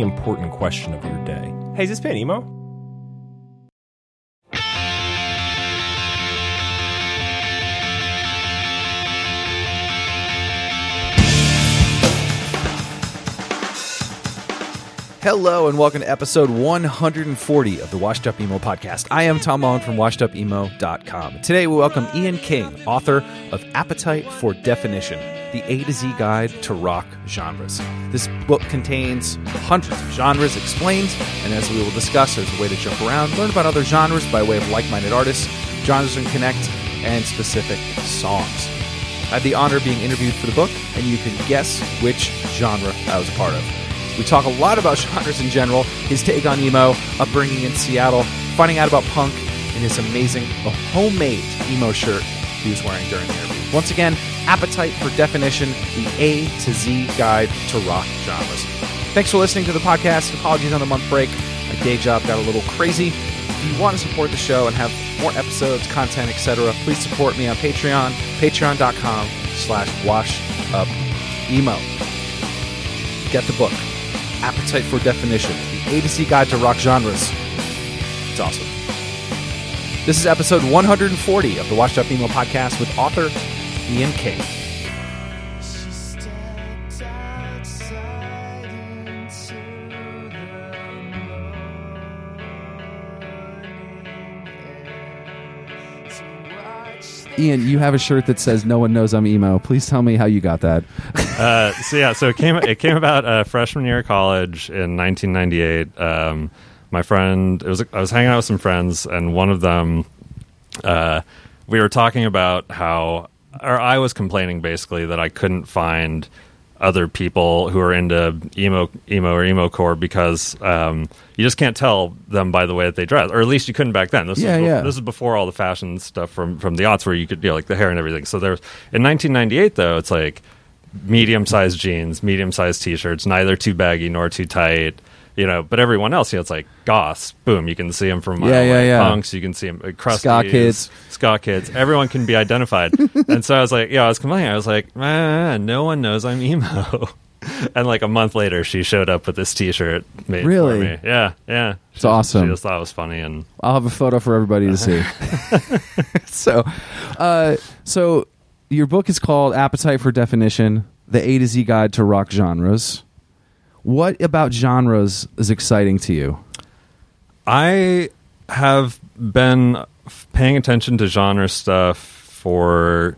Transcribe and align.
important 0.00 0.52
question 0.52 0.94
of 0.94 1.04
your 1.04 1.24
day. 1.24 1.52
Hey, 1.74 1.84
is 1.84 1.90
this 1.90 2.00
band 2.00 2.18
emo? 2.18 2.63
Hello 15.24 15.68
and 15.68 15.78
welcome 15.78 16.02
to 16.02 16.10
episode 16.10 16.50
140 16.50 17.80
of 17.80 17.90
the 17.90 17.96
Washed 17.96 18.26
Up 18.26 18.38
Emo 18.38 18.58
podcast. 18.58 19.06
I 19.10 19.22
am 19.22 19.40
Tom 19.40 19.62
Mullen 19.62 19.80
from 19.80 19.96
washedupemo.com. 19.96 21.40
Today 21.40 21.66
we 21.66 21.74
welcome 21.74 22.06
Ian 22.14 22.36
King, 22.36 22.78
author 22.84 23.24
of 23.50 23.64
Appetite 23.72 24.30
for 24.30 24.52
Definition, 24.52 25.18
the 25.52 25.62
A 25.64 25.82
to 25.84 25.92
Z 25.94 26.12
guide 26.18 26.50
to 26.64 26.74
rock 26.74 27.06
genres. 27.26 27.80
This 28.10 28.28
book 28.46 28.60
contains 28.68 29.38
hundreds 29.46 29.98
of 29.98 30.10
genres 30.10 30.58
explained, 30.58 31.08
and 31.44 31.54
as 31.54 31.70
we 31.70 31.78
will 31.78 31.90
discuss, 31.92 32.36
there's 32.36 32.58
a 32.58 32.60
way 32.60 32.68
to 32.68 32.76
jump 32.76 33.00
around, 33.00 33.34
learn 33.38 33.50
about 33.50 33.64
other 33.64 33.82
genres 33.82 34.30
by 34.30 34.42
way 34.42 34.58
of 34.58 34.68
like-minded 34.68 35.14
artists, 35.14 35.46
genres 35.86 36.18
and 36.18 36.26
connect, 36.26 36.68
and 37.02 37.24
specific 37.24 37.78
songs. 38.02 38.68
I 39.32 39.38
had 39.38 39.42
the 39.42 39.54
honor 39.54 39.78
of 39.78 39.84
being 39.84 40.00
interviewed 40.00 40.34
for 40.34 40.48
the 40.48 40.54
book, 40.54 40.70
and 40.96 41.06
you 41.06 41.16
can 41.16 41.34
guess 41.48 41.80
which 42.02 42.30
genre 42.58 42.92
I 43.08 43.18
was 43.18 43.30
a 43.30 43.32
part 43.38 43.54
of. 43.54 43.83
We 44.18 44.24
talk 44.24 44.44
a 44.44 44.50
lot 44.50 44.78
about 44.78 44.98
genres 44.98 45.40
in 45.40 45.50
general, 45.50 45.82
his 45.82 46.22
take 46.22 46.46
on 46.46 46.60
emo, 46.60 46.94
upbringing 47.18 47.64
in 47.64 47.72
Seattle, 47.74 48.22
finding 48.56 48.78
out 48.78 48.88
about 48.88 49.04
punk, 49.04 49.34
and 49.74 49.82
his 49.82 49.98
amazing 49.98 50.44
homemade 50.92 51.44
emo 51.68 51.92
shirt 51.92 52.22
he 52.22 52.70
was 52.70 52.82
wearing 52.84 53.06
during 53.08 53.26
the 53.26 53.34
interview. 53.34 53.74
Once 53.74 53.90
again, 53.90 54.16
Appetite 54.46 54.92
for 54.94 55.14
Definition, 55.16 55.70
the 55.96 56.08
A 56.18 56.46
to 56.60 56.72
Z 56.72 57.06
guide 57.18 57.48
to 57.68 57.78
rock 57.80 58.06
genres. 58.22 58.64
Thanks 59.14 59.30
for 59.30 59.38
listening 59.38 59.64
to 59.66 59.72
the 59.72 59.80
podcast. 59.80 60.34
Apologies 60.34 60.72
on 60.72 60.80
the 60.80 60.86
month 60.86 61.08
break. 61.08 61.30
My 61.68 61.74
day 61.82 61.96
job 61.96 62.22
got 62.24 62.38
a 62.38 62.42
little 62.42 62.62
crazy. 62.62 63.08
If 63.08 63.72
you 63.72 63.80
want 63.80 63.98
to 63.98 64.08
support 64.08 64.30
the 64.30 64.36
show 64.36 64.66
and 64.66 64.76
have 64.76 64.92
more 65.20 65.32
episodes, 65.32 65.86
content, 65.88 66.30
etc., 66.30 66.72
please 66.84 66.98
support 66.98 67.36
me 67.38 67.46
on 67.46 67.56
Patreon, 67.56 68.10
patreon.com 68.38 69.28
slash 69.54 70.04
wash 70.04 70.40
up 70.72 70.88
emo. 71.50 71.76
Get 73.30 73.44
the 73.44 73.54
book. 73.58 73.72
Appetite 74.44 74.84
for 74.84 74.98
Definition, 74.98 75.56
the 75.72 75.96
A 75.96 76.00
to 76.02 76.08
Z 76.08 76.26
guide 76.26 76.50
to 76.50 76.58
rock 76.58 76.76
genres. 76.76 77.30
It's 78.30 78.40
awesome. 78.40 78.66
This 80.04 80.18
is 80.18 80.26
episode 80.26 80.62
140 80.62 81.58
of 81.58 81.68
the 81.70 81.74
Washed 81.74 81.96
Up 81.96 82.10
Emo 82.10 82.26
podcast 82.26 82.78
with 82.78 82.98
author 82.98 83.30
Ian 83.90 84.12
King. 84.12 84.38
Ian, 97.38 97.66
you 97.66 97.78
have 97.78 97.94
a 97.94 97.98
shirt 97.98 98.26
that 98.26 98.38
says 98.38 98.64
"No 98.64 98.78
one 98.78 98.92
knows 98.92 99.12
I'm 99.14 99.26
emo." 99.26 99.58
Please 99.58 99.86
tell 99.86 100.02
me 100.02 100.16
how 100.16 100.24
you 100.24 100.40
got 100.40 100.60
that. 100.60 100.84
uh, 101.38 101.72
so 101.72 101.96
yeah, 101.96 102.12
so 102.12 102.28
it 102.28 102.36
came 102.36 102.56
it 102.56 102.78
came 102.78 102.96
about 102.96 103.24
uh, 103.24 103.44
freshman 103.44 103.84
year 103.84 104.00
of 104.00 104.06
college 104.06 104.70
in 104.70 104.96
1998. 104.96 106.00
Um, 106.00 106.50
my 106.90 107.02
friend, 107.02 107.62
it 107.62 107.68
was 107.68 107.82
I 107.92 108.00
was 108.00 108.10
hanging 108.10 108.28
out 108.28 108.36
with 108.36 108.44
some 108.44 108.58
friends, 108.58 109.06
and 109.06 109.34
one 109.34 109.50
of 109.50 109.60
them, 109.60 110.06
uh, 110.84 111.22
we 111.66 111.80
were 111.80 111.88
talking 111.88 112.24
about 112.24 112.70
how, 112.70 113.28
or 113.60 113.80
I 113.80 113.98
was 113.98 114.12
complaining 114.12 114.60
basically 114.60 115.06
that 115.06 115.18
I 115.18 115.28
couldn't 115.28 115.64
find 115.64 116.28
other 116.84 117.08
people 117.08 117.70
who 117.70 117.80
are 117.80 117.92
into 117.92 118.36
emo 118.56 118.90
emo 119.10 119.32
or 119.32 119.44
emo 119.44 119.68
core 119.68 119.94
because 119.96 120.60
um, 120.60 121.08
you 121.36 121.44
just 121.44 121.56
can't 121.56 121.76
tell 121.76 122.16
them 122.28 122.52
by 122.52 122.66
the 122.66 122.74
way 122.74 122.84
that 122.84 122.94
they 122.94 123.06
dress, 123.06 123.30
or 123.30 123.40
at 123.40 123.46
least 123.48 123.66
you 123.66 123.74
couldn't 123.74 123.92
back 123.92 124.10
then. 124.10 124.26
This 124.26 124.38
Yeah, 124.38 124.58
bef- 124.58 124.66
yeah. 124.66 124.80
This 124.82 124.94
is 124.94 125.00
before 125.00 125.36
all 125.36 125.46
the 125.46 125.52
fashion 125.52 125.98
stuff 125.98 126.30
from 126.30 126.58
from 126.58 126.76
the 126.76 126.84
aughts 126.84 127.06
where 127.06 127.14
you 127.14 127.26
could 127.26 127.42
you 127.42 127.50
know, 127.50 127.54
like 127.54 127.66
the 127.66 127.76
hair 127.76 127.90
and 127.90 127.98
everything. 127.98 128.24
So 128.26 128.38
there's 128.38 128.60
in 128.92 129.02
1998 129.02 129.74
though, 129.74 129.96
it's 129.96 130.10
like 130.10 130.42
medium 131.04 131.46
sized 131.46 131.78
jeans, 131.78 132.22
medium 132.22 132.52
sized 132.52 132.82
t 132.82 132.94
shirts, 132.96 133.26
neither 133.26 133.56
too 133.56 133.74
baggy 133.74 134.08
nor 134.08 134.28
too 134.28 134.46
tight. 134.46 135.00
You 135.36 135.46
know, 135.48 135.62
but 135.64 135.80
everyone 135.80 136.14
else, 136.14 136.32
you 136.32 136.36
know, 136.36 136.42
it's 136.42 136.50
like 136.50 136.66
goths. 136.84 137.32
Boom, 137.44 137.66
you 137.66 137.74
can 137.74 137.92
see 137.92 138.06
them 138.08 138.20
from 138.20 138.36
a 138.36 138.40
mile 138.40 138.50
Yeah, 138.50 138.62
yeah, 138.62 138.70
away. 138.72 138.88
yeah. 138.88 139.00
punks. 139.08 139.34
You 139.34 139.40
can 139.40 139.52
see 139.52 139.66
them, 139.66 139.80
uh, 139.82 139.88
crusties, 139.88 140.18
Ska 140.20 140.42
kids. 140.48 140.90
ska 141.10 141.38
kids. 141.40 141.70
Everyone 141.74 142.06
can 142.08 142.24
be 142.24 142.36
identified. 142.36 142.94
and 143.28 143.44
so 143.44 143.56
I 143.56 143.60
was 143.60 143.72
like, 143.72 143.90
yeah, 143.90 144.04
I 144.04 144.08
was 144.08 144.20
complaining. 144.20 144.48
I 144.50 144.54
was 144.54 144.66
like, 144.66 144.94
man, 144.94 145.66
no 145.66 145.82
one 145.84 146.00
knows 146.00 146.24
I'm 146.24 146.40
emo. 146.40 147.08
and 147.74 147.86
like 147.86 148.02
a 148.02 148.08
month 148.08 148.34
later, 148.36 148.62
she 148.64 148.82
showed 148.84 149.08
up 149.10 149.26
with 149.26 149.34
this 149.36 149.52
T-shirt 149.54 150.04
made 150.28 150.46
Really? 150.46 150.78
for 150.78 150.84
me. 150.84 150.98
Yeah, 151.02 151.32
yeah. 151.48 151.74
It's 151.92 152.02
She- 152.02 152.06
awesome. 152.08 152.44
She 152.46 152.52
just 152.52 152.62
thought 152.62 152.76
it 152.76 152.80
was 152.80 152.92
funny, 152.92 153.18
and 153.20 153.44
I'll 153.60 153.74
have 153.74 153.86
a 153.86 153.90
photo 153.90 154.20
for 154.20 154.34
everybody 154.36 154.66
to 154.68 154.76
see. 154.76 155.02
so, 156.26 156.64
uh, 157.18 157.56
so 157.84 158.26
your 158.70 158.86
book 158.86 159.08
is 159.08 159.18
called 159.18 159.54
Appetite 159.54 160.00
for 160.00 160.10
Definition: 160.12 160.86
The 161.08 161.22
A 161.28 161.38
to 161.38 161.46
Z 161.46 161.64
Guide 161.64 161.92
to 161.94 162.04
Rock 162.04 162.30
Genres. 162.30 163.03
What 163.84 164.20
about 164.20 164.52
genres 164.52 165.28
is 165.36 165.50
exciting 165.50 165.98
to 166.00 166.14
you? 166.14 166.38
I 167.46 168.08
have 168.48 168.98
been 169.16 169.84
paying 170.32 170.56
attention 170.56 170.96
to 170.98 171.06
genre 171.06 171.48
stuff 171.48 171.98
for 171.98 173.16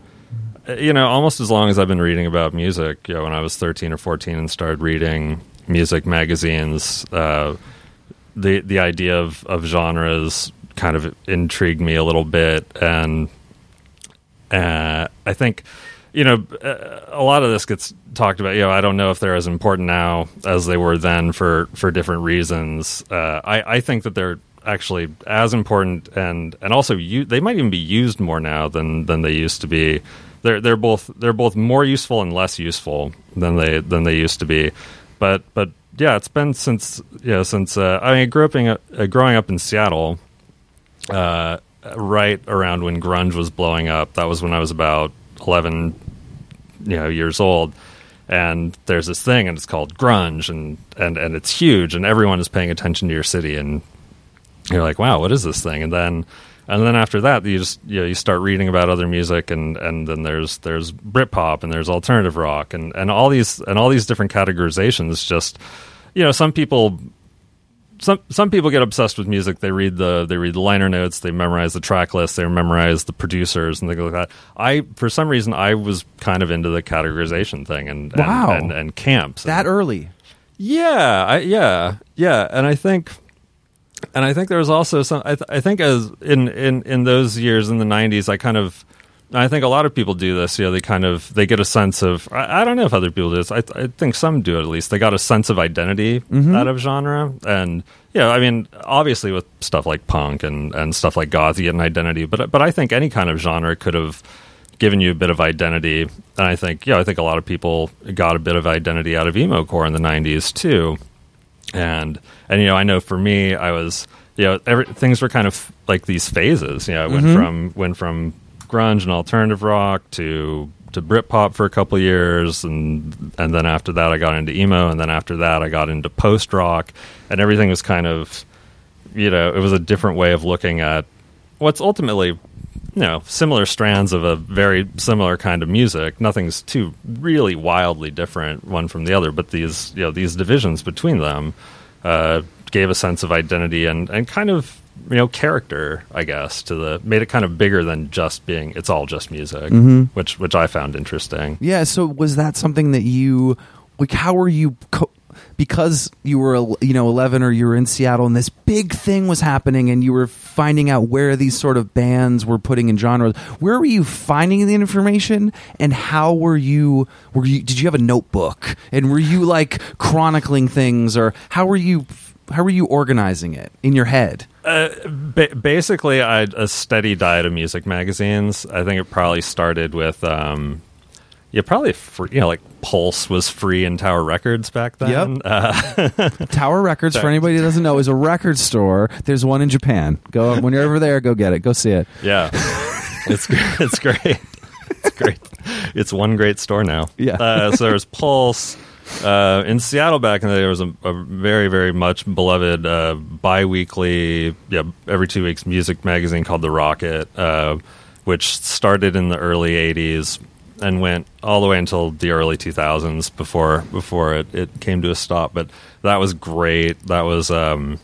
you 0.67 0.91
know 0.91 1.07
almost 1.07 1.39
as 1.39 1.49
long 1.49 1.69
as 1.69 1.79
I've 1.79 1.87
been 1.87 2.01
reading 2.01 2.25
about 2.25 2.53
music. 2.53 3.07
You 3.07 3.13
know, 3.13 3.23
when 3.23 3.31
I 3.31 3.39
was 3.39 3.55
thirteen 3.55 3.93
or 3.93 3.97
fourteen 3.97 4.37
and 4.37 4.51
started 4.51 4.81
reading 4.81 5.39
music 5.69 6.05
magazines, 6.05 7.05
uh, 7.13 7.55
the 8.35 8.59
the 8.59 8.79
idea 8.79 9.17
of 9.17 9.45
of 9.45 9.63
genres 9.63 10.51
kind 10.75 10.97
of 10.97 11.15
intrigued 11.27 11.79
me 11.79 11.95
a 11.95 12.03
little 12.03 12.25
bit, 12.25 12.69
and 12.81 13.29
uh, 14.51 15.07
I 15.25 15.33
think 15.33 15.63
you 16.13 16.23
know 16.23 16.45
uh, 16.63 17.01
a 17.07 17.23
lot 17.23 17.43
of 17.43 17.51
this 17.51 17.65
gets 17.65 17.93
talked 18.13 18.39
about. 18.39 18.55
You 18.55 18.61
know, 18.61 18.71
I 18.71 18.81
don't 18.81 18.97
know 18.97 19.11
if 19.11 19.19
they're 19.19 19.35
as 19.35 19.47
important 19.47 19.87
now 19.87 20.27
as 20.45 20.65
they 20.65 20.77
were 20.77 20.97
then 20.97 21.31
for 21.31 21.67
for 21.73 21.91
different 21.91 22.23
reasons. 22.23 23.03
Uh, 23.09 23.41
I 23.43 23.75
I 23.75 23.79
think 23.81 24.03
that 24.03 24.15
they're 24.15 24.39
actually 24.65 25.07
as 25.25 25.53
important 25.53 26.09
and 26.09 26.55
and 26.61 26.73
also 26.73 26.95
you 26.97 27.23
they 27.23 27.39
might 27.39 27.55
even 27.55 27.69
be 27.69 27.77
used 27.77 28.19
more 28.19 28.39
now 28.39 28.67
than 28.67 29.05
than 29.05 29.21
they 29.21 29.31
used 29.31 29.61
to 29.61 29.67
be. 29.67 30.01
They're 30.41 30.61
they're 30.61 30.75
both 30.75 31.09
they're 31.15 31.33
both 31.33 31.55
more 31.55 31.83
useful 31.83 32.21
and 32.21 32.33
less 32.33 32.59
useful 32.59 33.13
than 33.35 33.55
they 33.55 33.79
than 33.79 34.03
they 34.03 34.15
used 34.15 34.39
to 34.39 34.45
be. 34.45 34.71
But 35.19 35.43
but 35.53 35.69
yeah, 35.97 36.15
it's 36.15 36.27
been 36.27 36.53
since 36.53 37.01
yeah 37.23 37.43
since 37.43 37.77
uh, 37.77 37.99
I 38.01 38.13
mean 38.13 38.29
grew 38.29 38.45
up 38.45 38.55
in, 38.55 38.67
uh, 38.67 39.05
growing 39.07 39.35
up 39.35 39.49
in 39.49 39.57
Seattle 39.57 40.19
uh, 41.09 41.57
right 41.95 42.41
around 42.47 42.83
when 42.83 43.01
grunge 43.01 43.33
was 43.33 43.49
blowing 43.49 43.87
up. 43.87 44.13
That 44.13 44.25
was 44.25 44.41
when 44.41 44.53
I 44.53 44.59
was 44.59 44.71
about 44.71 45.11
eleven, 45.45 45.99
you 46.83 46.97
know, 46.97 47.07
years 47.07 47.39
old. 47.39 47.73
And 48.29 48.77
there's 48.87 49.05
this 49.05 49.23
thing, 49.23 49.47
and 49.47 49.57
it's 49.57 49.65
called 49.65 49.97
grunge, 49.97 50.49
and 50.49 50.77
and 50.97 51.17
and 51.17 51.35
it's 51.35 51.49
huge, 51.49 51.95
and 51.95 52.05
everyone 52.05 52.39
is 52.39 52.49
paying 52.49 52.71
attention 52.71 53.07
to 53.07 53.13
your 53.13 53.23
city, 53.23 53.55
and 53.55 53.81
you're 54.69 54.83
like, 54.83 54.99
wow, 54.99 55.19
what 55.19 55.31
is 55.31 55.43
this 55.43 55.63
thing? 55.63 55.83
And 55.83 55.93
then 55.93 56.25
and 56.67 56.83
then 56.83 56.95
after 56.95 57.21
that, 57.21 57.45
you 57.45 57.59
just 57.59 57.79
you 57.85 58.01
know 58.01 58.05
you 58.05 58.15
start 58.15 58.41
reading 58.41 58.67
about 58.67 58.89
other 58.89 59.07
music, 59.07 59.51
and 59.51 59.77
and 59.77 60.07
then 60.07 60.23
there's 60.23 60.57
there's 60.59 60.91
Britpop, 60.91 61.63
and 61.63 61.71
there's 61.71 61.89
alternative 61.89 62.35
rock, 62.35 62.73
and 62.73 62.93
and 62.95 63.09
all 63.09 63.29
these 63.29 63.61
and 63.61 63.79
all 63.79 63.87
these 63.87 64.05
different 64.05 64.33
categorizations. 64.33 65.25
Just 65.25 65.59
you 66.13 66.23
know, 66.23 66.31
some 66.31 66.51
people 66.51 66.99
some 67.99 68.19
some 68.29 68.51
people 68.51 68.69
get 68.69 68.81
obsessed 68.81 69.17
with 69.17 69.27
music. 69.27 69.59
They 69.59 69.71
read 69.71 69.97
the 69.97 70.25
they 70.25 70.37
read 70.37 70.53
the 70.53 70.59
liner 70.61 70.89
notes, 70.89 71.19
they 71.19 71.31
memorize 71.31 71.73
the 71.73 71.79
track 71.79 72.13
list, 72.13 72.35
they 72.35 72.45
memorize 72.47 73.05
the 73.05 73.13
producers 73.13 73.81
and 73.81 73.89
things 73.89 74.01
like 74.01 74.11
that. 74.13 74.29
I 74.55 74.81
for 74.95 75.09
some 75.09 75.27
reason 75.29 75.53
I 75.53 75.73
was 75.75 76.05
kind 76.19 76.43
of 76.43 76.51
into 76.51 76.69
the 76.69 76.83
categorization 76.83 77.65
thing 77.65 77.89
and 77.89 78.11
and, 78.13 78.19
Wow. 78.19 78.51
and, 78.51 78.71
and 78.71 78.95
camps. 78.95 79.43
that 79.43 79.65
early. 79.65 80.09
Yeah, 80.59 81.25
I, 81.27 81.37
yeah, 81.39 81.97
yeah, 82.15 82.47
and 82.49 82.65
I 82.65 82.73
think, 82.73 83.11
and 84.15 84.25
I 84.25 84.33
think 84.33 84.49
there 84.49 84.57
was 84.57 84.71
also 84.71 85.03
some. 85.03 85.21
I, 85.23 85.35
th- 85.35 85.43
I 85.49 85.59
think 85.59 85.79
as 85.79 86.09
in 86.21 86.47
in 86.47 86.81
in 86.81 87.03
those 87.03 87.37
years 87.37 87.69
in 87.69 87.77
the 87.77 87.85
'90s, 87.85 88.27
I 88.27 88.37
kind 88.37 88.57
of, 88.57 88.83
I 89.33 89.49
think 89.49 89.65
a 89.65 89.67
lot 89.67 89.85
of 89.85 89.93
people 89.93 90.13
do 90.13 90.35
this. 90.35 90.57
You 90.57 90.65
know, 90.65 90.71
they 90.71 90.79
kind 90.79 91.03
of 91.03 91.33
they 91.33 91.45
get 91.45 91.59
a 91.59 91.65
sense 91.65 92.01
of. 92.01 92.29
I, 92.31 92.61
I 92.61 92.63
don't 92.63 92.77
know 92.77 92.85
if 92.85 92.93
other 92.93 93.11
people 93.11 93.31
do 93.31 93.37
this. 93.37 93.51
I, 93.51 93.63
I 93.75 93.87
think 93.87 94.15
some 94.15 94.41
do 94.41 94.59
at 94.59 94.65
least. 94.65 94.89
They 94.89 94.99
got 94.99 95.13
a 95.13 95.19
sense 95.19 95.49
of 95.49 95.59
identity 95.59 96.21
mm-hmm. 96.21 96.55
out 96.55 96.67
of 96.67 96.77
genre, 96.77 97.33
and 97.45 97.83
yeah, 98.13 98.29
I 98.29 98.39
mean, 98.39 98.67
obviously 98.83 99.31
with 99.31 99.45
stuff 99.59 99.85
like 99.85 100.07
punk 100.07 100.43
and 100.43 100.73
and 100.73 100.95
stuff 100.95 101.17
like 101.17 101.29
goth, 101.29 101.57
you 101.57 101.65
get 101.65 101.75
an 101.75 101.81
identity. 101.81 102.25
But 102.25 102.51
but 102.51 102.61
I 102.61 102.71
think 102.71 102.93
any 102.93 103.09
kind 103.09 103.29
of 103.29 103.37
genre 103.39 103.75
could 103.75 103.95
have 103.95 104.23
given 104.79 105.01
you 105.01 105.11
a 105.11 105.15
bit 105.15 105.29
of 105.29 105.41
identity. 105.41 106.03
And 106.03 106.11
I 106.37 106.55
think, 106.55 106.85
yeah, 106.85 106.99
I 106.99 107.03
think 107.03 107.17
a 107.17 107.23
lot 107.23 107.37
of 107.37 107.45
people 107.45 107.89
got 108.13 108.35
a 108.35 108.39
bit 108.39 108.55
of 108.55 108.67
identity 108.67 109.17
out 109.17 109.27
of 109.27 109.35
emo 109.35 109.65
core 109.65 109.85
in 109.85 109.93
the 109.93 109.99
'90s 109.99 110.53
too. 110.53 110.97
And 111.73 112.17
and 112.47 112.61
you 112.61 112.67
know, 112.67 112.75
I 112.75 112.83
know 112.83 113.01
for 113.01 113.17
me, 113.17 113.55
I 113.55 113.71
was 113.71 114.07
you 114.37 114.45
know, 114.45 114.59
every, 114.65 114.85
things 114.85 115.21
were 115.21 115.29
kind 115.29 115.47
of 115.47 115.69
like 115.87 116.05
these 116.05 116.29
phases. 116.29 116.87
You 116.87 116.93
know, 116.93 117.03
I 117.03 117.07
went 117.07 117.25
mm-hmm. 117.25 117.35
from 117.35 117.73
went 117.75 117.97
from 117.97 118.33
grunge 118.67 119.03
and 119.03 119.11
alternative 119.11 119.63
rock 119.63 120.09
to 120.11 120.71
to 120.93 121.01
Britpop 121.01 121.53
for 121.53 121.65
a 121.65 121.69
couple 121.69 121.99
years, 121.99 122.63
and 122.63 123.33
and 123.37 123.53
then 123.53 123.65
after 123.65 123.93
that, 123.93 124.11
I 124.11 124.17
got 124.17 124.35
into 124.35 124.51
emo, 124.51 124.89
and 124.89 124.99
then 124.99 125.09
after 125.09 125.37
that, 125.37 125.61
I 125.61 125.69
got 125.69 125.89
into 125.89 126.09
post 126.09 126.53
rock, 126.53 126.91
and 127.29 127.39
everything 127.39 127.69
was 127.69 127.81
kind 127.81 128.07
of 128.07 128.45
you 129.13 129.29
know, 129.29 129.53
it 129.53 129.59
was 129.59 129.73
a 129.73 129.79
different 129.79 130.17
way 130.17 130.31
of 130.33 130.43
looking 130.43 130.79
at 130.79 131.05
what's 131.57 131.81
ultimately, 131.81 132.27
you 132.27 132.39
know, 132.95 133.21
similar 133.25 133.65
strands 133.65 134.13
of 134.13 134.23
a 134.23 134.35
very 134.35 134.87
similar 134.97 135.37
kind 135.37 135.63
of 135.63 135.69
music. 135.69 136.21
Nothing's 136.21 136.61
too 136.61 136.93
really 137.03 137.55
wildly 137.55 138.11
different 138.11 138.63
one 138.65 138.87
from 138.87 139.05
the 139.05 139.13
other, 139.13 139.31
but 139.31 139.49
these, 139.49 139.93
you 139.95 140.03
know, 140.03 140.11
these 140.11 140.35
divisions 140.35 140.83
between 140.83 141.17
them 141.17 141.53
uh, 142.03 142.43
gave 142.71 142.89
a 142.89 142.95
sense 142.95 143.23
of 143.23 143.31
identity 143.31 143.85
and, 143.85 144.09
and 144.09 144.27
kind 144.27 144.49
of, 144.49 144.76
you 145.09 145.15
know, 145.15 145.27
character, 145.27 146.03
I 146.13 146.23
guess, 146.23 146.63
to 146.63 146.75
the 146.75 147.01
made 147.03 147.21
it 147.21 147.27
kind 147.27 147.45
of 147.45 147.57
bigger 147.57 147.83
than 147.83 148.11
just 148.11 148.45
being 148.45 148.73
it's 148.75 148.89
all 148.89 149.05
just 149.05 149.31
music, 149.31 149.71
mm-hmm. 149.71 150.03
which 150.13 150.39
which 150.39 150.55
I 150.55 150.67
found 150.67 150.95
interesting. 150.95 151.57
Yeah. 151.59 151.83
So 151.83 152.05
was 152.05 152.35
that 152.35 152.55
something 152.55 152.91
that 152.91 153.03
you 153.03 153.57
like? 153.99 154.11
How 154.11 154.33
were 154.33 154.49
you? 154.49 154.75
Co- 154.91 155.11
because 155.55 156.09
you 156.23 156.39
were, 156.39 156.55
you 156.81 156.93
know, 156.93 157.09
eleven 157.09 157.43
or 157.43 157.51
you 157.51 157.65
were 157.65 157.75
in 157.75 157.85
Seattle, 157.85 158.25
and 158.25 158.35
this 158.35 158.49
big 158.49 158.93
thing 158.93 159.27
was 159.27 159.41
happening, 159.41 159.89
and 159.89 160.03
you 160.03 160.13
were 160.13 160.27
finding 160.27 160.89
out 160.89 161.09
where 161.09 161.35
these 161.35 161.57
sort 161.57 161.77
of 161.77 161.93
bands 161.93 162.45
were 162.45 162.59
putting 162.59 162.89
in 162.89 162.97
genres. 162.97 163.35
Where 163.59 163.79
were 163.79 163.85
you 163.85 164.03
finding 164.03 164.65
the 164.65 164.75
information, 164.75 165.53
and 165.79 165.93
how 165.93 166.33
were 166.33 166.57
you? 166.57 167.07
Were 167.33 167.45
you? 167.45 167.61
Did 167.61 167.79
you 167.79 167.85
have 167.85 167.95
a 167.95 167.99
notebook, 167.99 168.75
and 168.91 169.11
were 169.11 169.19
you 169.19 169.45
like 169.45 169.79
chronicling 169.97 170.67
things, 170.67 171.15
or 171.17 171.33
how 171.49 171.65
were 171.65 171.75
you? 171.75 172.05
How 172.49 172.63
were 172.63 172.69
you 172.69 172.85
organizing 172.85 173.55
it 173.55 173.71
in 173.83 173.93
your 173.93 174.05
head? 174.05 174.47
Ba- 175.07 175.55
basically, 175.55 176.21
I 176.21 176.41
a 176.41 176.67
steady 176.67 177.15
diet 177.15 177.45
of 177.45 177.53
music 177.53 177.85
magazines. 177.85 178.65
I 178.65 178.83
think 178.83 178.99
it 178.99 179.05
probably 179.09 179.41
started 179.41 179.93
with, 179.93 180.23
um, 180.23 180.81
yeah, 181.51 181.61
probably 181.65 181.93
free, 181.93 182.29
you 182.33 182.39
know, 182.41 182.47
like 182.47 182.61
Pulse 182.81 183.29
was 183.29 183.49
free 183.49 183.85
in 183.85 183.97
Tower 183.97 184.23
Records 184.23 184.69
back 184.69 184.97
then. 184.97 185.35
Yep. 185.37 185.41
Uh, 185.45 186.29
Tower 186.47 186.81
Records, 186.81 187.17
for 187.17 187.27
anybody 187.27 187.55
who 187.55 187.61
doesn't 187.61 187.83
know, 187.83 187.97
is 187.97 188.07
a 188.07 188.15
record 188.15 188.57
store. 188.57 189.09
There's 189.25 189.45
one 189.45 189.61
in 189.61 189.69
Japan. 189.69 190.19
Go 190.31 190.59
when 190.59 190.73
you're 190.73 190.83
over 190.83 190.99
there, 190.99 191.19
go 191.21 191.33
get 191.35 191.53
it. 191.53 191.59
Go 191.59 191.73
see 191.73 191.91
it. 191.91 192.07
yeah, 192.21 192.49
it's 193.27 193.47
it's 193.79 193.99
great. 193.99 194.39
It's 195.03 195.15
great. 195.17 195.39
It's 195.95 196.13
one 196.13 196.37
great 196.37 196.59
store 196.59 196.83
now. 196.83 197.07
Yeah. 197.17 197.35
Uh, 197.35 197.71
so 197.71 197.85
there's 197.89 198.05
Pulse. 198.05 198.77
Uh, 199.23 199.63
in 199.65 199.79
Seattle 199.79 200.19
back 200.19 200.43
in 200.43 200.49
the 200.49 200.55
day, 200.55 200.61
there 200.61 200.69
was 200.69 200.81
a, 200.81 200.93
a 201.03 201.13
very, 201.13 201.67
very 201.67 201.91
much 201.91 202.23
beloved 202.33 202.85
uh, 202.85 203.15
bi-weekly, 203.15 204.55
yeah, 204.69 204.83
every 205.07 205.27
two 205.27 205.43
weeks 205.43 205.65
music 205.65 206.05
magazine 206.05 206.43
called 206.43 206.61
The 206.61 206.71
Rocket, 206.71 207.27
uh, 207.37 207.77
which 208.25 208.57
started 208.57 209.15
in 209.15 209.29
the 209.29 209.37
early 209.37 209.71
'80s 209.71 210.39
and 210.81 211.01
went 211.01 211.27
all 211.41 211.61
the 211.61 211.67
way 211.67 211.79
until 211.79 212.11
the 212.11 212.31
early 212.31 212.57
2000s 212.57 213.35
before 213.35 213.81
before 213.91 214.35
it, 214.35 214.53
it 214.53 214.79
came 214.79 215.01
to 215.01 215.09
a 215.09 215.15
stop. 215.15 215.53
But 215.53 215.69
that 216.03 216.17
was 216.17 216.33
great. 216.33 216.99
That 217.07 217.21
was, 217.21 217.49
um, 217.49 217.99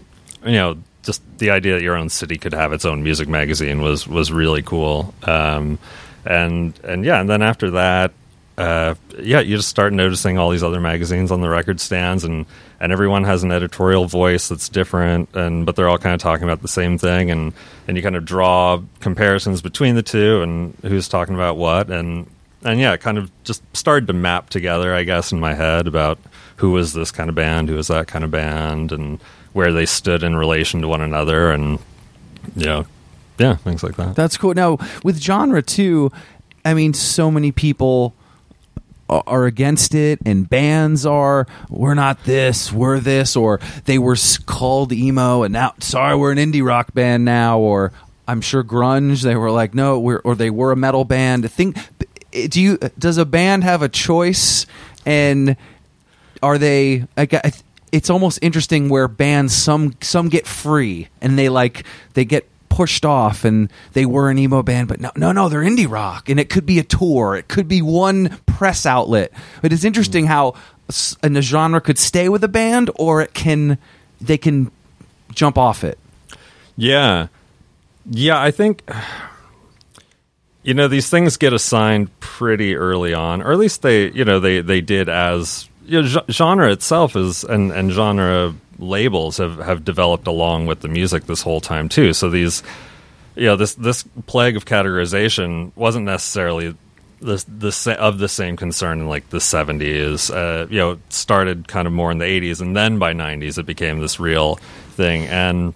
you 0.45 0.53
know, 0.53 0.77
just 1.03 1.21
the 1.37 1.51
idea 1.51 1.75
that 1.75 1.83
your 1.83 1.95
own 1.95 2.09
city 2.09 2.37
could 2.37 2.53
have 2.53 2.73
its 2.73 2.85
own 2.85 3.03
music 3.03 3.27
magazine 3.27 3.81
was 3.81 4.07
was 4.07 4.31
really 4.31 4.61
cool. 4.61 5.13
Um, 5.23 5.77
and 6.25 6.77
and 6.83 7.05
yeah, 7.05 7.19
and 7.19 7.29
then 7.29 7.41
after 7.41 7.71
that, 7.71 8.13
uh, 8.57 8.93
yeah, 9.19 9.39
you 9.39 9.57
just 9.57 9.69
start 9.69 9.93
noticing 9.93 10.37
all 10.37 10.51
these 10.51 10.63
other 10.63 10.79
magazines 10.79 11.31
on 11.31 11.41
the 11.41 11.49
record 11.49 11.79
stands, 11.79 12.23
and 12.23 12.45
and 12.79 12.91
everyone 12.91 13.23
has 13.23 13.43
an 13.43 13.51
editorial 13.51 14.05
voice 14.05 14.49
that's 14.49 14.69
different, 14.69 15.29
and 15.33 15.65
but 15.65 15.75
they're 15.75 15.89
all 15.89 15.97
kind 15.97 16.13
of 16.13 16.21
talking 16.21 16.43
about 16.43 16.61
the 16.61 16.67
same 16.67 16.97
thing, 16.97 17.31
and 17.31 17.53
and 17.87 17.97
you 17.97 18.03
kind 18.03 18.15
of 18.15 18.25
draw 18.25 18.79
comparisons 18.99 19.61
between 19.61 19.95
the 19.95 20.03
two, 20.03 20.41
and 20.41 20.77
who's 20.83 21.07
talking 21.07 21.33
about 21.33 21.57
what, 21.57 21.89
and 21.89 22.27
and 22.63 22.79
yeah, 22.79 22.93
it 22.93 23.01
kind 23.01 23.17
of 23.17 23.31
just 23.43 23.63
started 23.75 24.05
to 24.07 24.13
map 24.13 24.49
together, 24.49 24.93
I 24.93 25.03
guess, 25.03 25.31
in 25.31 25.39
my 25.39 25.55
head 25.55 25.87
about 25.87 26.19
who 26.57 26.71
was 26.71 26.93
this 26.93 27.11
kind 27.11 27.29
of 27.29 27.35
band, 27.35 27.69
who 27.69 27.75
was 27.75 27.87
that 27.87 28.07
kind 28.07 28.23
of 28.23 28.29
band, 28.29 28.91
and 28.91 29.19
where 29.53 29.73
they 29.73 29.87
stood 29.87 30.21
in 30.21 30.35
relation 30.35 30.81
to 30.81 30.87
one 30.87 31.01
another, 31.01 31.49
and 31.49 31.79
you 32.55 32.65
know, 32.65 32.85
yeah, 33.39 33.55
things 33.55 33.81
like 33.81 33.95
that. 33.95 34.15
That's 34.15 34.37
cool. 34.37 34.53
Now 34.53 34.77
with 35.03 35.19
genre 35.19 35.63
too, 35.63 36.11
I 36.63 36.75
mean, 36.75 36.93
so 36.93 37.31
many 37.31 37.51
people 37.51 38.13
are 39.09 39.45
against 39.45 39.93
it, 39.93 40.19
and 40.25 40.49
bands 40.49 41.05
are 41.05 41.45
we're 41.69 41.93
not 41.93 42.23
this, 42.23 42.71
we're 42.71 42.99
this, 42.99 43.35
or 43.35 43.59
they 43.85 43.97
were 43.99 44.15
called 44.45 44.91
emo, 44.91 45.43
and 45.43 45.53
now 45.53 45.73
sorry, 45.79 46.15
we're 46.15 46.31
an 46.31 46.37
indie 46.37 46.65
rock 46.65 46.93
band 46.93 47.23
now, 47.25 47.59
or 47.59 47.91
I'm 48.27 48.41
sure 48.41 48.63
grunge. 48.63 49.21
They 49.21 49.35
were 49.35 49.51
like 49.51 49.73
no, 49.73 49.99
we're 49.99 50.19
or 50.23 50.35
they 50.35 50.49
were 50.49 50.71
a 50.71 50.75
metal 50.75 51.05
band. 51.05 51.49
Think, 51.51 51.77
eh, 52.33 52.47
do 52.47 52.61
you 52.61 52.77
does 52.97 53.17
a 53.17 53.25
band 53.25 53.63
have 53.63 53.81
a 53.81 53.89
choice, 53.89 54.65
and 55.05 55.55
are 56.41 56.57
they? 56.57 57.05
Got- 57.15 57.61
It's 57.91 58.09
almost 58.09 58.39
interesting 58.41 58.89
where 58.89 59.07
bands 59.07 59.53
some 59.53 59.93
some 60.01 60.27
get 60.29 60.47
free 60.47 61.09
and 61.21 61.37
they 61.37 61.47
like 61.49 61.85
they 62.15 62.25
get 62.25 62.49
pushed 62.73 63.05
off 63.05 63.45
and 63.45 63.71
they 63.93 64.03
were 64.03 64.31
an 64.31 64.39
emo 64.39 64.63
band 64.63 64.87
but 64.87 64.99
no 64.99 65.11
no 65.15 65.31
no 65.31 65.47
they're 65.47 65.61
indie 65.61 65.89
rock. 65.89 66.27
And 66.27 66.39
it 66.39 66.49
could 66.49 66.65
be 66.65 66.79
a 66.79 66.83
tour. 66.83 67.35
It 67.35 67.47
could 67.47 67.67
be 67.67 67.83
one 67.83 68.39
press 68.47 68.85
outlet. 68.87 69.31
But 69.61 69.71
it's 69.71 69.83
interesting 69.83 70.25
how 70.25 70.55
and 71.21 71.43
genre 71.43 71.79
could 71.79 71.99
stay 71.99 72.29
with 72.29 72.43
a 72.43 72.47
band 72.47 72.89
or 72.95 73.21
it 73.21 73.35
can 73.35 73.77
they 74.19 74.39
can 74.39 74.71
jump 75.31 75.55
off 75.55 75.83
it. 75.83 75.99
Yeah. 76.75 77.27
Yeah, 78.09 78.41
I 78.41 78.49
think 78.49 78.81
you 80.63 80.73
know 80.73 80.87
these 80.87 81.09
things 81.11 81.37
get 81.37 81.53
assigned 81.53 82.09
pretty 82.19 82.75
early 82.75 83.13
on 83.13 83.43
or 83.43 83.51
at 83.51 83.59
least 83.59 83.83
they 83.83 84.09
you 84.11 84.25
know 84.25 84.39
they 84.39 84.61
they 84.61 84.81
did 84.81 85.09
as 85.09 85.69
you 85.85 86.01
know, 86.01 86.23
genre 86.31 86.71
itself 86.71 87.15
is 87.15 87.43
and 87.43 87.71
and 87.71 87.91
genre 87.91 88.55
labels 88.79 89.37
have 89.37 89.57
have 89.59 89.85
developed 89.85 90.27
along 90.27 90.65
with 90.65 90.81
the 90.81 90.87
music 90.87 91.25
this 91.25 91.41
whole 91.41 91.61
time 91.61 91.89
too. 91.89 92.13
So 92.13 92.29
these 92.29 92.63
you 93.35 93.45
know 93.45 93.55
this 93.55 93.73
this 93.75 94.03
plague 94.25 94.55
of 94.55 94.65
categorization 94.65 95.71
wasn't 95.75 96.05
necessarily 96.05 96.75
the 97.19 97.43
the 97.47 97.95
of 97.99 98.17
the 98.17 98.27
same 98.27 98.57
concern 98.57 98.99
in 98.99 99.07
like 99.07 99.29
the 99.29 99.37
70s 99.37 100.33
uh, 100.33 100.67
you 100.69 100.77
know 100.77 100.99
started 101.09 101.67
kind 101.67 101.87
of 101.87 101.93
more 101.93 102.11
in 102.11 102.17
the 102.17 102.25
80s 102.25 102.61
and 102.61 102.75
then 102.75 102.99
by 102.99 103.13
90s 103.13 103.57
it 103.57 103.65
became 103.65 103.99
this 103.99 104.19
real 104.19 104.55
thing. 104.91 105.25
And 105.25 105.73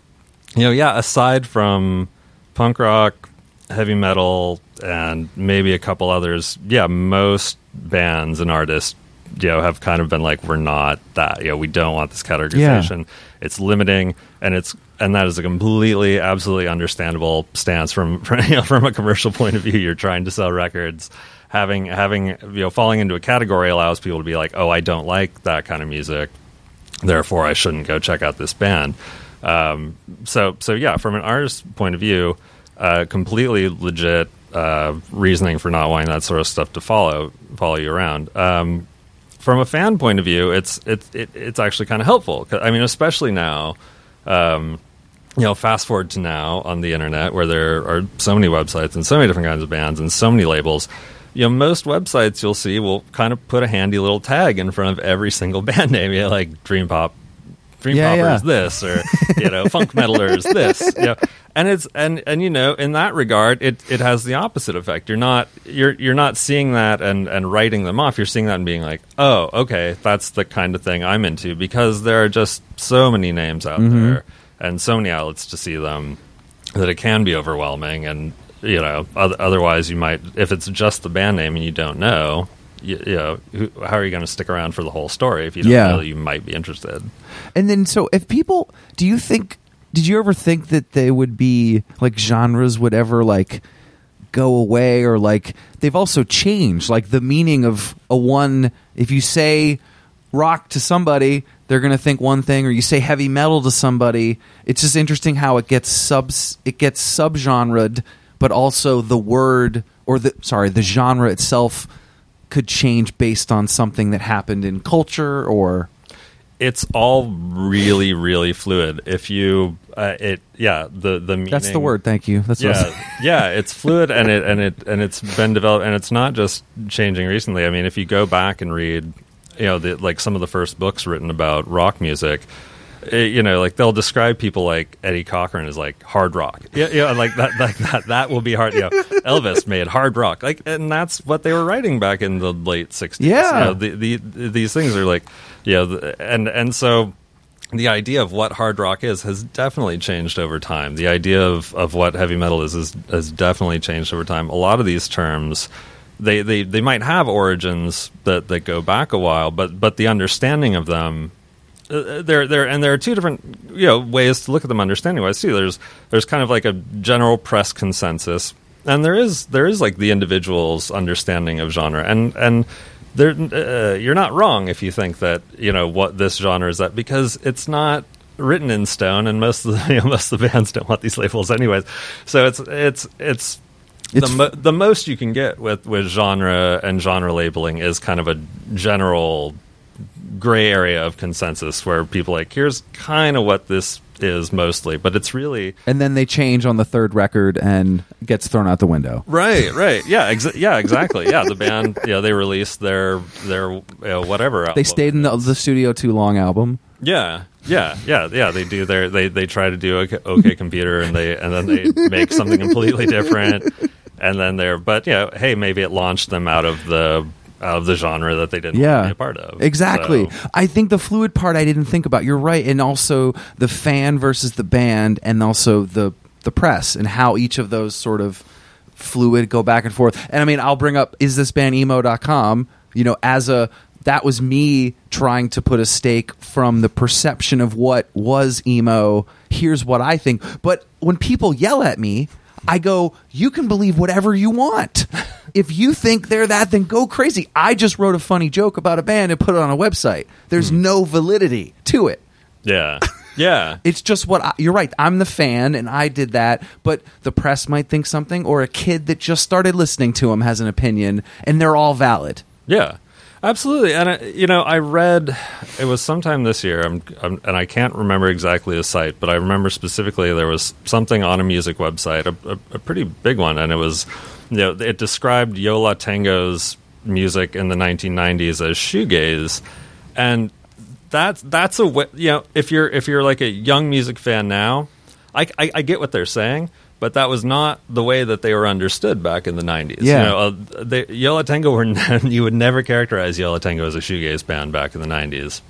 you 0.55 0.63
know 0.63 0.71
yeah 0.71 0.97
aside 0.97 1.47
from 1.47 2.09
punk 2.53 2.79
rock 2.79 3.29
heavy 3.69 3.95
metal 3.95 4.59
and 4.83 5.29
maybe 5.35 5.73
a 5.73 5.79
couple 5.79 6.09
others 6.09 6.57
yeah 6.67 6.87
most 6.87 7.57
bands 7.73 8.39
and 8.39 8.49
artists 8.49 8.95
you 9.39 9.49
know 9.49 9.61
have 9.61 9.79
kind 9.79 10.01
of 10.01 10.09
been 10.09 10.21
like 10.21 10.43
we're 10.43 10.55
not 10.57 10.99
that 11.15 11.41
you 11.41 11.49
know 11.49 11.57
we 11.57 11.67
don't 11.67 11.95
want 11.95 12.11
this 12.11 12.23
categorization 12.23 13.05
it's 13.41 13.59
limiting 13.59 14.15
and 14.41 14.53
it's 14.55 14.75
and 14.99 15.15
that 15.15 15.27
is 15.27 15.37
a 15.37 15.43
completely 15.43 16.19
absolutely 16.19 16.67
understandable 16.67 17.47
stance 17.53 17.91
from 17.91 18.21
from, 18.23 18.39
you 18.45 18.55
know, 18.55 18.61
from 18.63 18.85
a 18.85 18.91
commercial 18.91 19.31
point 19.31 19.55
of 19.55 19.61
view 19.61 19.79
you're 19.79 19.95
trying 19.95 20.25
to 20.25 20.31
sell 20.31 20.51
records 20.51 21.09
having 21.49 21.85
having 21.85 22.27
you 22.27 22.61
know 22.61 22.69
falling 22.69 22.99
into 22.99 23.15
a 23.15 23.19
category 23.19 23.69
allows 23.69 23.99
people 23.99 24.17
to 24.17 24.23
be 24.23 24.35
like 24.35 24.51
oh 24.55 24.69
i 24.69 24.79
don't 24.81 25.05
like 25.05 25.43
that 25.43 25.65
kind 25.65 25.81
of 25.81 25.89
music 25.89 26.29
therefore 27.03 27.45
I 27.45 27.53
shouldn't 27.53 27.87
go 27.87 27.99
check 27.99 28.21
out 28.21 28.37
this 28.37 28.53
band. 28.53 28.95
Um, 29.43 29.97
so 30.25 30.57
so 30.59 30.73
yeah, 30.73 30.97
from 30.97 31.15
an 31.15 31.21
artist's 31.21 31.61
point 31.75 31.95
of 31.95 32.01
view, 32.01 32.37
uh, 32.77 33.05
completely 33.07 33.69
legit 33.69 34.29
uh, 34.53 34.95
reasoning 35.11 35.57
for 35.57 35.69
not 35.69 35.89
wanting 35.89 36.09
that 36.09 36.23
sort 36.23 36.39
of 36.39 36.47
stuff 36.47 36.73
to 36.73 36.81
follow 36.81 37.31
follow 37.55 37.75
you 37.75 37.91
around. 37.91 38.35
Um, 38.35 38.87
from 39.39 39.59
a 39.59 39.65
fan 39.65 39.97
point 39.97 40.19
of 40.19 40.25
view, 40.25 40.51
it's 40.51 40.79
it's 40.85 41.09
it, 41.13 41.29
it's 41.33 41.59
actually 41.59 41.85
kind 41.85 42.01
of 42.01 42.05
helpful. 42.05 42.47
I 42.51 42.71
mean, 42.71 42.81
especially 42.81 43.31
now 43.31 43.75
Um, 44.25 44.79
you 45.37 45.43
know, 45.43 45.53
fast 45.55 45.85
forward 45.85 46.09
to 46.11 46.19
now 46.19 46.61
on 46.61 46.81
the 46.81 46.93
internet 46.93 47.33
where 47.33 47.45
there 47.45 47.87
are 47.87 48.01
so 48.17 48.33
many 48.33 48.47
websites 48.47 48.95
and 48.95 49.05
so 49.05 49.17
many 49.17 49.27
different 49.27 49.47
kinds 49.47 49.61
of 49.63 49.69
bands 49.69 49.99
and 49.99 50.11
so 50.11 50.31
many 50.31 50.45
labels. 50.45 50.89
You 51.35 51.43
know, 51.43 51.49
most 51.49 51.85
websites 51.85 52.41
you'll 52.41 52.55
see 52.55 52.79
will 52.79 53.05
kind 53.11 53.31
of 53.31 53.47
put 53.47 53.61
a 53.61 53.67
handy 53.67 53.99
little 53.99 54.19
tag 54.19 54.57
in 54.57 54.71
front 54.71 54.97
of 54.97 55.05
every 55.05 55.29
single 55.31 55.61
band 55.69 55.91
name. 55.91 56.11
You 56.11 56.21
know, 56.21 56.29
like 56.29 56.63
Dream 56.63 56.87
Pop, 56.87 57.13
Dream 57.81 57.97
Yeah, 57.97 58.15
Poppers 58.15 58.43
yeah. 58.43 58.61
this, 58.61 58.83
or 58.83 59.03
you 59.37 59.49
know, 59.49 59.65
Funk 59.69 59.93
metaler 59.93 60.35
is 60.37 60.43
this. 60.53 60.81
You 60.97 61.05
know, 61.05 61.15
and 61.55 61.67
it's 61.67 61.87
and 61.93 62.23
and 62.25 62.41
you 62.41 62.49
know, 62.49 62.73
in 62.73 62.93
that 62.93 63.13
regard, 63.13 63.61
it 63.61 63.89
it 63.91 63.99
has 63.99 64.23
the 64.23 64.33
opposite 64.35 64.75
effect. 64.75 65.09
You're 65.09 65.17
not 65.17 65.47
you're 65.65 65.93
you're 65.93 66.13
not 66.15 66.37
seeing 66.37 66.73
that 66.73 67.01
and 67.01 67.27
and 67.27 67.51
writing 67.51 67.83
them 67.83 67.99
off. 67.99 68.17
You're 68.17 68.25
seeing 68.25 68.47
that 68.47 68.55
and 68.55 68.65
being 68.65 68.81
like, 68.81 69.01
oh, 69.17 69.49
okay, 69.53 69.95
that's 70.01 70.31
the 70.31 70.43
kind 70.45 70.73
of 70.75 70.81
thing 70.81 71.03
I'm 71.03 71.23
into 71.25 71.55
because 71.55 72.03
there 72.03 72.23
are 72.23 72.29
just 72.29 72.61
so 72.79 73.11
many 73.11 73.31
names 73.31 73.65
out 73.65 73.79
Mm-hmm. 73.79 74.01
there 74.05 74.23
and 74.59 74.81
so 74.81 74.97
many 74.97 75.09
outlets 75.11 75.45
to 75.47 75.57
see 75.57 75.75
them 75.75 76.17
that 76.73 76.89
it 76.89 76.95
can 76.95 77.23
be 77.23 77.35
overwhelming 77.35 78.05
and 78.07 78.33
you 78.63 78.81
know 78.81 79.05
otherwise 79.15 79.87
you 79.89 79.95
might 79.95 80.19
if 80.35 80.51
it's 80.51 80.65
just 80.67 81.03
the 81.03 81.09
band 81.09 81.37
name 81.37 81.55
and 81.55 81.63
you 81.63 81.69
don't 81.71 81.99
know 81.99 82.47
you, 82.81 83.01
you 83.05 83.15
know 83.15 83.39
who, 83.51 83.71
how 83.81 83.97
are 83.97 84.03
you 84.05 84.11
going 84.11 84.21
to 84.21 84.27
stick 84.27 84.49
around 84.49 84.73
for 84.73 84.83
the 84.83 84.91
whole 84.91 85.09
story 85.09 85.45
if 85.47 85.55
you 85.57 85.63
don't 85.63 85.71
Yeah. 85.71 85.87
know 85.89 85.97
that 85.97 86.05
you 86.07 86.15
might 86.15 86.45
be 86.45 86.53
interested 86.53 87.01
And 87.55 87.69
then, 87.69 87.85
so 87.85 88.09
if 88.13 88.27
people, 88.27 88.69
do 88.95 89.05
you 89.05 89.17
think, 89.17 89.57
did 89.93 90.05
you 90.07 90.19
ever 90.19 90.33
think 90.33 90.67
that 90.67 90.91
they 90.91 91.09
would 91.11 91.37
be 91.37 91.83
like 92.01 92.17
genres 92.19 92.77
would 92.79 92.93
ever 92.93 93.23
like 93.23 93.61
go 94.31 94.55
away 94.55 95.03
or 95.03 95.17
like 95.17 95.55
they've 95.79 95.95
also 95.95 96.23
changed? 96.23 96.89
Like 96.89 97.09
the 97.09 97.21
meaning 97.21 97.65
of 97.65 97.95
a 98.09 98.15
one, 98.17 98.71
if 98.95 99.09
you 99.11 99.21
say 99.21 99.79
rock 100.31 100.69
to 100.69 100.79
somebody, 100.79 101.43
they're 101.67 101.79
going 101.79 101.91
to 101.91 101.97
think 101.97 102.21
one 102.21 102.41
thing, 102.43 102.65
or 102.65 102.69
you 102.69 102.81
say 102.81 102.99
heavy 102.99 103.27
metal 103.27 103.61
to 103.63 103.71
somebody. 103.71 104.39
It's 104.65 104.81
just 104.81 104.95
interesting 104.95 105.35
how 105.35 105.57
it 105.57 105.67
gets 105.67 105.89
subs, 105.89 106.57
it 106.63 106.77
gets 106.77 107.01
subgenred, 107.01 108.03
but 108.39 108.51
also 108.51 109.01
the 109.01 109.17
word 109.17 109.83
or 110.05 110.19
the, 110.19 110.33
sorry, 110.41 110.69
the 110.69 110.81
genre 110.81 111.29
itself 111.31 111.87
could 112.49 112.67
change 112.67 113.17
based 113.17 113.51
on 113.51 113.67
something 113.67 114.11
that 114.11 114.21
happened 114.21 114.65
in 114.65 114.79
culture 114.79 115.45
or. 115.45 115.89
it's 116.59 116.85
all 116.93 117.29
really 117.29 118.13
really 118.13 118.51
fluid 118.53 119.01
if 119.05 119.29
you 119.29 119.77
uh, 119.97 120.15
it 120.19 120.41
yeah 120.55 120.87
the 120.91 121.19
the 121.19 121.35
meaning, 121.35 121.51
That's 121.51 121.71
the 121.71 121.79
word. 121.79 122.03
Thank 122.03 122.27
you. 122.27 122.41
That's 122.41 122.63
what 122.63 122.75
yeah, 122.75 123.11
yeah, 123.21 123.47
it's 123.49 123.73
fluid 123.73 124.11
and 124.11 124.29
it 124.29 124.43
and 124.43 124.59
it 124.59 124.87
and 124.87 125.01
it's 125.01 125.21
been 125.35 125.53
developed 125.53 125.85
and 125.85 125.95
it's 125.95 126.11
not 126.11 126.33
just 126.33 126.63
changing 126.87 127.27
recently. 127.27 127.65
I 127.65 127.71
mean, 127.71 127.85
if 127.85 127.97
you 127.97 128.05
go 128.05 128.27
back 128.27 128.61
and 128.61 128.71
read, 128.71 129.11
you 129.57 129.65
know, 129.65 129.79
the, 129.79 129.95
like 129.95 130.19
some 130.19 130.35
of 130.35 130.41
the 130.41 130.47
first 130.47 130.77
books 130.77 131.07
written 131.07 131.31
about 131.31 131.67
rock 131.67 131.99
music, 131.99 132.41
you 133.11 133.43
know, 133.43 133.59
like 133.59 133.75
they'll 133.75 133.91
describe 133.91 134.37
people 134.37 134.63
like 134.65 134.97
Eddie 135.03 135.23
Cochran 135.23 135.67
as 135.67 135.77
like 135.77 136.01
hard 136.03 136.35
rock. 136.35 136.63
Yeah, 136.73 136.89
yeah, 136.89 137.11
like 137.11 137.35
that, 137.35 137.51
like 137.59 137.77
that, 137.77 138.07
that 138.07 138.29
will 138.29 138.41
be 138.41 138.53
hard. 138.53 138.73
You 138.73 138.81
know, 138.81 138.89
Elvis 139.25 139.67
made 139.67 139.87
hard 139.87 140.17
rock, 140.17 140.43
like, 140.43 140.61
and 140.65 140.91
that's 140.91 141.25
what 141.25 141.43
they 141.43 141.53
were 141.53 141.65
writing 141.65 141.99
back 141.99 142.21
in 142.21 142.39
the 142.39 142.53
late 142.53 142.89
'60s. 142.89 143.17
Yeah. 143.19 143.59
you 143.59 143.65
know, 143.65 143.73
the, 143.73 144.17
the 144.17 144.49
these 144.49 144.73
things 144.73 144.95
are 144.95 145.05
like, 145.05 145.23
you 145.63 145.73
know, 145.73 146.13
and 146.19 146.47
and 146.47 146.73
so 146.73 147.13
the 147.71 147.89
idea 147.89 148.21
of 148.21 148.31
what 148.31 148.53
hard 148.53 148.79
rock 148.79 149.03
is 149.03 149.23
has 149.23 149.43
definitely 149.43 149.97
changed 149.97 150.39
over 150.39 150.59
time. 150.59 150.95
The 150.95 151.07
idea 151.07 151.41
of, 151.41 151.73
of 151.75 151.93
what 151.93 152.13
heavy 152.13 152.37
metal 152.37 152.61
is, 152.61 152.75
is 152.75 152.95
has 153.09 153.31
definitely 153.31 153.79
changed 153.79 154.13
over 154.13 154.23
time. 154.23 154.49
A 154.49 154.55
lot 154.55 154.79
of 154.79 154.85
these 154.85 155.07
terms, 155.07 155.67
they, 156.19 156.41
they, 156.41 156.63
they 156.63 156.81
might 156.81 157.03
have 157.03 157.27
origins 157.27 158.09
that, 158.23 158.47
that 158.47 158.61
go 158.61 158.81
back 158.81 159.11
a 159.11 159.17
while, 159.17 159.51
but 159.51 159.79
but 159.79 159.97
the 159.97 160.07
understanding 160.07 160.75
of 160.75 160.85
them, 160.85 161.31
uh, 161.89 162.21
there 162.21 162.47
there 162.47 162.67
and 162.67 162.83
there 162.83 162.93
are 162.93 162.97
two 162.97 163.15
different 163.15 163.71
you 163.71 163.85
know 163.85 163.99
ways 163.99 164.45
to 164.45 164.51
look 164.51 164.63
at 164.63 164.67
them 164.67 164.79
understanding 164.79 165.23
wise 165.23 165.41
too. 165.41 165.53
There's 165.53 165.79
there's 166.09 166.25
kind 166.25 166.43
of 166.43 166.49
like 166.49 166.65
a 166.65 166.73
general 166.73 167.37
press 167.37 167.73
consensus, 167.73 168.53
and 168.85 169.03
there 169.03 169.15
is 169.15 169.45
there 169.47 169.67
is 169.67 169.81
like 169.81 169.97
the 169.97 170.11
individual's 170.11 170.91
understanding 170.91 171.59
of 171.59 171.71
genre, 171.71 172.03
and 172.03 172.35
and 172.35 172.65
there, 173.15 173.31
uh, 173.31 173.95
you're 173.95 174.15
not 174.15 174.33
wrong 174.33 174.67
if 174.67 174.83
you 174.83 174.91
think 174.91 175.19
that 175.19 175.41
you 175.57 175.71
know 175.71 175.87
what 175.87 176.17
this 176.17 176.37
genre 176.37 176.69
is 176.69 176.79
at 176.79 176.95
because 176.95 177.37
it's 177.43 177.67
not 177.67 178.05
written 178.37 178.69
in 178.69 178.85
stone, 178.85 179.27
and 179.27 179.39
most 179.39 179.65
of 179.65 179.71
the 179.73 179.93
you 179.93 180.01
know, 180.01 180.09
most 180.09 180.31
of 180.31 180.39
the 180.39 180.47
bands 180.47 180.71
don't 180.71 180.87
want 180.87 181.01
these 181.01 181.17
labels 181.17 181.51
anyways. 181.51 181.83
So 182.25 182.47
it's 182.47 182.59
it's 182.59 183.07
it's. 183.19 183.59
It's 184.13 184.29
the, 184.29 184.37
mo- 184.37 184.49
the 184.53 184.71
most 184.71 185.09
you 185.09 185.17
can 185.17 185.33
get 185.33 185.59
with, 185.59 185.85
with 185.85 186.07
genre 186.07 186.79
and 186.81 187.01
genre 187.01 187.33
labeling 187.33 187.79
is 187.79 187.99
kind 187.99 188.21
of 188.21 188.29
a 188.29 188.39
general 188.73 189.53
gray 190.39 190.67
area 190.71 191.05
of 191.05 191.17
consensus 191.17 191.85
where 191.85 192.03
people 192.03 192.33
like 192.33 192.51
here's 192.53 192.81
kind 192.93 193.37
of 193.37 193.43
what 193.43 193.67
this 193.67 194.01
is 194.19 194.51
mostly 194.51 194.97
but 194.97 195.15
it's 195.15 195.33
really 195.33 195.75
and 195.85 196.01
then 196.01 196.15
they 196.15 196.25
change 196.25 196.65
on 196.65 196.77
the 196.77 196.83
third 196.85 197.13
record 197.13 197.55
and 197.59 198.03
gets 198.25 198.47
thrown 198.47 198.67
out 198.67 198.79
the 198.79 198.87
window. 198.87 199.23
right 199.27 199.71
right 199.75 200.05
yeah 200.07 200.33
exa- 200.33 200.55
yeah 200.55 200.77
exactly 200.77 201.25
yeah 201.27 201.43
the 201.43 201.53
band 201.55 201.97
yeah 202.05 202.19
they 202.19 202.33
released 202.33 202.79
their 202.79 203.19
their 203.45 203.71
you 203.71 203.83
know, 204.01 204.21
whatever 204.21 204.67
They 204.75 204.83
stayed 204.83 205.13
in 205.13 205.21
the, 205.21 205.35
the 205.37 205.53
studio 205.55 205.93
too 205.93 206.11
long 206.13 206.37
album. 206.37 206.79
Yeah, 206.99 207.43
yeah, 207.67 207.95
yeah, 208.07 208.27
yeah. 208.31 208.49
They 208.49 208.63
do 208.63 208.83
their 208.85 209.07
they 209.07 209.27
they 209.27 209.45
try 209.45 209.69
to 209.69 209.77
do 209.77 209.99
OK, 209.99 210.17
OK 210.25 210.55
Computer, 210.55 210.99
and 211.01 211.15
they 211.15 211.37
and 211.37 211.53
then 211.53 211.67
they 211.67 211.91
make 212.09 212.31
something 212.31 212.57
completely 212.59 213.05
different, 213.05 213.71
and 214.19 214.39
then 214.39 214.55
they're 214.57 214.79
but 214.79 215.05
you 215.05 215.13
know, 215.13 215.29
hey, 215.35 215.53
maybe 215.53 215.83
it 215.83 215.91
launched 215.91 216.31
them 216.31 216.47
out 216.47 216.65
of 216.65 216.83
the 216.87 217.23
out 217.61 217.77
of 217.77 217.85
the 217.85 217.95
genre 217.95 218.35
that 218.35 218.51
they 218.51 218.59
didn't 218.59 218.79
want 218.79 218.83
to 218.83 218.89
Yeah, 218.89 219.03
be 219.05 219.11
a 219.11 219.15
part 219.15 219.37
of. 219.37 219.61
Exactly. 219.61 220.29
So, 220.29 220.49
I 220.53 220.67
think 220.67 220.89
the 220.89 220.99
fluid 220.99 221.33
part 221.33 221.55
I 221.55 221.65
didn't 221.65 221.85
think 221.85 222.05
about. 222.05 222.23
You're 222.23 222.37
right, 222.37 222.65
and 222.65 222.81
also 222.81 223.33
the 223.57 223.67
fan 223.67 224.19
versus 224.19 224.53
the 224.53 224.63
band, 224.63 225.19
and 225.23 225.41
also 225.41 225.83
the 225.83 226.13
the 226.43 226.51
press, 226.51 226.95
and 226.95 227.07
how 227.07 227.35
each 227.37 227.57
of 227.57 227.69
those 227.69 227.95
sort 227.95 228.21
of 228.21 228.43
fluid 228.95 229.49
go 229.49 229.63
back 229.63 229.85
and 229.85 229.93
forth. 229.93 230.27
And 230.29 230.41
I 230.41 230.45
mean, 230.45 230.59
I'll 230.59 230.75
bring 230.75 230.97
up 230.97 231.15
is 231.19 231.35
this 231.35 231.51
band 231.51 231.75
emo.com, 231.75 232.67
you 232.93 233.03
know, 233.03 233.17
as 233.21 233.49
a 233.49 233.69
that 234.03 234.23
was 234.23 234.41
me 234.41 234.95
trying 235.09 235.49
to 235.49 235.61
put 235.61 235.81
a 235.81 235.85
stake 235.85 236.33
from 236.35 236.79
the 236.79 236.87
perception 236.87 237.59
of 237.59 237.73
what 237.73 238.09
was 238.13 238.61
emo. 238.65 239.25
Here's 239.49 239.83
what 239.83 239.99
I 240.01 240.15
think. 240.17 240.41
But 240.61 240.85
when 240.99 241.17
people 241.17 241.53
yell 241.53 241.83
at 241.83 241.99
me, 241.99 242.29
I 242.67 242.79
go, 242.79 243.13
you 243.31 243.49
can 243.51 243.67
believe 243.67 243.97
whatever 243.97 244.33
you 244.35 244.51
want. 244.51 245.05
If 245.53 245.75
you 245.75 245.93
think 245.93 246.27
they're 246.27 246.45
that, 246.45 246.71
then 246.71 246.83
go 246.83 247.07
crazy. 247.07 247.47
I 247.55 247.73
just 247.73 247.97
wrote 247.97 248.15
a 248.15 248.19
funny 248.19 248.49
joke 248.49 248.75
about 248.75 248.99
a 248.99 249.01
band 249.01 249.31
and 249.31 249.39
put 249.39 249.55
it 249.55 249.61
on 249.61 249.71
a 249.71 249.77
website. 249.77 250.27
There's 250.49 250.69
hmm. 250.69 250.81
no 250.81 251.05
validity 251.05 251.73
to 251.85 252.09
it. 252.09 252.21
yeah, 252.63 252.99
yeah, 253.37 253.77
It's 253.83 254.01
just 254.01 254.27
what 254.27 254.43
I, 254.43 254.53
you're 254.57 254.73
right. 254.73 254.93
I'm 254.99 255.19
the 255.19 255.25
fan 255.25 255.73
and 255.73 255.89
I 255.89 256.09
did 256.09 256.33
that, 256.33 256.63
but 256.83 257.01
the 257.23 257.31
press 257.31 257.69
might 257.69 257.87
think 257.87 258.05
something, 258.05 258.45
or 258.45 258.61
a 258.61 258.67
kid 258.67 259.07
that 259.07 259.19
just 259.19 259.41
started 259.41 259.73
listening 259.73 260.11
to 260.13 260.31
him 260.31 260.41
has 260.41 260.59
an 260.59 260.67
opinion, 260.67 261.23
and 261.45 261.61
they're 261.61 261.77
all 261.77 261.93
valid. 261.93 262.43
yeah. 262.67 262.97
Absolutely, 263.43 263.93
and 263.93 264.09
I, 264.09 264.17
you 264.17 264.47
know, 264.47 264.63
I 264.63 264.79
read 264.79 265.37
it 265.79 265.85
was 265.85 266.01
sometime 266.01 266.43
this 266.43 266.63
year, 266.63 266.81
I'm, 266.81 267.03
I'm, 267.21 267.39
and 267.43 267.55
I 267.55 267.65
can't 267.65 267.93
remember 267.93 268.27
exactly 268.27 268.75
the 268.75 268.83
site, 268.83 269.19
but 269.19 269.29
I 269.29 269.35
remember 269.35 269.69
specifically 269.69 270.33
there 270.33 270.47
was 270.47 270.73
something 270.85 271.23
on 271.23 271.39
a 271.39 271.43
music 271.43 271.77
website, 271.77 272.25
a, 272.25 272.49
a, 272.49 272.59
a 272.71 272.79
pretty 272.79 273.03
big 273.03 273.37
one, 273.37 273.59
and 273.59 273.71
it 273.71 273.75
was, 273.75 274.07
you 274.49 274.57
know, 274.57 274.71
it 274.71 274.97
described 274.97 275.57
Yo 275.57 275.79
La 275.79 275.93
Tengo's 275.93 276.77
music 277.05 277.55
in 277.55 277.67
the 277.67 277.75
1990s 277.75 278.67
as 278.67 278.75
shoegaze, 278.75 279.61
and 280.15 280.51
that's 281.11 281.41
that's 281.43 281.79
a 281.79 281.85
you 282.15 282.31
know, 282.31 282.43
if 282.55 282.71
you're 282.71 282.89
if 282.89 283.07
you're 283.07 283.23
like 283.23 283.41
a 283.41 283.49
young 283.49 283.89
music 283.89 284.17
fan 284.17 284.47
now, 284.47 284.89
I, 285.33 285.47
I, 285.59 285.71
I 285.75 285.81
get 285.83 285.99
what 285.99 286.11
they're 286.11 286.25
saying. 286.25 286.71
But 286.99 287.13
that 287.13 287.29
was 287.29 287.45
not 287.45 287.79
the 287.87 288.03
way 288.03 288.23
that 288.23 288.41
they 288.41 288.53
were 288.53 288.67
understood 288.67 289.21
back 289.21 289.45
in 289.45 289.55
the 289.55 289.61
'90s. 289.61 289.97
Yeah. 290.01 290.17
You 290.17 290.29
know, 290.29 290.37
uh, 290.37 290.83
they, 290.83 291.05
Yo 291.07 291.35
La 291.35 291.43
Tengo 291.43 291.71
were 291.71 291.85
you 292.23 292.43
would 292.43 292.53
never 292.53 292.81
characterize 292.81 293.37
Yo 293.37 293.51
La 293.51 293.59
Tengo 293.59 293.85
as 293.85 293.95
a 293.95 293.99
shoegaze 293.99 294.45
band 294.45 294.71
back 294.71 294.95
in 294.95 295.01
the 295.01 295.07
'90s, 295.07 295.61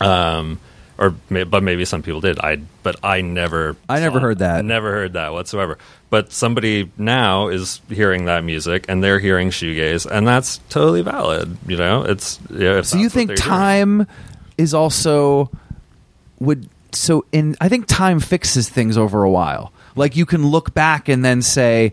um, 0.00 0.58
or 0.98 1.10
but 1.28 1.62
maybe 1.62 1.84
some 1.84 2.02
people 2.02 2.20
did. 2.20 2.40
I 2.40 2.56
but 2.82 2.96
I 3.04 3.20
never 3.20 3.76
I 3.88 4.00
never 4.00 4.18
heard 4.18 4.38
that. 4.38 4.64
Never 4.64 4.90
heard 4.90 5.12
that 5.12 5.32
whatsoever. 5.32 5.78
But 6.10 6.32
somebody 6.32 6.90
now 6.96 7.48
is 7.48 7.80
hearing 7.88 8.24
that 8.26 8.44
music 8.44 8.86
and 8.88 9.02
they're 9.02 9.18
hearing 9.18 9.50
shoegaze, 9.50 10.06
and 10.10 10.26
that's 10.26 10.58
totally 10.68 11.02
valid. 11.02 11.56
You 11.68 11.76
know, 11.76 12.02
it's 12.02 12.40
yeah. 12.50 12.82
So 12.82 12.98
you 12.98 13.08
think 13.08 13.36
time 13.36 14.06
is 14.58 14.74
also 14.74 15.50
would 16.40 16.68
so 16.92 17.24
in 17.32 17.56
I 17.60 17.68
think 17.68 17.86
time 17.86 18.20
fixes 18.20 18.68
things 18.68 18.96
over 18.96 19.22
a 19.22 19.30
while. 19.30 19.72
Like 19.96 20.16
you 20.16 20.26
can 20.26 20.46
look 20.46 20.74
back 20.74 21.08
and 21.08 21.24
then 21.24 21.42
say, 21.42 21.92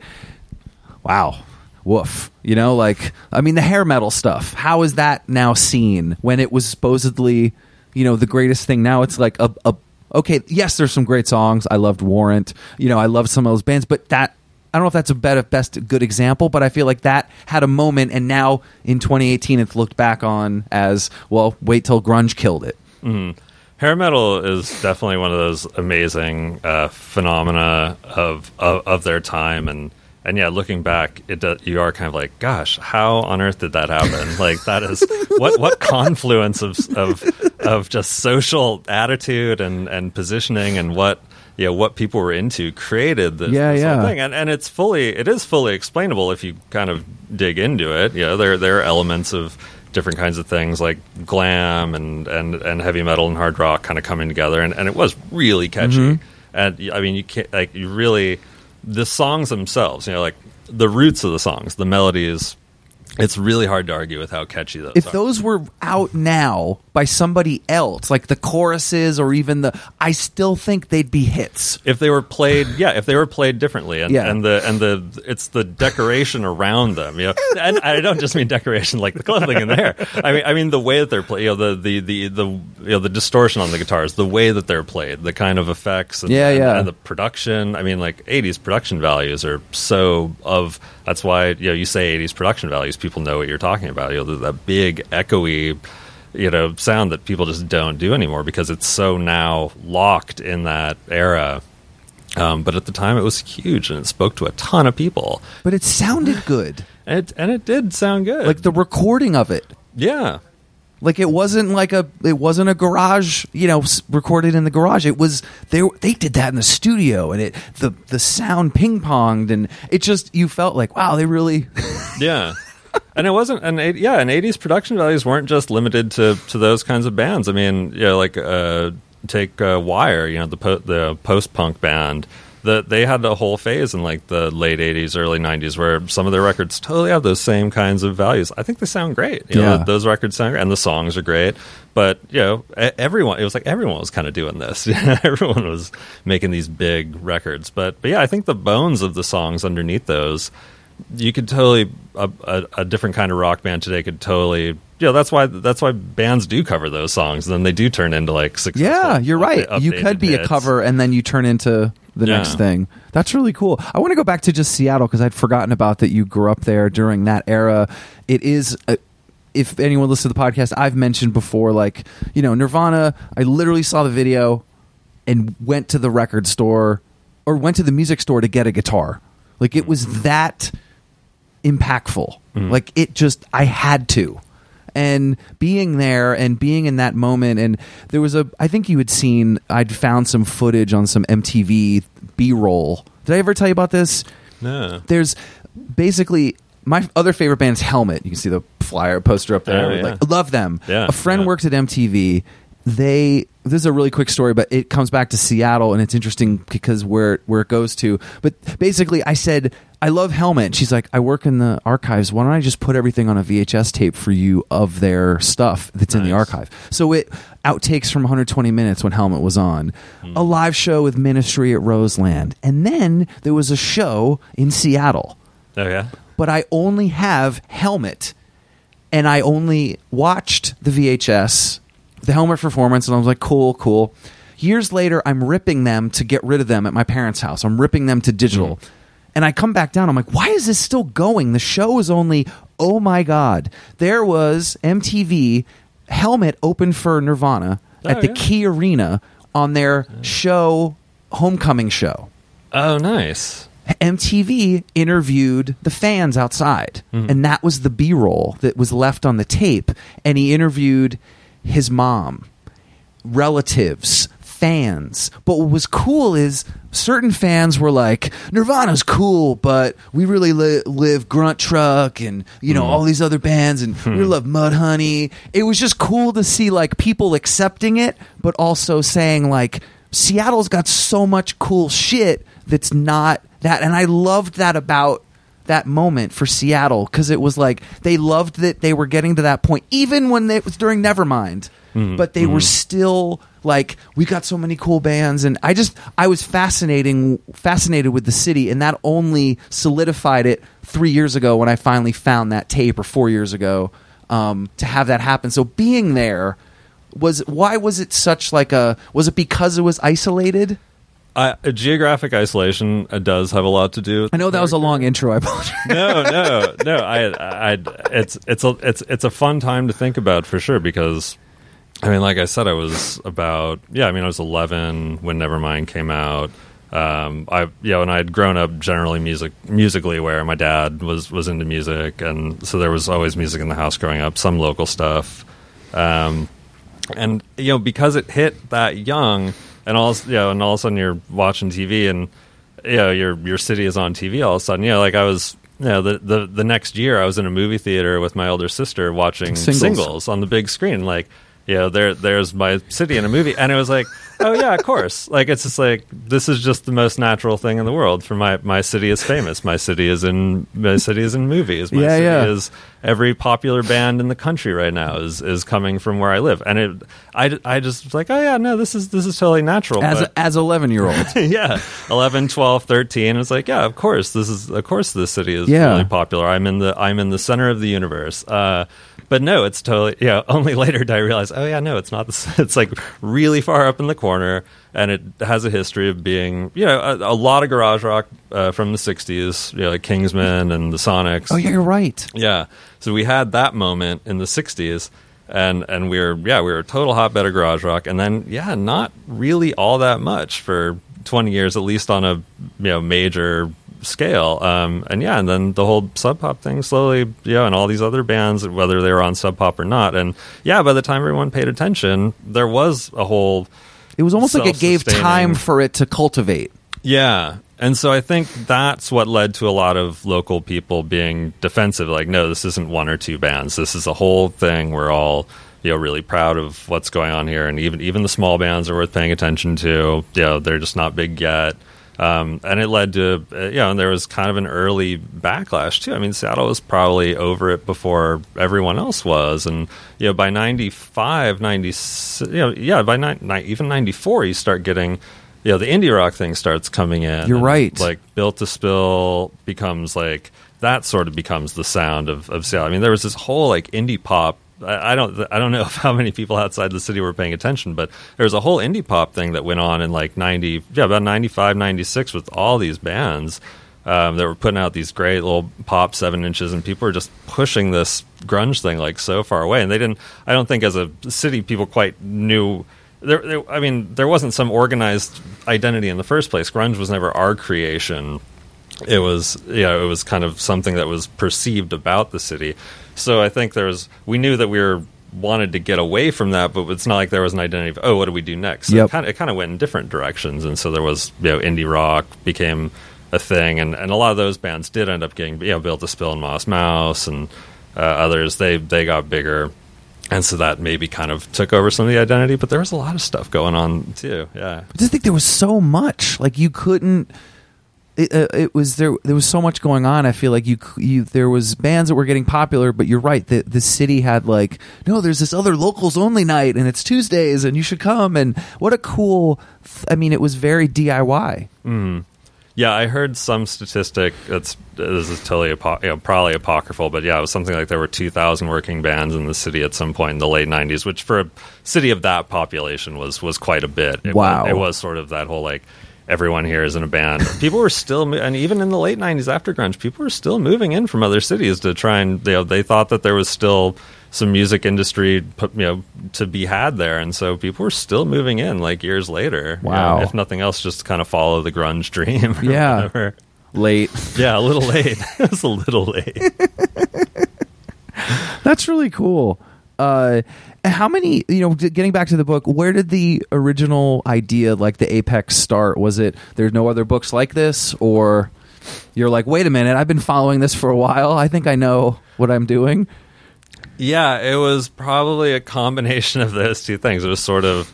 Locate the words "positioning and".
40.14-40.96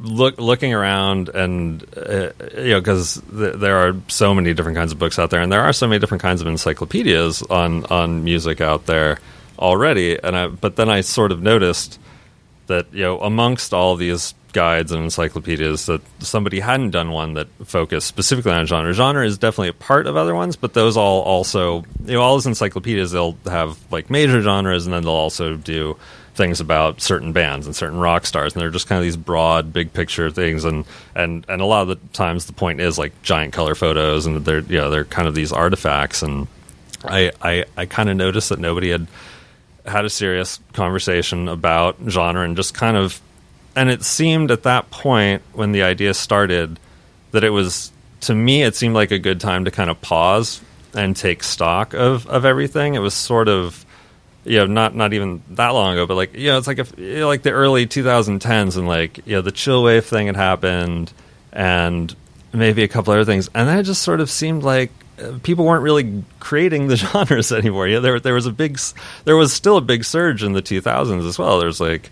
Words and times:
look 0.00 0.38
looking 0.38 0.74
around 0.74 1.28
and 1.28 1.84
uh, 1.96 2.30
you 2.56 2.70
know 2.70 2.80
because 2.80 3.22
th- 3.30 3.54
there 3.56 3.76
are 3.76 3.94
so 4.08 4.34
many 4.34 4.52
different 4.52 4.76
kinds 4.76 4.92
of 4.92 4.98
books 4.98 5.18
out 5.20 5.30
there 5.30 5.40
and 5.40 5.52
there 5.52 5.60
are 5.62 5.72
so 5.72 5.86
many 5.86 6.00
different 6.00 6.20
kinds 6.20 6.40
of 6.40 6.48
encyclopedias 6.48 7.42
on 7.42 7.84
on 7.86 8.24
music 8.24 8.60
out 8.60 8.86
there 8.86 9.20
already 9.58 10.18
and 10.22 10.36
I 10.36 10.46
but 10.48 10.76
then 10.76 10.88
I 10.88 11.00
sort 11.00 11.32
of 11.32 11.42
noticed 11.42 11.98
that 12.66 12.92
you 12.92 13.02
know 13.02 13.20
amongst 13.20 13.72
all 13.74 13.96
these 13.96 14.34
guides 14.54 14.92
and 14.92 15.02
encyclopedias 15.02 15.86
that 15.86 16.00
somebody 16.20 16.60
hadn't 16.60 16.90
done 16.90 17.10
one 17.10 17.34
that 17.34 17.48
focused 17.64 18.06
specifically 18.06 18.52
on 18.52 18.64
genre. 18.64 18.92
Genre 18.92 19.26
is 19.26 19.36
definitely 19.36 19.68
a 19.68 19.74
part 19.74 20.06
of 20.06 20.16
other 20.16 20.34
ones, 20.34 20.56
but 20.56 20.72
those 20.72 20.96
all 20.96 21.22
also 21.22 21.84
you 22.06 22.14
know 22.14 22.22
all 22.22 22.34
those 22.34 22.46
encyclopedias 22.46 23.10
they'll 23.10 23.36
have 23.44 23.76
like 23.92 24.08
major 24.08 24.40
genres 24.40 24.86
and 24.86 24.94
then 24.94 25.02
they'll 25.02 25.12
also 25.12 25.56
do 25.56 25.96
things 26.34 26.60
about 26.60 27.00
certain 27.00 27.32
bands 27.32 27.66
and 27.66 27.76
certain 27.76 27.98
rock 27.98 28.26
stars 28.26 28.54
and 28.54 28.60
they're 28.60 28.70
just 28.70 28.88
kind 28.88 28.98
of 28.98 29.04
these 29.04 29.16
broad 29.16 29.72
big 29.72 29.92
picture 29.92 30.30
things 30.30 30.64
and 30.64 30.84
and 31.14 31.46
and 31.48 31.62
a 31.62 31.64
lot 31.64 31.82
of 31.82 31.88
the 31.88 31.96
times 32.08 32.46
the 32.46 32.52
point 32.52 32.80
is 32.80 32.98
like 32.98 33.12
giant 33.22 33.52
color 33.52 33.74
photos 33.74 34.26
and 34.26 34.44
they're 34.44 34.60
you 34.60 34.78
know 34.78 34.90
they're 34.90 35.04
kind 35.04 35.28
of 35.28 35.34
these 35.34 35.52
artifacts 35.52 36.22
and 36.22 36.48
I 37.04 37.30
I, 37.40 37.64
I 37.76 37.86
kind 37.86 38.08
of 38.08 38.16
noticed 38.16 38.48
that 38.48 38.58
nobody 38.58 38.90
had 38.90 39.06
had 39.84 40.04
a 40.04 40.10
serious 40.10 40.60
conversation 40.72 41.48
about 41.48 41.96
genre 42.08 42.42
and 42.44 42.56
just 42.56 42.74
kind 42.74 42.96
of 42.96 43.20
and 43.76 43.90
it 43.90 44.04
seemed 44.04 44.50
at 44.50 44.62
that 44.62 44.90
point 44.90 45.42
when 45.52 45.72
the 45.72 45.82
idea 45.82 46.14
started 46.14 46.78
that 47.32 47.44
it 47.44 47.50
was 47.50 47.92
to 48.20 48.34
me 48.34 48.62
it 48.62 48.76
seemed 48.76 48.94
like 48.94 49.10
a 49.10 49.18
good 49.18 49.40
time 49.40 49.64
to 49.64 49.70
kind 49.70 49.90
of 49.90 50.00
pause 50.00 50.60
and 50.94 51.16
take 51.16 51.42
stock 51.42 51.92
of 51.92 52.26
of 52.28 52.44
everything. 52.44 52.94
It 52.94 53.00
was 53.00 53.14
sort 53.14 53.48
of 53.48 53.84
you 54.44 54.58
know 54.58 54.66
not 54.66 54.94
not 54.94 55.12
even 55.12 55.42
that 55.50 55.70
long 55.70 55.94
ago 55.94 56.06
but 56.06 56.14
like 56.16 56.34
you 56.34 56.48
know 56.48 56.58
it's 56.58 56.66
like 56.66 56.78
if 56.78 56.96
you 56.98 57.20
know, 57.20 57.26
like 57.26 57.42
the 57.42 57.50
early 57.50 57.86
2010s 57.86 58.76
and 58.76 58.86
like 58.86 59.18
you 59.26 59.36
know 59.36 59.42
the 59.42 59.52
chill 59.52 59.82
wave 59.82 60.04
thing 60.04 60.26
had 60.26 60.36
happened 60.36 61.12
and 61.52 62.14
maybe 62.54 62.82
a 62.82 62.88
couple 62.88 63.12
other 63.12 63.24
things. 63.24 63.48
And 63.54 63.68
then 63.68 63.78
it 63.78 63.82
just 63.84 64.02
sort 64.02 64.20
of 64.20 64.30
seemed 64.30 64.62
like 64.62 64.90
people 65.42 65.64
weren't 65.64 65.82
really 65.82 66.24
creating 66.40 66.88
the 66.88 66.96
genres 66.96 67.52
anymore. 67.52 67.86
Yeah, 67.88 68.00
there 68.00 68.20
there 68.20 68.34
was 68.34 68.46
a 68.46 68.52
big, 68.52 68.78
there 69.24 69.36
was 69.36 69.52
still 69.52 69.76
a 69.76 69.80
big 69.82 70.04
surge 70.04 70.42
in 70.42 70.52
the 70.52 70.62
2000s 70.62 71.26
as 71.26 71.38
well. 71.38 71.58
There's 71.60 71.80
like, 71.80 72.10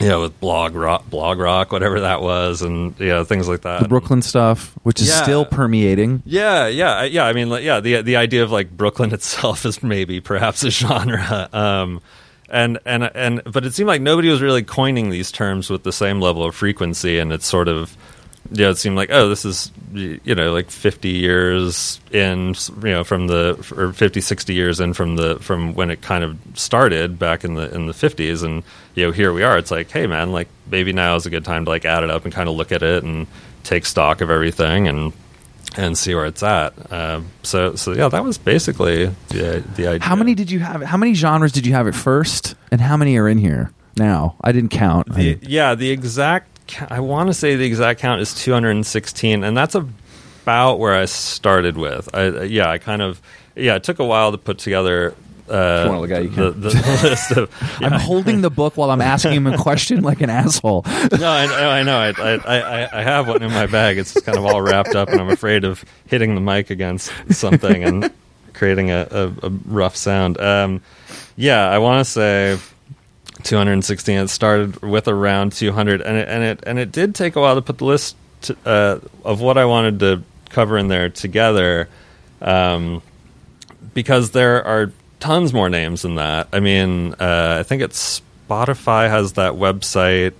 you 0.00 0.08
know, 0.08 0.22
with 0.22 0.38
blog 0.40 0.74
rock, 0.74 1.08
blog 1.10 1.38
rock, 1.38 1.70
whatever 1.70 2.00
that 2.00 2.22
was, 2.22 2.62
and 2.62 2.98
you 2.98 3.08
know 3.08 3.24
things 3.24 3.48
like 3.48 3.60
that. 3.62 3.82
The 3.82 3.88
Brooklyn 3.88 4.22
stuff, 4.22 4.72
which 4.82 5.00
is 5.00 5.08
Yeah. 5.08 5.22
still 5.22 5.44
permeating. 5.44 6.22
Yeah, 6.24 6.66
yeah, 6.66 7.04
yeah. 7.04 7.24
I 7.24 7.32
mean, 7.32 7.50
like, 7.50 7.62
yeah, 7.62 7.80
the 7.80 8.02
the 8.02 8.16
idea 8.16 8.42
of 8.42 8.50
like 8.50 8.70
Brooklyn 8.76 9.12
itself 9.14 9.64
is 9.66 9.82
maybe 9.82 10.20
perhaps 10.20 10.64
a 10.64 10.70
genre. 10.70 11.48
Um, 11.52 12.00
and 12.48 12.78
and 12.84 13.04
and 13.14 13.42
but 13.44 13.64
it 13.64 13.74
seemed 13.74 13.88
like 13.88 14.02
nobody 14.02 14.28
was 14.28 14.42
really 14.42 14.62
coining 14.62 15.10
these 15.10 15.30
terms 15.30 15.70
with 15.70 15.84
the 15.84 15.92
same 15.92 16.20
level 16.20 16.44
of 16.44 16.54
frequency, 16.54 17.18
and 17.18 17.32
it's 17.32 17.46
sort 17.46 17.68
of 17.68 17.96
yeah, 18.50 18.70
it 18.70 18.76
seemed 18.76 18.96
like 18.96 19.10
oh, 19.10 19.28
this 19.28 19.44
is 19.44 19.70
you 19.92 20.34
know 20.34 20.52
like 20.52 20.70
50 20.70 21.08
years 21.08 22.00
in 22.10 22.54
you 22.82 22.90
know 22.90 23.04
from 23.04 23.26
the 23.26 23.56
or 23.76 23.92
50 23.92 24.20
60 24.20 24.54
years 24.54 24.80
in 24.80 24.94
from 24.94 25.16
the 25.16 25.38
from 25.40 25.74
when 25.74 25.90
it 25.90 26.02
kind 26.02 26.24
of 26.24 26.38
started 26.54 27.18
back 27.18 27.44
in 27.44 27.54
the 27.54 27.72
in 27.74 27.86
the 27.86 27.92
50s 27.92 28.42
and 28.42 28.62
you 28.94 29.06
know 29.06 29.12
here 29.12 29.32
we 29.32 29.42
are 29.42 29.58
it's 29.58 29.70
like 29.70 29.90
hey 29.90 30.06
man 30.06 30.32
like 30.32 30.48
maybe 30.70 30.92
now 30.92 31.14
is 31.16 31.26
a 31.26 31.30
good 31.30 31.44
time 31.44 31.64
to 31.64 31.70
like 31.70 31.84
add 31.84 32.02
it 32.02 32.10
up 32.10 32.24
and 32.24 32.32
kind 32.32 32.48
of 32.48 32.56
look 32.56 32.72
at 32.72 32.82
it 32.82 33.04
and 33.04 33.26
take 33.64 33.86
stock 33.86 34.20
of 34.20 34.30
everything 34.30 34.88
and 34.88 35.12
and 35.76 35.96
see 35.96 36.14
where 36.14 36.26
it's 36.26 36.42
at. 36.42 36.74
Um, 36.92 37.28
so 37.42 37.74
so 37.76 37.92
yeah, 37.92 38.08
that 38.08 38.24
was 38.24 38.38
basically 38.38 39.06
the 39.28 39.64
the 39.76 39.86
idea. 39.86 40.06
How 40.06 40.16
many 40.16 40.34
did 40.34 40.50
you 40.50 40.60
have? 40.60 40.82
How 40.82 40.96
many 40.96 41.14
genres 41.14 41.52
did 41.52 41.66
you 41.66 41.72
have 41.72 41.86
at 41.86 41.94
first, 41.94 42.54
and 42.70 42.80
how 42.80 42.96
many 42.96 43.16
are 43.16 43.28
in 43.28 43.38
here 43.38 43.72
now? 43.96 44.36
I 44.40 44.52
didn't 44.52 44.70
count. 44.70 45.14
The, 45.14 45.38
yeah, 45.42 45.74
the 45.74 45.90
exact. 45.90 46.51
Ca- 46.72 46.86
I 46.90 47.00
want 47.00 47.28
to 47.28 47.34
say 47.34 47.56
the 47.56 47.64
exact 47.64 48.00
count 48.00 48.20
is 48.20 48.34
216, 48.34 49.44
and 49.44 49.56
that's 49.56 49.74
about 49.74 50.78
where 50.78 50.94
I 50.94 51.04
started 51.06 51.76
with. 51.76 52.08
I, 52.14 52.26
uh, 52.26 52.42
yeah, 52.42 52.68
I 52.70 52.78
kind 52.78 53.02
of 53.02 53.20
yeah. 53.54 53.76
It 53.76 53.84
took 53.84 53.98
a 53.98 54.04
while 54.04 54.32
to 54.32 54.38
put 54.38 54.58
together. 54.58 55.14
Uh, 55.50 55.82
you 55.84 55.88
wanna 55.90 56.00
look 56.00 56.10
at 56.10 56.22
it, 56.22 56.30
you 56.30 56.36
the, 56.36 56.50
the, 56.52 56.68
the 56.70 57.00
list 57.02 57.30
of. 57.32 57.50
I'm 57.80 57.92
holding 58.00 58.40
the 58.40 58.50
book 58.50 58.76
while 58.76 58.90
I'm 58.90 59.00
asking 59.02 59.32
him 59.34 59.46
a 59.46 59.58
question 59.58 60.02
like 60.02 60.20
an 60.20 60.30
asshole. 60.30 60.82
no, 60.86 60.92
I, 61.30 61.46
know- 61.46 61.70
I 61.70 61.82
know. 61.82 61.98
I, 61.98 62.08
I, 62.10 62.58
I, 62.84 63.00
I 63.00 63.02
have 63.02 63.28
one 63.28 63.42
in 63.42 63.50
my 63.50 63.66
bag. 63.66 63.98
It's 63.98 64.18
kind 64.20 64.38
of 64.38 64.46
all 64.46 64.62
wrapped 64.62 64.94
up, 64.94 65.08
and 65.10 65.20
I'm 65.20 65.28
afraid 65.30 65.64
of 65.64 65.84
hitting 66.06 66.34
the 66.34 66.40
mic 66.40 66.70
against 66.70 67.12
something 67.30 67.82
and 67.84 68.10
creating 68.54 68.90
a, 68.90 69.06
a, 69.10 69.46
a 69.46 69.50
rough 69.66 69.96
sound. 69.96 70.40
Um, 70.40 70.80
yeah, 71.36 71.68
I 71.68 71.78
want 71.78 72.04
to 72.06 72.10
say 72.10 72.58
216. 73.44 74.18
It 74.18 74.28
started 74.28 74.82
with 74.82 75.08
around 75.08 75.52
200, 75.52 76.00
and 76.00 76.16
it 76.16 76.28
and 76.28 76.42
it 76.42 76.64
and 76.66 76.78
it 76.78 76.92
did 76.92 77.14
take 77.14 77.36
a 77.36 77.40
while 77.40 77.54
to 77.54 77.62
put 77.62 77.78
the 77.78 77.84
list 77.84 78.16
to, 78.42 78.56
uh, 78.64 78.98
of 79.24 79.40
what 79.40 79.58
I 79.58 79.64
wanted 79.64 80.00
to 80.00 80.22
cover 80.50 80.78
in 80.78 80.88
there 80.88 81.08
together, 81.08 81.88
um, 82.40 83.02
because 83.94 84.32
there 84.32 84.64
are 84.64 84.92
tons 85.20 85.52
more 85.52 85.68
names 85.68 86.02
than 86.02 86.16
that. 86.16 86.48
I 86.52 86.60
mean, 86.60 87.14
uh, 87.14 87.58
I 87.60 87.62
think 87.62 87.82
it's 87.82 88.22
Spotify 88.48 89.08
has 89.08 89.34
that 89.34 89.54
website. 89.54 90.34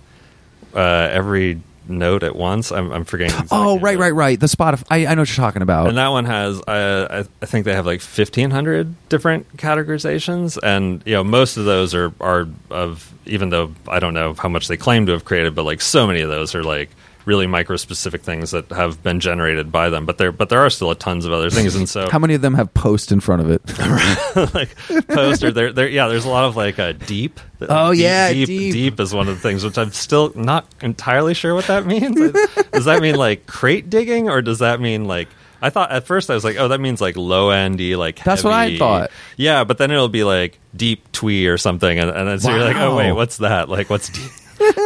Uh, 0.74 1.08
every 1.10 1.60
note 1.88 2.22
at 2.22 2.36
once. 2.36 2.70
I'm, 2.72 2.92
I'm 2.92 3.04
forgetting. 3.04 3.34
exactly 3.34 3.58
Oh, 3.58 3.78
right, 3.80 3.98
right, 3.98 4.14
right. 4.14 4.38
The 4.38 4.46
Spotify. 4.46 4.84
I, 4.90 5.06
I 5.06 5.14
know 5.14 5.22
what 5.22 5.28
you're 5.28 5.36
talking 5.44 5.62
about. 5.62 5.88
and 5.88 5.98
that 5.98 6.08
one 6.08 6.24
has, 6.24 6.60
uh, 6.62 7.24
I, 7.24 7.42
I 7.42 7.46
think 7.46 7.64
they 7.64 7.74
have 7.74 7.86
like 7.86 8.00
fifteen 8.00 8.50
hundred 8.50 8.94
different 9.08 9.56
categorizations, 9.56 10.58
and 10.62 11.02
you 11.04 11.14
know 11.14 11.24
most 11.24 11.56
of 11.56 11.64
those 11.64 11.94
are 11.94 12.12
are 12.20 12.48
of 12.70 13.12
even 13.26 13.50
though 13.50 13.72
I 13.88 14.00
don't 14.00 14.14
know 14.14 14.34
how 14.34 14.48
much 14.48 14.68
they 14.68 14.76
claim 14.76 15.06
to 15.06 15.12
have 15.12 15.24
created, 15.24 15.54
but 15.54 15.64
like 15.64 15.80
so 15.80 16.06
many 16.06 16.20
of 16.20 16.28
those 16.28 16.54
are 16.54 16.64
like 16.64 16.90
really 17.24 17.46
micro 17.46 17.76
specific 17.76 18.22
things 18.22 18.50
that 18.50 18.70
have 18.70 19.02
been 19.02 19.20
generated 19.20 19.70
by 19.72 19.88
them. 19.90 20.06
But 20.06 20.18
there 20.18 20.32
but 20.32 20.48
there 20.48 20.61
are 20.61 20.70
still 20.70 20.90
a 20.90 20.94
tons 20.94 21.24
of 21.24 21.32
other 21.32 21.50
things, 21.50 21.74
and 21.76 21.88
so 21.88 22.08
how 22.12 22.18
many 22.18 22.35
of 22.35 22.42
them 22.42 22.54
have 22.54 22.72
post 22.74 23.12
in 23.12 23.20
front 23.20 23.42
of 23.42 23.50
it? 23.50 23.62
like 24.54 24.76
post 25.08 25.42
or 25.44 25.50
there 25.50 25.72
there 25.72 25.88
yeah 25.88 26.08
there's 26.08 26.24
a 26.24 26.28
lot 26.30 26.44
of 26.44 26.56
like 26.56 26.78
a 26.78 26.92
deep 26.92 27.38
uh, 27.61 27.66
Oh, 27.68 27.92
Deep- 27.92 28.02
yeah, 28.02 28.32
deep, 28.32 28.46
deep. 28.46 28.72
deep 28.72 29.00
is 29.00 29.12
one 29.14 29.28
of 29.28 29.35
the 29.35 29.40
things 29.40 29.62
which 29.64 29.76
i'm 29.78 29.92
still 29.92 30.32
not 30.35 30.66
entirely 30.80 31.35
sure 31.35 31.54
what 31.54 31.66
that 31.66 31.87
means 31.92 32.16
does 32.72 32.85
that 32.87 33.00
mean 33.02 33.14
like 33.16 33.46
crate 33.46 33.88
digging 33.90 34.28
or 34.28 34.42
does 34.42 34.61
that 34.61 34.80
mean 34.80 35.04
like 35.06 35.28
I 35.64 35.70
thought 35.70 35.92
at 35.92 36.08
first 36.08 36.28
I 36.28 36.35
was 36.35 36.42
like, 36.42 36.56
oh, 36.56 36.66
that 36.66 36.80
means 36.80 37.00
like 37.00 37.16
low 37.16 37.50
endy, 37.50 37.94
like 37.94 38.20
That's 38.24 38.42
what 38.42 38.52
I 38.52 38.76
thought. 38.78 39.12
Yeah, 39.37 39.62
but 39.62 39.78
then 39.78 39.92
it'll 39.92 40.08
be 40.08 40.24
like 40.24 40.58
deep 40.74 41.12
twee 41.12 41.46
or 41.46 41.56
something, 41.56 42.00
and, 42.00 42.11
and 42.11 42.26
then 42.28 42.40
so 42.40 42.50
you're 42.50 42.64
like, 42.64 42.74
oh 42.78 42.96
wait, 42.96 43.12
what's 43.12 43.37
that? 43.37 43.68
Like, 43.68 43.88
what's 43.88 44.08
deep? 44.08 44.28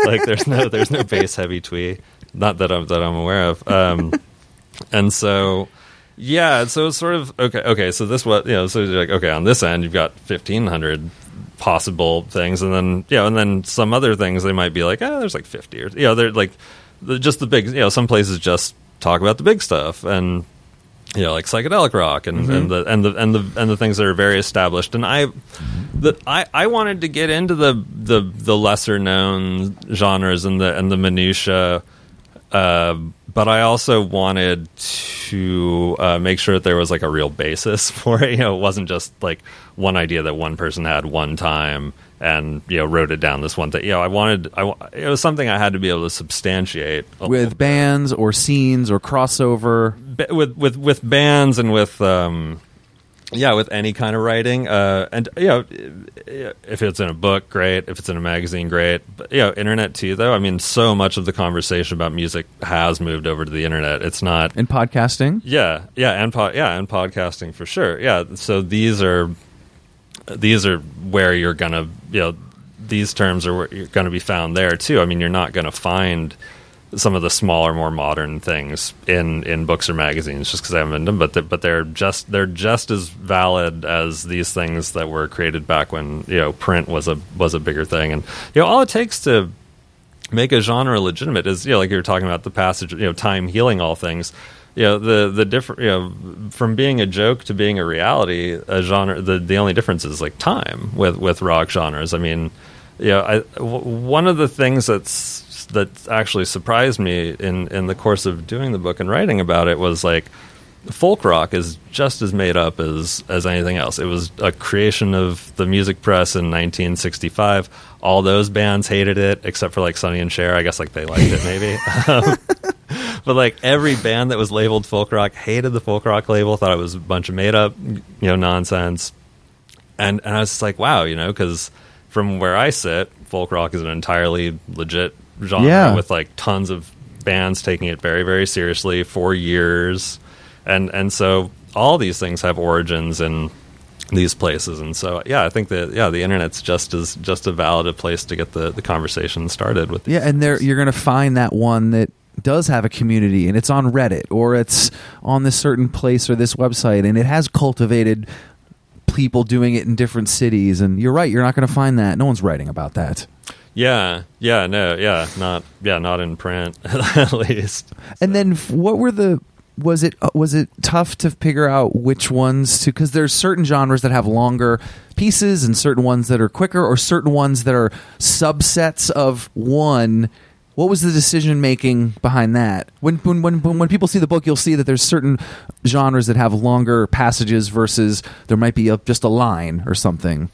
like, 0.05 0.23
there's 0.27 0.47
no 0.47 0.69
there's 0.69 0.91
no 0.91 1.03
bass 1.03 1.35
heavy 1.35 1.63
twee, 1.63 1.97
not 2.37 2.59
that 2.59 2.71
I'm 2.71 2.87
that 2.87 3.03
I'm 3.03 3.17
aware 3.17 3.49
of. 3.49 3.67
Um, 3.67 4.13
and 4.93 5.13
so 5.13 5.69
yeah 6.17 6.65
so 6.65 6.87
it's 6.87 6.97
sort 6.97 7.15
of 7.15 7.39
okay 7.39 7.61
okay 7.61 7.91
so 7.91 8.07
this 8.07 8.25
what 8.25 8.47
you 8.47 8.53
know 8.53 8.67
so 8.67 8.81
you're 8.83 8.99
like 8.99 9.11
okay 9.11 9.31
on 9.31 9.45
this 9.45 9.63
end 9.63 9.83
you've 9.83 9.93
got 9.93 10.13
1500 10.27 11.11
possible 11.59 12.23
things 12.23 12.63
and 12.63 12.73
then 12.73 13.05
you 13.09 13.17
know 13.17 13.27
and 13.27 13.37
then 13.37 13.65
some 13.65 13.93
other 13.93 14.15
things 14.17 14.43
they 14.43 14.53
might 14.53 14.73
be 14.73 14.83
like 14.83 15.03
oh 15.03 15.21
there's 15.21 15.35
like 15.35 15.47
50 15.47 15.83
or 15.83 15.89
you 15.89 16.03
know 16.03 16.15
they're 16.15 16.33
like 16.33 16.53
the, 17.03 17.19
just 17.19 17.41
the 17.41 17.47
big 17.47 17.67
you 17.67 17.75
know 17.75 17.89
some 17.89 18.07
places 18.07 18.39
just 18.39 18.75
talk 19.01 19.21
about 19.21 19.37
the 19.37 19.43
big 19.43 19.63
stuff 19.63 20.05
and 20.05 20.45
you 21.15 21.23
know 21.23 21.33
like 21.33 21.47
psychedelic 21.47 21.93
rock 21.93 22.27
and, 22.27 22.51
and 22.51 22.71
the 22.71 22.85
and 22.85 23.05
the 23.05 23.15
and 23.15 23.35
the 23.35 23.61
and 23.61 23.71
the 23.71 23.77
things 23.77 23.97
that 23.99 24.07
are 24.07 24.15
very 24.15 24.39
established 24.39 24.95
and 24.95 25.05
i 25.05 25.27
the 25.95 26.15
i 26.27 26.45
i 26.53 26.67
wanted 26.67 27.03
to 27.03 27.09
get 27.09 27.31
into 27.31 27.55
the 27.55 27.85
the 27.95 28.21
the 28.21 28.57
lesser 28.57 28.99
known 28.99 29.77
genres 29.93 30.45
and 30.45 30.61
the 30.61 30.77
and 30.77 30.91
the 30.91 30.97
minutia 30.97 31.83
uh, 32.53 32.95
but 33.33 33.49
I 33.49 33.63
also 33.63 34.03
wanted 34.03 34.69
to 34.77 35.97
uh, 35.99 36.19
make 36.19 36.39
sure 36.39 36.55
that 36.55 36.65
there 36.65 36.77
was 36.77 36.91
like 36.91 37.03
a 37.03 37.09
real 37.09 37.29
basis 37.29 37.91
for 37.93 38.23
it. 38.23 38.31
You 38.33 38.37
know, 38.39 38.57
it 38.57 38.61
wasn't 38.61 38.89
just 38.89 39.13
like 39.23 39.43
one 39.75 39.97
idea 39.97 40.23
that 40.23 40.35
one 40.35 40.57
person 40.57 40.85
had 40.85 41.05
one 41.05 41.37
time 41.37 41.93
and 42.19 42.63
you 42.67 42.79
know 42.79 42.87
wrote 42.87 43.11
it 43.11 43.21
down 43.21 43.43
this 43.43 43.57
one 43.59 43.71
thing. 43.71 43.85
You 43.85 43.91
know, 43.91 44.01
I 44.03 44.07
wanted 44.07 44.49
I 44.57 44.73
it 44.93 45.09
was 45.09 45.21
something 45.21 45.49
I 45.49 45.59
had 45.59 45.75
to 45.75 45.79
be 45.79 45.91
able 45.91 46.05
to 46.05 46.11
substantiate 46.11 47.05
With 47.21 47.59
bands 47.59 48.13
or 48.13 48.33
scenes 48.33 48.91
or 48.91 48.99
crossover. 49.01 49.95
ba- 50.17 50.35
with 50.35 50.57
with 50.57 50.77
with 50.79 51.07
bands 51.09 51.59
and 51.59 51.73
with 51.73 52.01
um 52.01 52.61
yeah 53.33 53.53
with 53.55 53.71
any 53.73 53.93
kind 53.93 54.15
of 54.15 54.23
writing 54.23 54.69
uh 54.69 55.09
and 55.11 55.29
you 55.37 55.47
know 55.49 55.65
if 56.27 56.81
it's 56.83 57.01
in 57.01 57.09
a 57.09 57.15
book 57.15 57.49
great. 57.51 57.89
If 57.89 57.99
it's 57.99 58.09
in 58.09 58.17
a 58.17 58.21
magazine 58.21 58.69
great. 58.69 59.03
But 59.17 59.33
you 59.33 59.39
know 59.39 59.53
internet 59.57 59.95
too 59.95 60.15
though. 60.17 60.33
I 60.33 60.39
mean 60.39 60.59
so 60.61 60.95
much 60.95 61.17
of 61.17 61.25
the 61.25 61.33
conversation 61.33 61.97
about 61.97 62.13
music 62.13 62.47
has 62.63 63.01
moved 63.01 63.27
over 63.27 63.45
to 63.45 63.51
the 63.51 63.65
internet. 63.65 64.03
It's 64.03 64.23
not 64.23 64.57
In 64.57 64.67
podcasting? 64.67 65.41
yeah 65.45 65.87
yeah 65.97 66.13
and 66.23 66.33
po- 66.33 66.53
yeah 66.53 66.77
and 66.79 66.89
podcasting 66.89 67.53
for 67.55 67.67
sure. 67.67 67.99
Yeah 68.01 68.25
so 68.35 68.63
these 68.63 69.03
are 69.03 69.31
these 70.27 70.65
are 70.67 70.79
where 70.79 71.35
you're 71.35 71.55
gonna 71.55 71.89
you 72.13 72.21
know 72.21 72.37
these 72.79 73.13
terms 73.15 73.47
are 73.47 73.57
where 73.57 73.69
you're 73.75 73.87
gonna 73.87 74.11
be 74.11 74.19
found 74.21 74.57
there 74.57 74.77
too. 74.77 75.01
I 75.01 75.05
mean 75.05 75.19
you're 75.21 75.29
not 75.29 75.53
gonna 75.53 75.73
find 75.73 76.35
some 76.97 77.15
of 77.15 77.23
the 77.23 77.31
smaller 77.31 77.73
more 77.75 77.91
modern 77.91 78.41
things 78.41 78.95
in 79.07 79.43
in 79.45 79.67
books 79.67 79.89
or 79.89 79.95
magazines 79.95 80.51
just 80.51 80.63
because 80.63 80.75
i 80.75 80.79
haven't 80.79 80.93
been 80.93 81.05
them 81.05 81.19
but 81.19 81.33
they're, 81.35 81.43
but 81.43 81.61
they're 81.63 81.85
just 81.85 82.31
they're 82.33 82.47
just 82.47 82.91
as 82.91 83.09
valid 83.11 83.85
as 83.85 84.23
these 84.25 84.53
things 84.53 84.93
that 84.93 85.09
were 85.09 85.29
created 85.29 85.67
back 85.67 85.93
when 85.93 86.25
you 86.27 86.39
know 86.39 86.53
print 86.53 86.89
was 86.89 87.07
a 87.07 87.19
was 87.37 87.55
a 87.55 87.61
bigger 87.61 87.85
thing. 87.85 88.13
And 88.13 88.23
you 88.55 88.63
know 88.63 88.67
all 88.67 88.81
it 88.81 88.89
takes 88.89 89.21
to 89.25 89.51
make 90.33 90.53
a 90.53 90.61
genre 90.61 91.01
legitimate 91.01 91.47
is 91.47 91.65
you 91.67 91.73
know 91.73 91.79
like 91.79 91.91
you 91.91 91.97
were 91.97 92.03
talking 92.03 92.27
about 92.27 92.43
the 92.43 92.51
passage 92.51 92.93
you 92.93 92.99
know 92.99 93.13
time 93.13 93.49
healing 93.49 93.81
all 93.81 93.95
things. 93.95 94.33
You 94.75 94.83
know 94.85 94.99
the 94.99 95.31
the 95.31 95.45
different 95.45 95.83
you 95.83 95.89
know 95.89 96.13
from 96.51 96.75
being 96.77 97.01
a 97.01 97.07
joke 97.07 97.45
to 97.45 97.55
being 97.55 97.79
a 97.79 97.85
reality 97.85 98.59
a 98.69 98.83
genre 98.83 99.21
the 99.21 99.39
the 99.39 99.57
only 99.59 99.73
difference 99.73 100.05
is 100.05 100.21
like 100.21 100.39
time 100.39 100.97
with 100.97 101.17
with 101.17 101.43
rock 101.43 101.71
genres. 101.71 102.13
I 102.15 102.19
mean 102.19 102.51
you 102.99 103.09
know 103.09 103.21
I, 103.23 103.39
w- 103.59 103.85
one 103.85 104.27
of 104.27 104.37
the 104.37 104.49
things 104.49 104.87
that's 104.87 105.46
that 105.69 106.09
actually 106.09 106.45
surprised 106.45 106.99
me 106.99 107.35
in 107.39 107.69
in 107.69 107.87
the 107.87 107.95
course 107.95 108.27
of 108.27 108.47
doing 108.47 108.73
the 108.73 108.79
book 108.79 109.01
and 109.01 109.09
writing 109.11 109.41
about 109.41 109.69
it 109.69 109.79
was 109.79 110.05
like 110.05 110.27
folk 110.91 111.25
rock 111.25 111.53
is 111.53 111.79
just 111.91 112.23
as 112.23 112.33
made 112.33 112.57
up 112.57 112.79
as 112.81 113.25
as 113.29 113.47
anything 113.47 113.77
else. 113.77 113.99
It 113.99 114.05
was 114.05 114.31
a 114.39 114.53
creation 114.53 115.15
of 115.15 115.55
the 115.57 115.67
music 115.67 116.03
press 116.03 116.35
in 116.35 116.47
1965. 116.47 117.69
All 118.03 118.23
those 118.23 118.49
bands 118.49 118.87
hated 118.87 119.19
it, 119.19 119.41
except 119.45 119.75
for 119.75 119.81
like 119.81 119.97
Sonny 119.97 120.21
and 120.21 120.31
Cher. 120.31 120.55
I 120.55 120.63
guess 120.63 120.79
like 120.79 120.93
they 120.93 121.05
liked 121.05 121.33
it 121.33 121.45
maybe. 121.45 121.77
Um, 122.09 122.37
but 123.25 123.35
like 123.35 123.57
every 123.65 123.97
band 123.97 124.31
that 124.31 124.39
was 124.39 124.53
labeled 124.53 124.87
folk 124.87 125.11
rock 125.11 125.35
hated 125.35 125.71
the 125.71 125.81
folk 125.81 126.05
rock 126.05 126.29
label, 126.29 126.57
thought 126.57 126.73
it 126.73 126.79
was 126.79 126.95
a 126.95 127.01
bunch 127.01 127.29
of 127.29 127.35
made 127.35 127.55
up, 127.55 127.75
you 127.81 128.03
know, 128.23 128.37
nonsense. 128.37 129.13
and 129.99 130.21
and 130.25 130.37
I 130.37 130.41
was 130.41 130.51
just 130.51 130.63
like, 130.63 130.79
wow, 130.79 131.03
you 131.03 131.17
know, 131.17 131.33
because 131.33 131.73
from 132.11 132.39
where 132.39 132.57
I 132.57 132.71
sit, 132.71 133.11
folk 133.25 133.51
rock 133.51 133.75
is 133.75 133.83
an 133.83 133.89
entirely 133.89 134.57
legit 134.73 135.17
genre 135.43 135.69
Yeah. 135.69 135.95
with 135.95 136.11
like 136.11 136.29
tons 136.37 136.71
of 136.71 136.91
bands 137.25 137.61
taking 137.63 137.89
it 137.89 138.01
very 138.01 138.23
very 138.23 138.47
seriously 138.47 139.03
for 139.03 139.35
years, 139.35 140.19
and 140.65 140.91
and 140.95 141.13
so 141.13 141.51
all 141.75 141.99
these 141.99 142.19
things 142.19 142.43
have 142.43 142.59
origins 142.59 143.21
in 143.21 143.51
these 144.13 144.35
places, 144.35 144.81
and 144.81 144.97
so 144.97 145.23
yeah, 145.27 145.45
I 145.45 145.49
think 145.49 145.69
that 145.69 145.93
yeah, 145.93 146.11
the 146.11 146.23
internet's 146.23 146.63
just 146.63 146.95
as 146.95 147.17
just 147.17 147.47
a 147.49 147.53
valid 147.53 147.87
a 147.89 147.93
place 147.93 148.25
to 148.27 148.37
get 148.37 148.53
the 148.53 148.71
the 148.71 148.83
conversation 148.83 149.49
started 149.49 149.91
with. 149.91 150.05
these 150.05 150.15
Yeah, 150.15 150.29
and 150.29 150.41
there 150.41 150.63
you're 150.63 150.77
going 150.77 150.87
to 150.87 150.93
find 150.93 151.37
that 151.37 151.53
one 151.53 151.91
that 151.91 152.11
does 152.43 152.69
have 152.69 152.85
a 152.85 152.89
community 152.91 153.49
and 153.49 153.57
it's 153.57 153.71
on 153.71 153.91
Reddit 153.93 154.25
or 154.31 154.55
it's 154.55 154.91
on 155.23 155.43
this 155.43 155.57
certain 155.59 155.89
place 155.89 156.29
or 156.31 156.37
this 156.37 156.55
website 156.55 157.09
and 157.09 157.17
it 157.17 157.25
has 157.27 157.49
cultivated 157.49 158.29
people 159.07 159.43
doing 159.43 159.75
it 159.75 159.87
in 159.87 159.97
different 159.97 160.29
cities 160.29 160.81
and 160.83 161.01
you're 161.01 161.13
right, 161.15 161.31
you're 161.31 161.43
not 161.43 161.55
going 161.55 161.67
to 161.67 161.73
find 161.73 161.99
that. 161.99 162.19
No 162.19 162.27
one's 162.27 162.43
writing 162.43 162.69
about 162.69 162.93
that. 162.95 163.27
Yeah, 163.77 164.23
yeah, 164.39 164.67
no, 164.67 164.97
yeah, 164.97 165.29
not 165.39 165.63
yeah, 165.83 165.99
not 165.99 166.21
in 166.21 166.39
print 166.39 166.79
at 166.85 167.31
least. 167.35 167.93
And 168.23 168.35
then 168.35 168.57
what 168.57 168.97
were 168.97 169.13
the 169.13 169.39
was 169.77 170.03
it 170.03 170.15
uh, 170.23 170.31
was 170.33 170.55
it 170.55 170.71
tough 170.81 171.17
to 171.19 171.31
figure 171.31 171.69
out 171.69 171.95
which 171.95 172.31
ones 172.31 172.81
to 172.81 172.93
cuz 172.93 173.11
there's 173.11 173.35
certain 173.35 173.67
genres 173.67 174.01
that 174.01 174.13
have 174.13 174.27
longer 174.27 174.81
pieces 175.15 175.63
and 175.63 175.77
certain 175.77 176.03
ones 176.03 176.29
that 176.29 176.41
are 176.41 176.49
quicker 176.49 176.83
or 176.83 176.97
certain 176.97 177.33
ones 177.33 177.65
that 177.65 177.75
are 177.75 177.91
subsets 178.19 179.11
of 179.11 179.51
one. 179.53 180.31
What 180.75 180.89
was 180.89 181.03
the 181.03 181.13
decision 181.13 181.61
making 181.61 182.15
behind 182.23 182.57
that? 182.57 182.91
When, 183.01 183.17
when 183.17 183.43
when 183.43 183.61
when 183.61 183.79
when 183.79 183.89
people 183.91 184.09
see 184.09 184.19
the 184.19 184.27
book 184.27 184.47
you'll 184.47 184.57
see 184.57 184.75
that 184.75 184.85
there's 184.85 185.03
certain 185.03 185.37
genres 185.87 186.29
that 186.29 186.37
have 186.37 186.55
longer 186.55 187.07
passages 187.09 187.69
versus 187.69 188.23
there 188.47 188.57
might 188.57 188.75
be 188.75 188.89
a, 188.89 188.97
just 188.97 189.23
a 189.23 189.29
line 189.29 189.83
or 189.85 189.95
something 189.95 190.49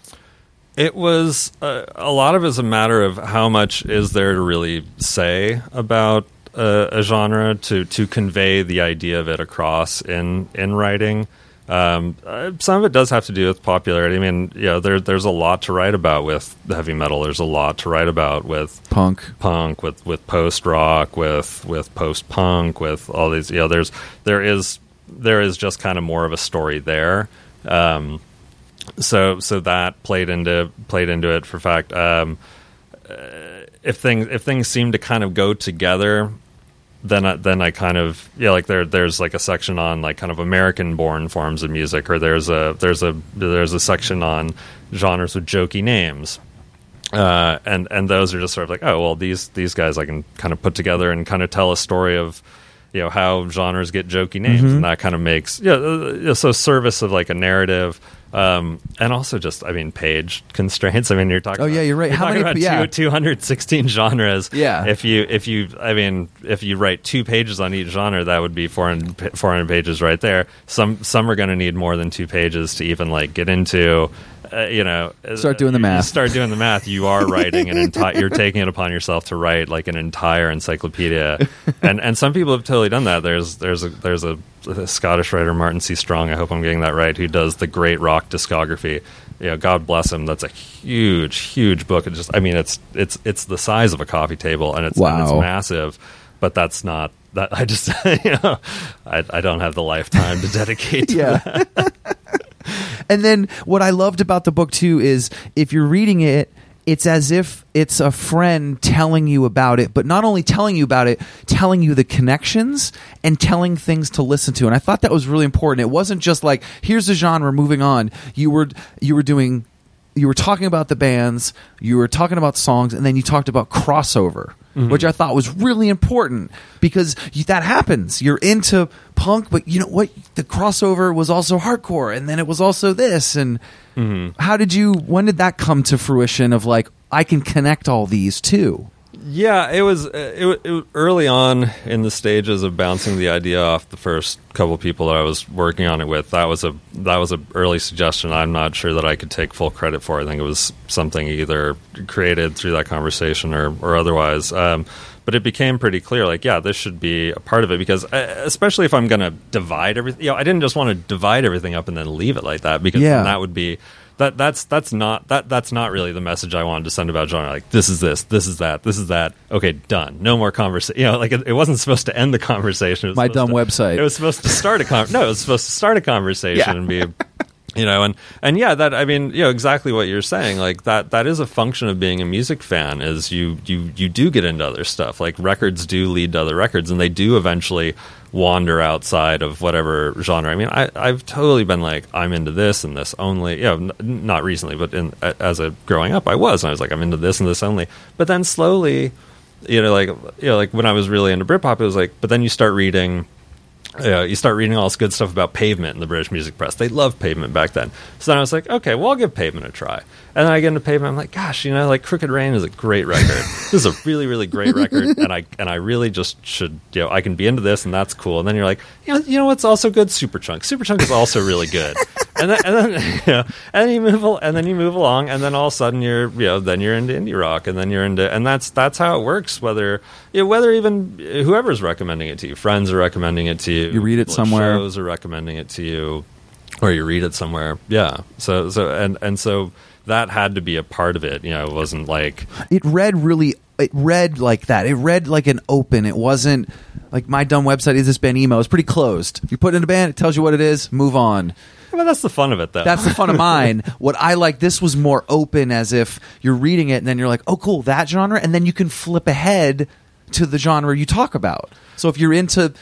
It 0.76 0.94
was 0.94 1.52
uh, 1.60 1.84
a 1.94 2.10
lot 2.10 2.34
of 2.34 2.44
it's 2.44 2.58
a 2.58 2.62
matter 2.62 3.02
of 3.02 3.16
how 3.18 3.48
much 3.48 3.84
is 3.84 4.12
there 4.12 4.34
to 4.34 4.40
really 4.40 4.84
say 4.96 5.60
about 5.72 6.26
uh, 6.54 6.88
a 6.92 7.02
genre 7.02 7.54
to 7.54 7.84
to 7.84 8.06
convey 8.06 8.62
the 8.62 8.80
idea 8.80 9.20
of 9.20 9.28
it 9.28 9.40
across 9.40 10.00
in 10.00 10.48
in 10.54 10.74
writing. 10.74 11.26
Um, 11.68 12.16
uh, 12.26 12.52
some 12.58 12.78
of 12.78 12.84
it 12.84 12.92
does 12.92 13.10
have 13.10 13.26
to 13.26 13.32
do 13.32 13.46
with 13.46 13.62
popularity. 13.62 14.16
I 14.16 14.18
mean, 14.18 14.52
you 14.54 14.62
know, 14.62 14.80
there 14.80 15.00
there's 15.00 15.24
a 15.24 15.30
lot 15.30 15.62
to 15.62 15.72
write 15.72 15.94
about 15.94 16.24
with 16.24 16.54
heavy 16.68 16.92
metal. 16.94 17.22
There's 17.22 17.38
a 17.38 17.44
lot 17.44 17.78
to 17.78 17.88
write 17.88 18.08
about 18.08 18.44
with 18.44 18.80
punk 18.90 19.22
punk, 19.38 19.82
with 19.82 20.04
with 20.04 20.26
post 20.26 20.66
rock, 20.66 21.16
with 21.16 21.64
with 21.64 21.94
post 21.94 22.28
punk, 22.28 22.80
with 22.80 23.08
all 23.10 23.30
these. 23.30 23.50
You 23.50 23.58
know, 23.58 23.68
there's 23.68 23.92
there 24.24 24.42
is 24.42 24.78
there 25.08 25.40
is 25.40 25.56
just 25.56 25.78
kind 25.78 25.98
of 25.98 26.04
more 26.04 26.24
of 26.24 26.32
a 26.32 26.36
story 26.36 26.78
there. 26.78 27.28
Um, 27.64 28.20
so 28.98 29.40
so 29.40 29.60
that 29.60 30.02
played 30.02 30.28
into 30.28 30.70
played 30.88 31.08
into 31.08 31.34
it. 31.34 31.46
For 31.46 31.58
fact, 31.58 31.92
um, 31.92 32.38
uh, 33.08 33.66
if 33.82 33.98
things 33.98 34.28
if 34.30 34.42
things 34.42 34.68
seem 34.68 34.92
to 34.92 34.98
kind 34.98 35.24
of 35.24 35.34
go 35.34 35.54
together, 35.54 36.30
then 37.04 37.26
I, 37.26 37.36
then 37.36 37.60
I 37.60 37.70
kind 37.70 37.96
of 37.96 38.28
yeah 38.36 38.50
like 38.50 38.66
there 38.66 38.84
there's 38.84 39.20
like 39.20 39.34
a 39.34 39.38
section 39.38 39.78
on 39.78 40.02
like 40.02 40.16
kind 40.16 40.32
of 40.32 40.38
American 40.38 40.96
born 40.96 41.28
forms 41.28 41.62
of 41.62 41.70
music, 41.70 42.10
or 42.10 42.18
there's 42.18 42.48
a 42.48 42.76
there's 42.78 43.02
a 43.02 43.12
there's 43.34 43.72
a 43.72 43.80
section 43.80 44.22
on 44.22 44.54
genres 44.94 45.34
with 45.34 45.46
jokey 45.46 45.82
names. 45.82 46.38
Uh, 47.12 47.58
and 47.66 47.88
and 47.90 48.08
those 48.08 48.32
are 48.32 48.40
just 48.40 48.54
sort 48.54 48.64
of 48.64 48.70
like 48.70 48.82
oh 48.82 48.98
well 49.00 49.16
these 49.16 49.48
these 49.48 49.74
guys 49.74 49.98
I 49.98 50.06
can 50.06 50.24
kind 50.38 50.52
of 50.52 50.62
put 50.62 50.74
together 50.74 51.10
and 51.10 51.26
kind 51.26 51.42
of 51.42 51.50
tell 51.50 51.70
a 51.70 51.76
story 51.76 52.16
of 52.16 52.42
you 52.94 53.00
know 53.02 53.10
how 53.10 53.48
genres 53.50 53.90
get 53.90 54.08
jokey 54.08 54.40
names 54.40 54.62
and 54.62 54.84
that 54.84 54.98
kind 54.98 55.14
of 55.14 55.20
makes 55.20 55.60
yeah 55.60 55.74
uh, 55.74 56.18
yeah, 56.20 56.32
so 56.32 56.52
service 56.52 57.02
of 57.02 57.12
like 57.12 57.28
a 57.28 57.34
narrative 57.34 58.00
um, 58.32 58.80
and 58.98 59.12
also 59.12 59.38
just 59.38 59.62
I 59.64 59.72
mean 59.72 59.92
page 59.92 60.42
constraints 60.52 61.10
I 61.10 61.16
mean 61.16 61.28
you're 61.30 61.40
talking 61.40 61.62
Oh, 61.64 61.66
yeah, 61.66 61.82
you're 61.82 61.96
right. 61.96 62.08
you're 62.10 62.16
How 62.18 62.28
many- 62.28 62.40
about 62.40 62.56
yeah. 62.56 62.80
two, 62.86 62.86
216 63.10 63.88
genres 63.88 64.50
Yeah. 64.52 64.86
if 64.86 65.04
you 65.04 65.26
if 65.28 65.46
you 65.46 65.68
I 65.80 65.92
mean 65.94 66.28
if 66.42 66.62
you 66.62 66.76
write 66.76 67.04
two 67.04 67.24
pages 67.24 67.60
on 67.60 67.74
each 67.74 67.88
genre 67.88 68.24
that 68.24 68.38
would 68.38 68.54
be 68.54 68.68
400, 68.68 69.36
400 69.38 69.68
pages 69.68 70.00
right 70.00 70.20
there 70.20 70.46
some 70.66 71.02
some 71.04 71.30
are 71.30 71.34
going 71.34 71.48
to 71.50 71.56
need 71.56 71.74
more 71.74 71.96
than 71.96 72.10
two 72.10 72.26
pages 72.26 72.74
to 72.76 72.84
even 72.84 73.10
like 73.10 73.34
get 73.34 73.48
into 73.48 74.10
uh, 74.52 74.66
you 74.66 74.84
know 74.84 75.12
Start 75.36 75.58
doing 75.58 75.72
the 75.72 75.78
math. 75.78 76.04
start 76.04 76.32
doing 76.32 76.50
the 76.50 76.56
math. 76.56 76.88
You 76.88 77.06
are 77.06 77.26
writing 77.26 77.68
an 77.68 77.76
entire 77.76 78.18
you're 78.18 78.28
taking 78.30 78.62
it 78.62 78.68
upon 78.68 78.90
yourself 78.92 79.26
to 79.26 79.36
write 79.36 79.68
like 79.68 79.88
an 79.88 79.96
entire 79.96 80.50
encyclopedia. 80.50 81.48
And 81.82 82.00
and 82.00 82.16
some 82.16 82.32
people 82.32 82.52
have 82.52 82.64
totally 82.64 82.88
done 82.88 83.04
that. 83.04 83.22
There's 83.22 83.56
there's 83.56 83.82
a 83.82 83.88
there's 83.88 84.24
a, 84.24 84.38
a 84.68 84.86
Scottish 84.86 85.32
writer 85.32 85.52
Martin 85.52 85.80
C. 85.80 85.94
Strong 85.94 86.30
I 86.30 86.36
hope 86.36 86.50
I'm 86.52 86.62
getting 86.62 86.80
that 86.80 86.94
right 86.94 87.16
who 87.16 87.26
does 87.28 87.56
the 87.56 87.66
great 87.66 88.00
rock 88.00 88.28
discography. 88.28 89.02
You 89.40 89.50
know 89.50 89.56
God 89.56 89.86
bless 89.86 90.12
him. 90.12 90.24
That's 90.26 90.44
a 90.44 90.48
huge 90.48 91.38
huge 91.38 91.86
book. 91.86 92.06
It 92.06 92.12
just 92.14 92.34
I 92.34 92.40
mean 92.40 92.56
it's 92.56 92.78
it's 92.94 93.18
it's 93.24 93.44
the 93.46 93.58
size 93.58 93.92
of 93.92 94.00
a 94.00 94.06
coffee 94.06 94.36
table 94.36 94.74
and 94.74 94.86
it's 94.86 94.98
and 94.98 95.22
it's 95.22 95.32
massive 95.40 95.98
but 96.40 96.54
that's 96.54 96.82
not 96.84 97.12
that 97.34 97.48
I 97.52 97.64
just 97.64 97.88
you 98.24 98.36
know 98.42 98.58
I, 99.06 99.24
I 99.30 99.40
don't 99.40 99.60
have 99.60 99.74
the 99.74 99.82
lifetime 99.82 100.40
to 100.40 100.48
dedicate 100.52 101.08
to 101.08 101.16
yeah. 101.16 101.64
And 103.08 103.24
then 103.24 103.48
what 103.64 103.82
I 103.82 103.90
loved 103.90 104.20
about 104.20 104.44
the 104.44 104.52
book 104.52 104.70
too 104.70 105.00
is 105.00 105.30
if 105.56 105.72
you're 105.72 105.86
reading 105.86 106.20
it, 106.20 106.52
it's 106.84 107.06
as 107.06 107.30
if 107.30 107.64
it's 107.74 108.00
a 108.00 108.10
friend 108.10 108.80
telling 108.82 109.28
you 109.28 109.44
about 109.44 109.78
it, 109.78 109.94
but 109.94 110.04
not 110.04 110.24
only 110.24 110.42
telling 110.42 110.76
you 110.76 110.84
about 110.84 111.06
it, 111.06 111.20
telling 111.46 111.82
you 111.82 111.94
the 111.94 112.04
connections 112.04 112.92
and 113.22 113.38
telling 113.38 113.76
things 113.76 114.10
to 114.10 114.22
listen 114.22 114.52
to. 114.54 114.66
And 114.66 114.74
I 114.74 114.78
thought 114.78 115.02
that 115.02 115.12
was 115.12 115.28
really 115.28 115.44
important. 115.44 115.82
It 115.82 115.90
wasn't 115.90 116.20
just 116.20 116.42
like 116.42 116.62
here's 116.82 117.06
the 117.06 117.14
genre, 117.14 117.52
moving 117.52 117.82
on. 117.82 118.10
You 118.34 118.50
were 118.50 118.68
you 119.00 119.14
were 119.14 119.22
doing 119.22 119.64
you 120.14 120.26
were 120.26 120.34
talking 120.34 120.66
about 120.66 120.88
the 120.88 120.96
bands, 120.96 121.54
you 121.80 121.96
were 121.96 122.08
talking 122.08 122.38
about 122.38 122.56
songs, 122.56 122.92
and 122.94 123.06
then 123.06 123.16
you 123.16 123.22
talked 123.22 123.48
about 123.48 123.70
crossover, 123.70 124.54
Mm-hmm. 124.74 124.88
which 124.88 125.04
I 125.04 125.12
thought 125.12 125.34
was 125.34 125.50
really 125.50 125.90
important 125.90 126.50
because 126.80 127.14
you, 127.34 127.44
that 127.44 127.62
happens. 127.62 128.22
You're 128.22 128.38
into 128.38 128.88
punk, 129.14 129.50
but 129.50 129.68
you 129.68 129.80
know 129.80 129.86
what? 129.86 130.08
The 130.34 130.44
crossover 130.44 131.14
was 131.14 131.28
also 131.28 131.58
hardcore, 131.58 132.16
and 132.16 132.26
then 132.26 132.38
it 132.38 132.46
was 132.46 132.58
also 132.58 132.94
this. 132.94 133.36
And 133.36 133.60
mm-hmm. 133.94 134.40
how 134.40 134.56
did 134.56 134.72
you? 134.72 134.94
When 134.94 135.26
did 135.26 135.36
that 135.36 135.58
come 135.58 135.82
to 135.84 135.98
fruition? 135.98 136.54
Of 136.54 136.64
like, 136.64 136.88
I 137.10 137.22
can 137.22 137.42
connect 137.42 137.86
all 137.86 138.06
these 138.06 138.40
too. 138.40 138.90
Yeah, 139.24 139.70
it 139.70 139.82
was 139.82 140.06
uh, 140.06 140.10
it, 140.14 140.60
it 140.64 140.70
was 140.70 140.84
early 140.94 141.28
on 141.28 141.70
in 141.84 142.02
the 142.02 142.10
stages 142.10 142.62
of 142.62 142.76
bouncing 142.76 143.18
the 143.18 143.28
idea 143.28 143.62
off 143.62 143.88
the 143.90 143.96
first 143.96 144.40
couple 144.52 144.76
people 144.78 145.06
that 145.08 145.16
I 145.16 145.22
was 145.22 145.48
working 145.48 145.86
on 145.86 146.00
it 146.00 146.08
with. 146.08 146.30
That 146.30 146.44
was 146.44 146.64
a 146.64 146.74
that 146.94 147.16
was 147.18 147.30
a 147.32 147.38
early 147.54 147.78
suggestion. 147.78 148.32
I'm 148.32 148.52
not 148.52 148.74
sure 148.74 148.94
that 148.94 149.04
I 149.04 149.14
could 149.16 149.30
take 149.30 149.54
full 149.54 149.70
credit 149.70 150.02
for. 150.02 150.20
I 150.20 150.24
think 150.24 150.40
it 150.40 150.44
was 150.44 150.72
something 150.88 151.28
either 151.28 151.76
created 152.08 152.56
through 152.56 152.72
that 152.72 152.86
conversation 152.86 153.54
or 153.54 153.74
or 153.80 153.96
otherwise. 153.96 154.52
Um, 154.52 154.86
but 155.24 155.36
it 155.36 155.44
became 155.44 155.78
pretty 155.78 156.00
clear, 156.00 156.26
like, 156.26 156.44
yeah, 156.44 156.58
this 156.58 156.74
should 156.74 156.98
be 156.98 157.30
a 157.30 157.38
part 157.38 157.62
of 157.62 157.70
it 157.70 157.78
because, 157.78 158.04
uh, 158.12 158.42
especially 158.44 158.86
if 158.86 158.92
I'm 158.92 159.06
going 159.06 159.20
to 159.20 159.30
divide 159.30 159.96
everything, 159.96 160.20
you 160.24 160.30
know, 160.32 160.34
I 160.34 160.42
didn't 160.42 160.62
just 160.62 160.74
want 160.74 160.88
to 160.88 160.94
divide 160.96 161.44
everything 161.44 161.76
up 161.76 161.86
and 161.86 161.96
then 161.96 162.16
leave 162.16 162.36
it 162.36 162.42
like 162.42 162.62
that 162.62 162.82
because 162.82 163.02
Yeah. 163.02 163.22
that 163.22 163.38
would 163.38 163.54
be 163.54 163.78
that 164.22 164.38
that's 164.38 164.64
that's 164.64 164.92
not 164.92 165.28
that 165.28 165.48
that's 165.48 165.72
not 165.72 165.90
really 165.92 166.12
the 166.12 166.20
message 166.20 166.54
I 166.54 166.64
wanted 166.64 166.84
to 166.84 166.90
send 166.90 167.10
about 167.10 167.28
genre. 167.28 167.50
Like 167.50 167.68
this 167.70 167.88
is 167.88 168.00
this, 168.00 168.22
this 168.24 168.46
is 168.46 168.58
that, 168.58 168.82
this 168.82 168.96
is 168.98 169.08
that. 169.08 169.34
Okay, 169.50 169.72
done. 169.72 170.18
No 170.20 170.36
more 170.38 170.50
conversation. 170.52 171.00
You 171.00 171.06
know, 171.12 171.18
like 171.18 171.32
it, 171.32 171.46
it 171.46 171.52
wasn't 171.52 171.78
supposed 171.78 172.06
to 172.06 172.16
end 172.16 172.32
the 172.32 172.38
conversation. 172.38 173.08
It 173.08 173.10
was 173.10 173.16
My 173.16 173.28
dumb 173.28 173.48
to- 173.48 173.54
website. 173.54 173.96
It 173.98 174.02
was 174.02 174.14
supposed 174.14 174.42
to 174.42 174.48
start 174.48 174.80
a 174.80 174.84
con- 174.84 175.06
no. 175.12 175.24
It 175.24 175.26
was 175.26 175.40
supposed 175.40 175.66
to 175.66 175.72
start 175.72 175.96
a 175.96 176.00
conversation 176.00 176.64
Yeah. 176.66 176.76
and 176.76 176.88
be. 176.88 177.04
You 177.74 177.86
know, 177.86 178.02
and 178.02 178.14
and 178.42 178.58
yeah, 178.58 178.74
that 178.74 178.92
I 178.92 179.06
mean, 179.06 179.30
you 179.30 179.44
know, 179.44 179.50
exactly 179.50 179.92
what 179.92 180.06
you're 180.06 180.20
saying. 180.20 180.58
Like 180.58 180.82
that, 180.82 181.10
that 181.10 181.26
is 181.26 181.40
a 181.40 181.46
function 181.46 181.88
of 181.88 181.98
being 181.98 182.20
a 182.20 182.26
music 182.26 182.62
fan. 182.62 183.00
Is 183.00 183.32
you 183.32 183.58
you 183.64 183.92
you 183.96 184.10
do 184.10 184.30
get 184.30 184.44
into 184.44 184.66
other 184.66 184.84
stuff. 184.84 185.20
Like 185.20 185.38
records 185.38 185.86
do 185.86 186.10
lead 186.10 186.32
to 186.32 186.40
other 186.42 186.54
records, 186.54 186.90
and 186.90 187.00
they 187.00 187.08
do 187.08 187.38
eventually 187.38 187.94
wander 188.30 188.80
outside 188.80 189.42
of 189.42 189.60
whatever 189.62 190.14
genre. 190.20 190.50
I 190.50 190.54
mean, 190.54 190.68
I 190.68 190.90
I've 190.94 191.24
totally 191.24 191.64
been 191.64 191.80
like 191.80 192.04
I'm 192.12 192.34
into 192.34 192.50
this 192.50 192.84
and 192.84 192.94
this 192.94 193.14
only. 193.18 193.56
You 193.56 193.62
know, 193.62 193.74
n- 193.74 193.92
not 194.26 194.44
recently, 194.44 194.76
but 194.76 194.92
in 194.92 195.14
as 195.40 195.58
a 195.58 195.74
growing 195.86 196.12
up, 196.12 196.28
I 196.28 196.34
was. 196.34 196.62
And 196.62 196.68
I 196.68 196.72
was 196.72 196.80
like, 196.80 196.92
I'm 196.92 197.02
into 197.02 197.16
this 197.16 197.40
and 197.40 197.48
this 197.48 197.62
only. 197.62 197.86
But 198.18 198.28
then 198.28 198.44
slowly, 198.44 199.12
you 199.66 199.80
know, 199.80 199.92
like 199.92 200.08
you 200.08 200.48
know, 200.48 200.56
like 200.56 200.72
when 200.72 200.84
I 200.84 200.92
was 200.92 201.08
really 201.08 201.32
into 201.32 201.46
Britpop, 201.46 201.80
it 201.80 201.84
was 201.84 201.96
like, 201.96 202.12
but 202.20 202.28
then 202.28 202.42
you 202.42 202.50
start 202.50 202.74
reading 202.74 203.26
uh, 204.00 204.22
you 204.22 204.36
start 204.36 204.56
reading 204.56 204.76
all 204.76 204.84
this 204.84 204.96
good 204.96 205.12
stuff 205.12 205.30
about 205.30 205.52
Pavement 205.52 205.94
in 205.94 206.00
the 206.00 206.06
British 206.06 206.30
music 206.30 206.56
press. 206.56 206.74
They 206.74 206.88
loved 206.88 207.18
Pavement 207.20 207.52
back 207.52 207.72
then. 207.72 207.90
So 208.18 208.30
then 208.30 208.38
I 208.38 208.40
was 208.40 208.52
like, 208.52 208.68
okay, 208.68 208.94
well, 208.94 209.10
I'll 209.10 209.16
give 209.16 209.34
Pavement 209.34 209.66
a 209.66 209.70
try. 209.70 210.02
And 210.34 210.46
then 210.46 210.52
I 210.52 210.60
get 210.60 210.68
into 210.68 210.80
Pavement. 210.80 211.10
I'm 211.10 211.16
like, 211.16 211.30
gosh, 211.30 211.66
you 211.66 211.74
know, 211.74 211.86
like 211.88 212.02
Crooked 212.02 212.30
Rain 212.30 212.54
is 212.54 212.64
a 212.64 212.70
great 212.70 213.06
record. 213.06 213.26
this 213.26 213.74
is 213.74 213.86
a 213.86 213.92
really, 214.06 214.26
really 214.26 214.46
great 214.46 214.74
record, 214.74 215.18
and 215.18 215.30
I 215.30 215.44
and 215.58 215.68
I 215.68 215.74
really 215.74 216.08
just 216.08 216.44
should, 216.44 216.80
you 216.94 217.02
know, 217.02 217.10
I 217.10 217.20
can 217.20 217.34
be 217.34 217.46
into 217.46 217.60
this, 217.60 217.84
and 217.84 217.92
that's 217.92 218.14
cool. 218.14 218.38
And 218.38 218.48
then 218.48 218.56
you're 218.56 218.64
like, 218.64 218.80
you 219.04 219.12
know, 219.12 219.20
you 219.20 219.38
know 219.38 219.44
what's 219.44 219.64
also 219.64 219.90
good? 219.90 220.08
Superchunk. 220.08 220.60
Superchunk 220.60 221.02
is 221.02 221.10
also 221.10 221.44
really 221.44 221.66
good. 221.66 221.96
and 222.36 222.50
then 222.50 222.58
and 222.64 222.74
then 222.74 223.20
you 223.26 223.32
know, 223.32 223.44
and 223.72 223.88
then 223.88 223.90
you 223.90 224.00
move 224.00 224.38
and 224.40 224.56
then 224.56 224.66
you 224.66 224.74
move 224.74 224.94
along, 224.94 225.28
and 225.28 225.42
then 225.42 225.54
all 225.54 225.66
of 225.66 225.72
a 225.72 225.76
sudden 225.76 226.00
you're, 226.00 226.30
you 226.30 226.46
know, 226.46 226.60
then 226.60 226.80
you're 226.80 226.94
into 226.94 227.12
indie 227.12 227.38
rock, 227.38 227.66
and 227.66 227.76
then 227.76 227.90
you're 227.90 228.04
into, 228.04 228.32
and 228.32 228.46
that's 228.46 228.70
that's 228.70 228.96
how 228.96 229.20
it 229.20 229.24
works. 229.24 229.60
Whether 229.60 230.00
you 230.32 230.40
know, 230.42 230.46
whether 230.46 230.72
even 230.72 231.18
whoever's 231.18 231.82
recommending 231.82 232.28
it 232.28 232.38
to 232.38 232.48
you, 232.48 232.56
friends 232.56 232.90
are 232.90 232.96
recommending 232.96 233.46
it 233.46 233.58
to 233.60 233.72
you, 233.72 233.81
You 233.90 234.00
read 234.00 234.18
it 234.18 234.30
somewhere. 234.30 234.76
shows 234.76 234.98
are 234.98 235.04
recommending 235.04 235.56
it 235.56 235.68
to 235.70 235.82
you 235.82 236.24
or 236.80 236.90
you 236.90 237.04
read 237.04 237.22
it 237.22 237.34
somewhere. 237.34 237.78
Yeah. 237.88 238.18
So 238.38 238.70
so 238.70 238.90
and 238.90 239.18
and 239.22 239.38
so 239.38 239.72
that 240.06 240.30
had 240.30 240.56
to 240.56 240.60
be 240.60 240.76
a 240.76 240.82
part 240.82 241.16
of 241.16 241.24
it. 241.24 241.44
You 241.44 241.50
know, 241.50 241.66
it 241.66 241.72
wasn't 241.72 242.08
like 242.08 242.46
it 242.70 242.84
read 242.84 243.16
really 243.16 243.54
it 243.78 243.90
read 243.92 244.38
like 244.38 244.66
that 244.66 244.86
it 244.86 244.94
read 244.94 245.26
like 245.26 245.46
an 245.46 245.58
open 245.68 246.04
it 246.04 246.16
wasn't 246.16 246.68
like 247.10 247.28
my 247.28 247.42
dumb 247.42 247.64
website 247.64 247.94
is 247.94 248.06
this 248.06 248.18
band 248.18 248.38
emo 248.38 248.58
it's 248.58 248.68
pretty 248.68 248.84
closed 248.84 249.40
you 249.50 249.56
put 249.56 249.74
it 249.74 249.78
in 249.78 249.82
a 249.82 249.86
band 249.86 250.10
it 250.10 250.16
tells 250.16 250.36
you 250.36 250.42
what 250.42 250.54
it 250.54 250.60
is 250.60 250.92
move 250.92 251.16
on 251.16 251.52
well, 251.92 252.06
that's 252.06 252.22
the 252.22 252.30
fun 252.30 252.52
of 252.52 252.60
it, 252.60 252.72
though. 252.72 252.84
That's 252.84 253.04
the 253.04 253.10
fun 253.10 253.30
of 253.30 253.36
mine. 253.38 253.82
What 253.98 254.16
I 254.18 254.34
like, 254.34 254.58
this 254.58 254.80
was 254.80 254.96
more 254.96 255.24
open, 255.28 255.70
as 255.70 255.92
if 255.92 256.18
you're 256.40 256.54
reading 256.54 256.88
it 256.88 256.96
and 256.96 257.06
then 257.06 257.18
you're 257.18 257.28
like, 257.28 257.42
oh, 257.46 257.56
cool, 257.56 257.82
that 257.82 258.08
genre, 258.08 258.40
and 258.40 258.54
then 258.54 258.64
you 258.66 258.72
can 258.72 258.88
flip 258.88 259.26
ahead 259.26 259.88
to 260.32 260.46
the 260.46 260.58
genre 260.58 260.96
you 260.96 261.04
talk 261.06 261.34
about. 261.34 261.70
So 261.96 262.08
if 262.08 262.18
you're 262.18 262.32
into 262.32 262.72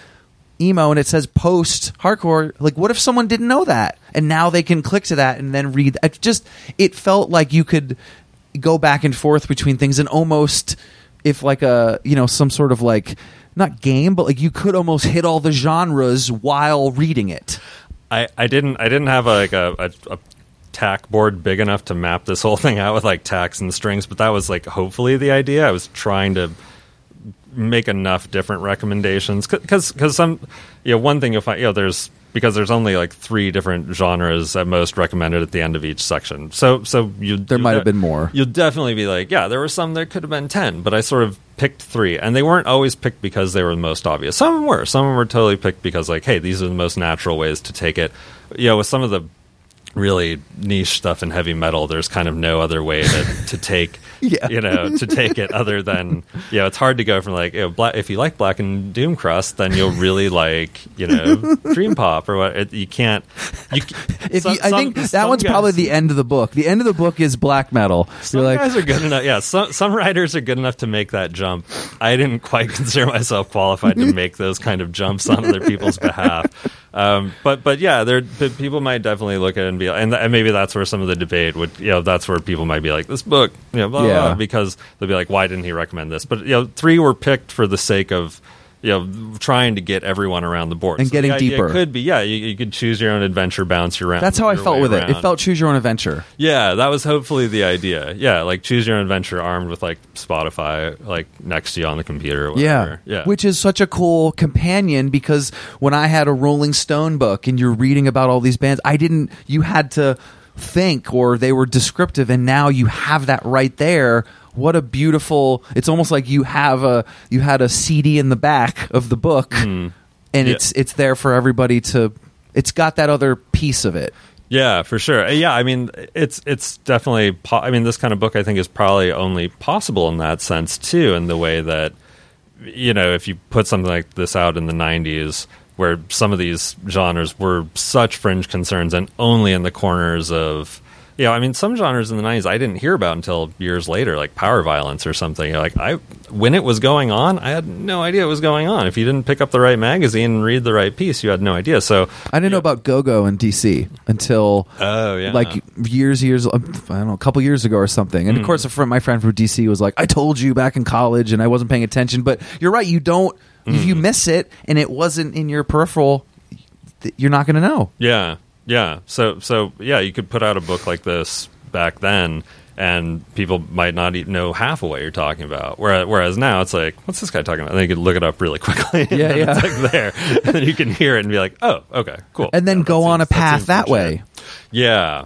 emo 0.61 0.91
and 0.91 0.99
it 0.99 1.07
says 1.07 1.27
post 1.27 1.97
hardcore, 1.99 2.53
like, 2.61 2.77
what 2.77 2.91
if 2.91 2.99
someone 2.99 3.29
didn't 3.29 3.49
know 3.49 3.65
that 3.65 3.99
and 4.15 4.29
now 4.29 4.51
they 4.51 4.63
can 4.63 4.83
click 4.83 5.05
to 5.05 5.17
that 5.17 5.39
and 5.39 5.55
then 5.55 5.73
read? 5.73 5.97
It 6.03 6.21
just 6.21 6.47
it 6.79 6.95
felt 6.95 7.31
like 7.31 7.53
you 7.53 7.65
could 7.65 7.97
go 8.59 8.79
back 8.79 9.05
and 9.05 9.15
forth 9.15 9.49
between 9.49 9.77
things 9.77 9.99
and 9.99 10.09
almost 10.09 10.77
if 11.25 11.43
like 11.43 11.63
a 11.63 12.01
you 12.05 12.17
know 12.17 12.27
some 12.27 12.51
sort 12.51 12.73
of 12.73 12.83
like 12.83 13.17
not 13.57 13.81
game, 13.81 14.15
but 14.15 14.27
like 14.27 14.41
you 14.41 14.51
could 14.51 14.75
almost 14.75 15.05
hit 15.05 15.25
all 15.25 15.41
the 15.41 15.53
genres 15.53 16.31
while 16.31 16.91
reading 16.91 17.29
it. 17.29 17.59
I, 18.11 18.29
I 18.37 18.47
didn't 18.47 18.79
I 18.79 18.85
didn't 18.85 19.09
have 19.09 19.27
like 19.27 19.53
a, 19.53 19.75
a, 19.79 20.13
a 20.13 20.19
tack 20.73 21.09
board 21.11 21.43
big 21.43 21.61
enough 21.61 21.85
to 21.87 21.95
map 21.95 22.25
this 22.25 22.43
whole 22.43 22.57
thing 22.65 22.79
out 22.79 22.95
with 22.95 23.05
like 23.05 23.25
tacks 23.25 23.61
and 23.61 23.73
strings, 23.73 24.07
but 24.07 24.19
that 24.19 24.29
was 24.29 24.51
like 24.51 24.67
hopefully 24.67 25.17
the 25.17 25.31
idea. 25.31 25.67
I 25.67 25.71
was 25.71 25.89
trying 25.89 26.35
to 26.35 26.51
make 27.53 27.89
enough 27.89 28.31
different 28.31 28.63
recommendations 28.63 29.47
because 29.47 29.93
because 29.93 30.17
some 30.17 30.41
you 30.85 30.93
know 30.93 30.99
one 30.99 31.21
thing 31.21 31.33
you'll 31.33 31.43
find 31.43 31.59
you 31.61 31.67
know 31.67 31.73
there's 31.73 32.11
because 32.33 32.55
there's 32.55 32.71
only 32.71 32.97
like 32.97 33.13
three 33.13 33.51
different 33.51 33.93
genres 33.95 34.55
at 34.55 34.67
most 34.67 34.97
recommended 34.97 35.43
at 35.43 35.51
the 35.51 35.61
end 35.61 35.77
of 35.77 35.85
each 35.85 36.03
section. 36.03 36.51
So 36.53 36.85
so 36.85 37.13
you 37.19 37.37
there 37.37 37.59
might 37.59 37.75
have 37.75 37.85
been 37.85 37.97
more. 37.97 38.31
You'll 38.33 38.47
definitely 38.47 38.95
be 38.95 39.07
like, 39.07 39.31
yeah, 39.31 39.49
there 39.49 39.59
were 39.59 39.69
some 39.69 39.95
there 39.95 40.07
could 40.07 40.23
have 40.23 40.31
been 40.31 40.49
ten, 40.49 40.83
but 40.83 40.95
I 40.95 41.01
sort 41.01 41.25
of 41.25 41.39
picked 41.57 41.83
three, 41.83 42.19
and 42.19 42.35
they 42.35 42.43
weren't 42.43 42.67
always 42.67 42.95
picked 42.95 43.21
because 43.21 43.53
they 43.53 43.63
were 43.63 43.75
the 43.75 43.81
most 43.81 44.07
obvious. 44.07 44.37
Some 44.37 44.67
were. 44.67 44.85
Some 44.87 45.05
of 45.05 45.11
them 45.11 45.17
were 45.17 45.27
totally 45.27 45.57
picked 45.57 45.83
because 45.83 46.09
like, 46.09 46.25
hey, 46.25 46.39
these 46.39 46.63
are 46.63 46.69
the 46.69 46.75
most 46.75 46.97
natural 46.97 47.37
ways 47.37 47.61
to 47.63 47.73
take 47.73 47.99
it. 47.99 48.13
You 48.57 48.69
know, 48.69 48.79
with 48.79 48.87
some 48.87 49.03
of 49.03 49.11
the 49.11 49.23
really 49.95 50.41
niche 50.57 50.97
stuff 50.97 51.23
in 51.23 51.31
heavy 51.31 51.55
metal, 51.55 51.87
there's 51.87 52.09
kind 52.09 52.29
of 52.29 52.37
no 52.37 52.61
other 52.61 52.83
way 52.83 53.03
to, 53.03 53.47
to 53.49 53.59
take, 53.59 53.99
yeah. 54.21 54.49
you 54.49 54.61
know, 54.61 54.97
to 54.97 55.07
take 55.07 55.39
it 55.39 55.53
other 55.53 55.83
than, 55.83 56.23
you 56.51 56.59
know, 56.59 56.67
it's 56.67 56.77
hard 56.77 56.99
to 56.99 57.05
go 57.05 57.21
from 57.21 57.33
like, 57.33 57.55
you 57.55 57.61
know, 57.61 57.71
black, 57.71 57.97
if 57.97 58.11
you 58.11 58.17
like 58.17 58.37
Black 58.37 58.61
and 58.61 58.95
Doom 58.95 59.17
Crust, 59.17 59.57
then 59.57 59.73
you'll 59.73 59.91
really 59.91 60.29
like, 60.29 60.81
you 60.97 61.07
know, 61.07 61.57
Dream 61.73 61.95
Pop 61.95 62.29
or 62.29 62.37
what. 62.37 62.57
It, 62.57 62.73
you 62.73 62.87
can't. 62.87 63.25
You, 63.73 63.83
if 64.31 64.43
some, 64.43 64.55
you, 64.55 64.61
I 64.63 64.71
think 64.71 64.97
that 64.97 65.29
one's 65.29 65.43
guys, 65.43 65.51
probably 65.51 65.73
the 65.73 65.91
end 65.91 66.11
of 66.11 66.17
the 66.17 66.25
book. 66.25 66.53
The 66.53 66.67
end 66.67 66.81
of 66.81 66.87
the 66.87 66.95
book 66.95 67.21
is 67.21 67.37
black 67.37 67.73
metal. 67.73 68.09
Some 68.23 68.45
like, 68.45 68.59
guys 68.59 68.77
are 68.77 68.83
good 68.83 69.03
enough. 69.03 69.25
Yeah, 69.25 69.41
some 69.41 69.73
some 69.73 69.93
writers 69.93 70.37
are 70.37 70.41
good 70.41 70.59
enough 70.59 70.79
to 70.79 70.87
make 70.87 71.13
that 71.13 71.33
jump. 71.33 71.67
I 72.01 72.17
didn't 72.17 72.41
quite 72.41 72.71
consider 72.71 73.07
myself 73.07 73.51
qualified 73.51 73.97
to 73.97 74.03
mm-hmm. 74.03 74.15
make 74.15 74.37
those 74.37 74.59
kind 74.59 74.81
of 74.81 74.93
jumps 74.93 75.29
on 75.29 75.45
other 75.45 75.61
people's 75.61 75.99
behalf. 75.99 76.47
Um, 76.93 77.33
but 77.45 77.63
but 77.63 77.79
yeah, 77.79 78.03
there 78.03 78.23
people 78.23 78.81
might 78.81 79.03
definitely 79.03 79.39
look 79.39 79.57
at 79.57 79.65
it 79.65 79.69
and 79.69 79.79
be 79.79 79.87
and, 79.89 80.13
and 80.13 80.33
maybe 80.33 80.51
that's 80.51 80.75
where 80.75 80.85
some 80.85 81.01
of 81.01 81.07
the 81.07 81.15
debate 81.15 81.55
would 81.55 81.71
you 81.79 81.89
know 81.89 82.03
that's 82.03 82.27
where 82.29 82.41
people 82.41 82.67
might 82.67 82.81
be 82.81 82.91
like 82.91 83.07
this 83.07 83.23
book 83.23 83.53
you 83.73 83.79
know 83.79 83.89
blah, 83.89 84.07
yeah. 84.07 84.21
blah, 84.21 84.35
because 84.35 84.77
they'll 84.99 85.09
be 85.09 85.15
like 85.15 85.31
why 85.31 85.47
didn't 85.47 85.65
he 85.65 85.73
recommend 85.73 86.11
this? 86.11 86.25
But 86.25 86.41
you 86.41 86.51
know 86.51 86.67
three 86.75 86.99
were 86.99 87.15
picked 87.15 87.53
for 87.53 87.69
the 87.69 87.79
sake 87.79 88.11
of 88.11 88.41
you 88.83 88.91
know, 88.91 89.37
trying 89.39 89.75
to 89.75 89.81
get 89.81 90.05
everyone 90.05 90.43
around 90.43 90.71
the 90.71 90.75
board 90.75 91.01
and 91.01 91.09
so 91.09 91.13
getting 91.13 91.37
deeper. 91.37 91.69
could 91.69 91.93
be, 91.93 92.01
yeah. 92.01 92.21
You, 92.21 92.37
you, 92.37 92.57
could 92.57 92.73
choose 92.73 93.01
your 93.01 93.13
own 93.13 93.23
adventure, 93.23 93.65
bounce 93.67 94.01
your 94.01 94.09
around. 94.09 94.23
That's 94.23 94.39
how 94.39 94.49
I 94.49 94.57
felt 94.57 94.81
with 94.81 94.95
around. 94.95 95.11
it. 95.11 95.17
It 95.17 95.21
felt 95.21 95.39
choose 95.39 95.61
your 95.61 95.69
own 95.69 95.77
adventure. 95.77 96.25
Yeah, 96.39 96.75
that 96.75 96.87
was 96.87 97.05
hopefully 97.05 97.47
the 97.47 97.65
idea. 97.65 98.13
Yeah, 98.13 98.43
like 98.43 98.63
choose 98.63 98.87
your 98.87 98.97
own 98.97 99.03
adventure, 99.03 99.41
armed 99.41 99.69
with 99.69 99.83
like 99.83 99.99
Spotify, 100.15 100.99
like 101.07 101.27
next 101.45 101.75
to 101.75 101.81
you 101.81 101.87
on 101.87 101.99
the 101.99 102.05
computer. 102.05 102.53
Yeah, 102.57 102.99
yeah. 103.05 103.25
Which 103.25 103.45
is 103.45 103.59
such 103.59 103.83
a 103.83 103.87
cool 103.87 104.33
companion 104.33 105.11
because 105.11 105.51
when 105.79 105.93
I 105.93 106.07
had 106.07 106.27
a 106.27 106.33
Rolling 106.33 106.73
Stone 106.73 107.19
book 107.19 107.47
and 107.47 107.61
you're 107.61 107.75
reading 107.75 108.09
about 108.09 108.31
all 108.31 108.41
these 108.41 108.57
bands, 108.57 108.81
I 108.85 108.97
didn't. 108.97 109.31
You 109.47 109.61
had 109.61 109.91
to 109.93 110.17
think 110.57 111.13
or 111.13 111.37
they 111.37 111.53
were 111.53 111.67
descriptive, 111.67 112.31
and 112.31 112.47
now 112.47 112.69
you 112.69 112.87
have 112.87 113.27
that 113.27 113.45
right 113.45 113.77
there 113.77 114.25
what 114.55 114.77
a 114.77 114.83
beautiful 114.83 115.65
it's 115.77 115.89
almost 115.89 116.11
like 116.11 116.29
you 116.29 116.43
have 116.43 116.85
a 116.85 117.05
you 117.31 117.41
had 117.41 117.61
a 117.61 117.69
cd 117.69 118.19
in 118.19 118.29
the 118.29 118.37
back 118.37 118.91
of 118.91 119.09
the 119.09 119.17
book 119.17 119.51
mm. 119.51 119.93
and 120.33 120.49
yeah. 120.49 120.55
it's 120.55 120.73
it's 120.73 120.93
there 120.95 121.15
for 121.15 121.33
everybody 121.35 121.81
to 121.81 122.13
it's 122.55 122.73
got 122.73 122.97
that 122.97 123.09
other 123.09 123.37
piece 123.37 123.85
of 123.85 123.97
it 123.97 124.15
yeah 124.49 124.83
for 124.83 124.99
sure 124.99 125.29
yeah 125.29 125.53
i 125.55 125.63
mean 125.63 125.91
it's 126.15 126.41
it's 126.47 126.79
definitely 126.79 127.33
po- 127.33 127.61
i 127.61 127.71
mean 127.71 127.85
this 127.85 127.97
kind 127.97 128.13
of 128.13 128.19
book 128.19 128.37
i 128.37 128.43
think 128.43 128.59
is 128.59 128.69
probably 128.69 129.13
only 129.13 129.49
possible 129.49 130.09
in 130.09 130.19
that 130.19 130.41
sense 130.41 130.77
too 130.77 131.15
in 131.15 131.27
the 131.27 131.37
way 131.37 131.61
that 131.61 131.93
you 132.63 132.93
know 132.93 133.13
if 133.15 133.29
you 133.29 133.37
put 133.51 133.67
something 133.67 133.89
like 133.89 134.15
this 134.15 134.35
out 134.35 134.57
in 134.57 134.67
the 134.67 134.73
90s 134.73 135.47
where 135.77 135.99
some 136.11 136.31
of 136.31 136.39
these 136.39 136.77
genres 136.89 137.39
were 137.39 137.67
such 137.75 138.17
fringe 138.17 138.49
concerns 138.49 138.93
and 138.93 139.11
only 139.19 139.53
in 139.53 139.63
the 139.63 139.71
corners 139.71 140.31
of 140.31 140.83
yeah, 141.21 141.33
I 141.33 141.39
mean, 141.39 141.53
some 141.53 141.77
genres 141.77 142.11
in 142.11 142.17
the 142.17 142.23
'90s 142.23 142.47
I 142.47 142.57
didn't 142.57 142.77
hear 142.77 142.95
about 142.95 143.15
until 143.15 143.53
years 143.59 143.91
later, 143.91 144.17
like 144.17 144.35
power 144.35 144.63
violence 144.63 145.07
or 145.07 145.13
something. 145.13 145.53
Like 145.53 145.77
I, 145.77 145.97
when 146.31 146.55
it 146.55 146.65
was 146.65 146.81
going 146.81 147.11
on, 147.11 147.39
I 147.39 147.51
had 147.51 147.69
no 147.69 148.03
idea 148.03 148.23
it 148.23 148.27
was 148.27 148.41
going 148.41 148.69
on. 148.69 148.87
If 148.87 148.97
you 148.97 149.05
didn't 149.05 149.27
pick 149.27 149.43
up 149.43 149.51
the 149.51 149.61
right 149.61 149.79
magazine 149.79 150.37
and 150.37 150.43
read 150.43 150.65
the 150.65 150.73
right 150.73 150.97
piece, 150.97 151.23
you 151.23 151.29
had 151.29 151.43
no 151.43 151.53
idea. 151.53 151.83
So 151.83 152.09
I 152.33 152.39
didn't 152.39 152.45
yeah. 152.45 152.49
know 152.49 152.57
about 152.57 152.85
Go 152.85 153.03
Go 153.03 153.27
in 153.27 153.37
DC 153.37 153.91
until 154.07 154.67
oh 154.79 155.19
yeah, 155.19 155.33
like 155.33 155.63
years, 155.77 156.25
years 156.25 156.47
I 156.47 156.53
don't 156.53 156.89
know, 157.09 157.13
a 157.13 157.19
couple 157.19 157.43
years 157.43 157.67
ago 157.67 157.77
or 157.77 157.87
something. 157.87 158.27
And 158.27 158.39
mm. 158.39 158.41
of 158.41 158.45
hmm. 158.45 158.47
course, 158.47 158.65
a 158.65 158.71
friend, 158.71 158.89
my 158.89 159.01
friend 159.01 159.21
from 159.21 159.33
DC 159.33 159.69
was 159.69 159.79
like, 159.79 159.93
"I 159.99 160.07
told 160.07 160.41
you 160.41 160.55
back 160.55 160.77
in 160.77 160.85
college," 160.85 161.33
and 161.33 161.43
I 161.43 161.49
wasn't 161.49 161.71
paying 161.71 161.85
attention. 161.85 162.23
But 162.23 162.41
you're 162.61 162.73
right, 162.73 162.87
you 162.87 162.99
don't. 162.99 163.37
Mm. 163.67 163.75
If 163.75 163.85
you 163.85 163.95
hmm. 163.95 164.01
miss 164.01 164.27
it 164.27 164.51
and 164.65 164.79
it 164.79 164.89
wasn't 164.89 165.35
in 165.35 165.51
your 165.51 165.65
peripheral, 165.65 166.25
you're 167.19 167.31
not 167.31 167.45
going 167.45 167.57
to 167.57 167.61
know. 167.61 167.91
Yeah. 167.99 168.37
Yeah. 168.71 169.01
So 169.07 169.41
so 169.41 169.73
yeah, 169.81 169.99
you 169.99 170.13
could 170.13 170.31
put 170.31 170.45
out 170.45 170.57
a 170.57 170.61
book 170.61 170.87
like 170.87 171.03
this 171.03 171.49
back 171.73 171.99
then 171.99 172.45
and 172.77 173.35
people 173.35 173.59
might 173.59 173.95
not 173.95 174.15
even 174.15 174.33
know 174.33 174.53
half 174.53 174.85
of 174.85 174.91
what 174.91 175.03
you're 175.03 175.11
talking 175.11 175.45
about. 175.45 175.81
Whereas, 175.81 176.07
whereas 176.07 176.39
now 176.39 176.61
it's 176.61 176.73
like, 176.73 176.95
what's 177.07 177.21
this 177.21 177.31
guy 177.31 177.43
talking 177.43 177.63
about? 177.63 177.73
And 177.73 177.79
then 177.79 177.89
you 177.89 177.97
can 177.97 178.03
look 178.05 178.17
it 178.17 178.23
up 178.23 178.41
really 178.41 178.59
quickly. 178.61 179.09
yeah, 179.11 179.35
yeah. 179.35 179.51
It's 179.51 179.63
like 179.63 179.91
there, 179.91 180.13
and 180.45 180.55
then 180.55 180.63
you 180.63 180.73
can 180.73 180.89
hear 180.89 181.17
it 181.17 181.21
and 181.21 181.29
be 181.29 181.39
like, 181.39 181.57
oh, 181.63 181.83
okay, 181.93 182.17
cool. 182.33 182.49
And 182.53 182.67
then 182.67 182.79
yeah, 182.79 182.85
go 182.85 183.03
on 183.03 183.19
seems, 183.19 183.31
a 183.31 183.35
path 183.35 183.67
that, 183.67 183.87
that 183.87 183.93
way. 183.93 184.23
Yeah. 184.71 185.25